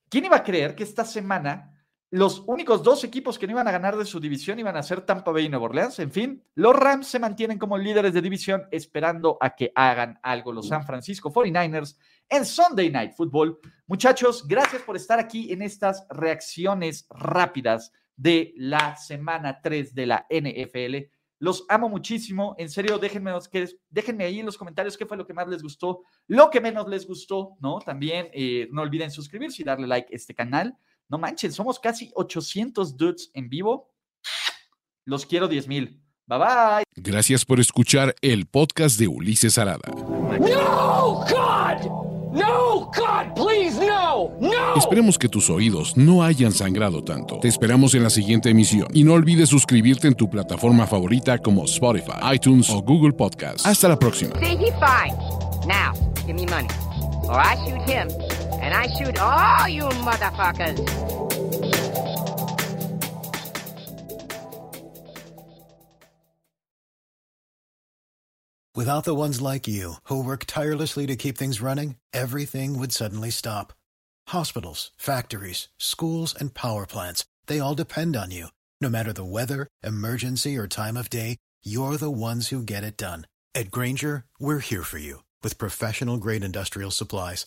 ¿Quién 0.08 0.24
iba 0.24 0.36
a 0.36 0.44
creer 0.44 0.74
que 0.74 0.84
esta 0.84 1.04
semana 1.04 1.71
los 2.12 2.44
únicos 2.46 2.82
dos 2.82 3.04
equipos 3.04 3.38
que 3.38 3.46
no 3.46 3.54
iban 3.54 3.68
a 3.68 3.72
ganar 3.72 3.96
de 3.96 4.04
su 4.04 4.20
división 4.20 4.58
iban 4.58 4.76
a 4.76 4.82
ser 4.82 5.00
Tampa 5.00 5.32
Bay 5.32 5.46
y 5.46 5.48
Nueva 5.48 5.64
Orleans. 5.64 5.98
En 5.98 6.12
fin, 6.12 6.44
los 6.54 6.76
Rams 6.76 7.06
se 7.06 7.18
mantienen 7.18 7.58
como 7.58 7.78
líderes 7.78 8.12
de 8.12 8.20
división 8.20 8.64
esperando 8.70 9.38
a 9.40 9.56
que 9.56 9.72
hagan 9.74 10.20
algo 10.22 10.52
los 10.52 10.68
San 10.68 10.84
Francisco 10.84 11.32
49ers 11.32 11.96
en 12.28 12.44
Sunday 12.44 12.90
Night 12.90 13.14
Football. 13.14 13.58
Muchachos, 13.86 14.46
gracias 14.46 14.82
por 14.82 14.94
estar 14.94 15.18
aquí 15.18 15.54
en 15.54 15.62
estas 15.62 16.06
reacciones 16.10 17.06
rápidas 17.08 17.92
de 18.14 18.52
la 18.58 18.94
semana 18.96 19.62
3 19.62 19.94
de 19.94 20.06
la 20.06 20.26
NFL. 20.28 21.08
Los 21.38 21.64
amo 21.70 21.88
muchísimo. 21.88 22.54
En 22.58 22.68
serio, 22.68 22.98
déjenme, 22.98 23.32
déjenme 23.88 24.24
ahí 24.24 24.40
en 24.40 24.46
los 24.46 24.58
comentarios 24.58 24.98
qué 24.98 25.06
fue 25.06 25.16
lo 25.16 25.26
que 25.26 25.32
más 25.32 25.48
les 25.48 25.62
gustó, 25.62 26.02
lo 26.26 26.50
que 26.50 26.60
menos 26.60 26.86
les 26.88 27.06
gustó, 27.06 27.56
¿no? 27.58 27.78
También 27.78 28.28
eh, 28.34 28.68
no 28.70 28.82
olviden 28.82 29.10
suscribirse 29.10 29.62
y 29.62 29.64
darle 29.64 29.86
like 29.86 30.12
a 30.12 30.16
este 30.16 30.34
canal. 30.34 30.76
No 31.08 31.18
manchen, 31.18 31.52
somos 31.52 31.78
casi 31.78 32.10
800 32.14 32.96
dudes 32.96 33.30
en 33.34 33.48
vivo. 33.48 33.92
Los 35.04 35.26
quiero 35.26 35.48
10 35.48 35.68
mil. 35.68 36.02
Bye 36.26 36.38
bye. 36.38 36.84
Gracias 36.96 37.44
por 37.44 37.60
escuchar 37.60 38.14
el 38.22 38.46
podcast 38.46 38.98
de 38.98 39.08
Ulises 39.08 39.58
Arada. 39.58 39.90
No, 39.90 41.24
God! 41.28 42.12
No, 42.32 42.90
God, 42.96 43.34
please, 43.34 43.78
no, 43.78 44.30
no. 44.40 44.74
Esperemos 44.74 45.18
que 45.18 45.28
tus 45.28 45.50
oídos 45.50 45.98
no 45.98 46.22
hayan 46.22 46.52
sangrado 46.52 47.04
tanto. 47.04 47.38
Te 47.40 47.48
esperamos 47.48 47.94
en 47.94 48.02
la 48.02 48.08
siguiente 48.08 48.48
emisión 48.48 48.88
y 48.94 49.04
no 49.04 49.12
olvides 49.12 49.50
suscribirte 49.50 50.08
en 50.08 50.14
tu 50.14 50.30
plataforma 50.30 50.86
favorita 50.86 51.36
como 51.36 51.66
Spotify, 51.66 52.12
iTunes 52.32 52.70
o 52.70 52.80
Google 52.80 53.12
Podcast. 53.12 53.66
Hasta 53.66 53.86
la 53.86 53.98
próxima. 53.98 54.32
See, 54.38 54.56
he 54.56 54.72
fine. 54.80 55.14
Now, 55.66 55.92
give 56.24 56.32
me 56.34 56.46
money. 56.46 56.68
Or 57.24 57.38
I 57.38 57.54
shoot 57.66 57.86
him, 57.86 58.08
and 58.62 58.72
I 58.72 58.86
shoot 58.96 59.18
all 59.18 59.68
you 59.68 59.82
motherfuckers. 60.06 60.78
Without 68.74 69.04
the 69.04 69.14
ones 69.14 69.40
like 69.40 69.68
you, 69.68 69.96
who 70.04 70.24
work 70.24 70.44
tirelessly 70.46 71.06
to 71.06 71.14
keep 71.14 71.36
things 71.36 71.60
running, 71.60 71.96
everything 72.14 72.78
would 72.78 72.90
suddenly 72.90 73.30
stop. 73.30 73.74
Hospitals, 74.28 74.90
factories, 74.96 75.68
schools, 75.76 76.34
and 76.34 76.54
power 76.54 76.86
plants, 76.86 77.26
they 77.46 77.60
all 77.60 77.74
depend 77.74 78.16
on 78.16 78.30
you. 78.30 78.46
No 78.80 78.88
matter 78.88 79.12
the 79.12 79.24
weather, 79.24 79.68
emergency, 79.82 80.56
or 80.56 80.66
time 80.66 80.96
of 80.96 81.10
day, 81.10 81.36
you're 81.62 81.98
the 81.98 82.10
ones 82.10 82.48
who 82.48 82.62
get 82.62 82.82
it 82.82 82.96
done. 82.96 83.26
At 83.54 83.70
Granger, 83.70 84.24
we're 84.40 84.60
here 84.60 84.82
for 84.82 84.98
you 84.98 85.22
with 85.42 85.58
professional 85.58 86.16
grade 86.16 86.42
industrial 86.42 86.90
supplies. 86.90 87.46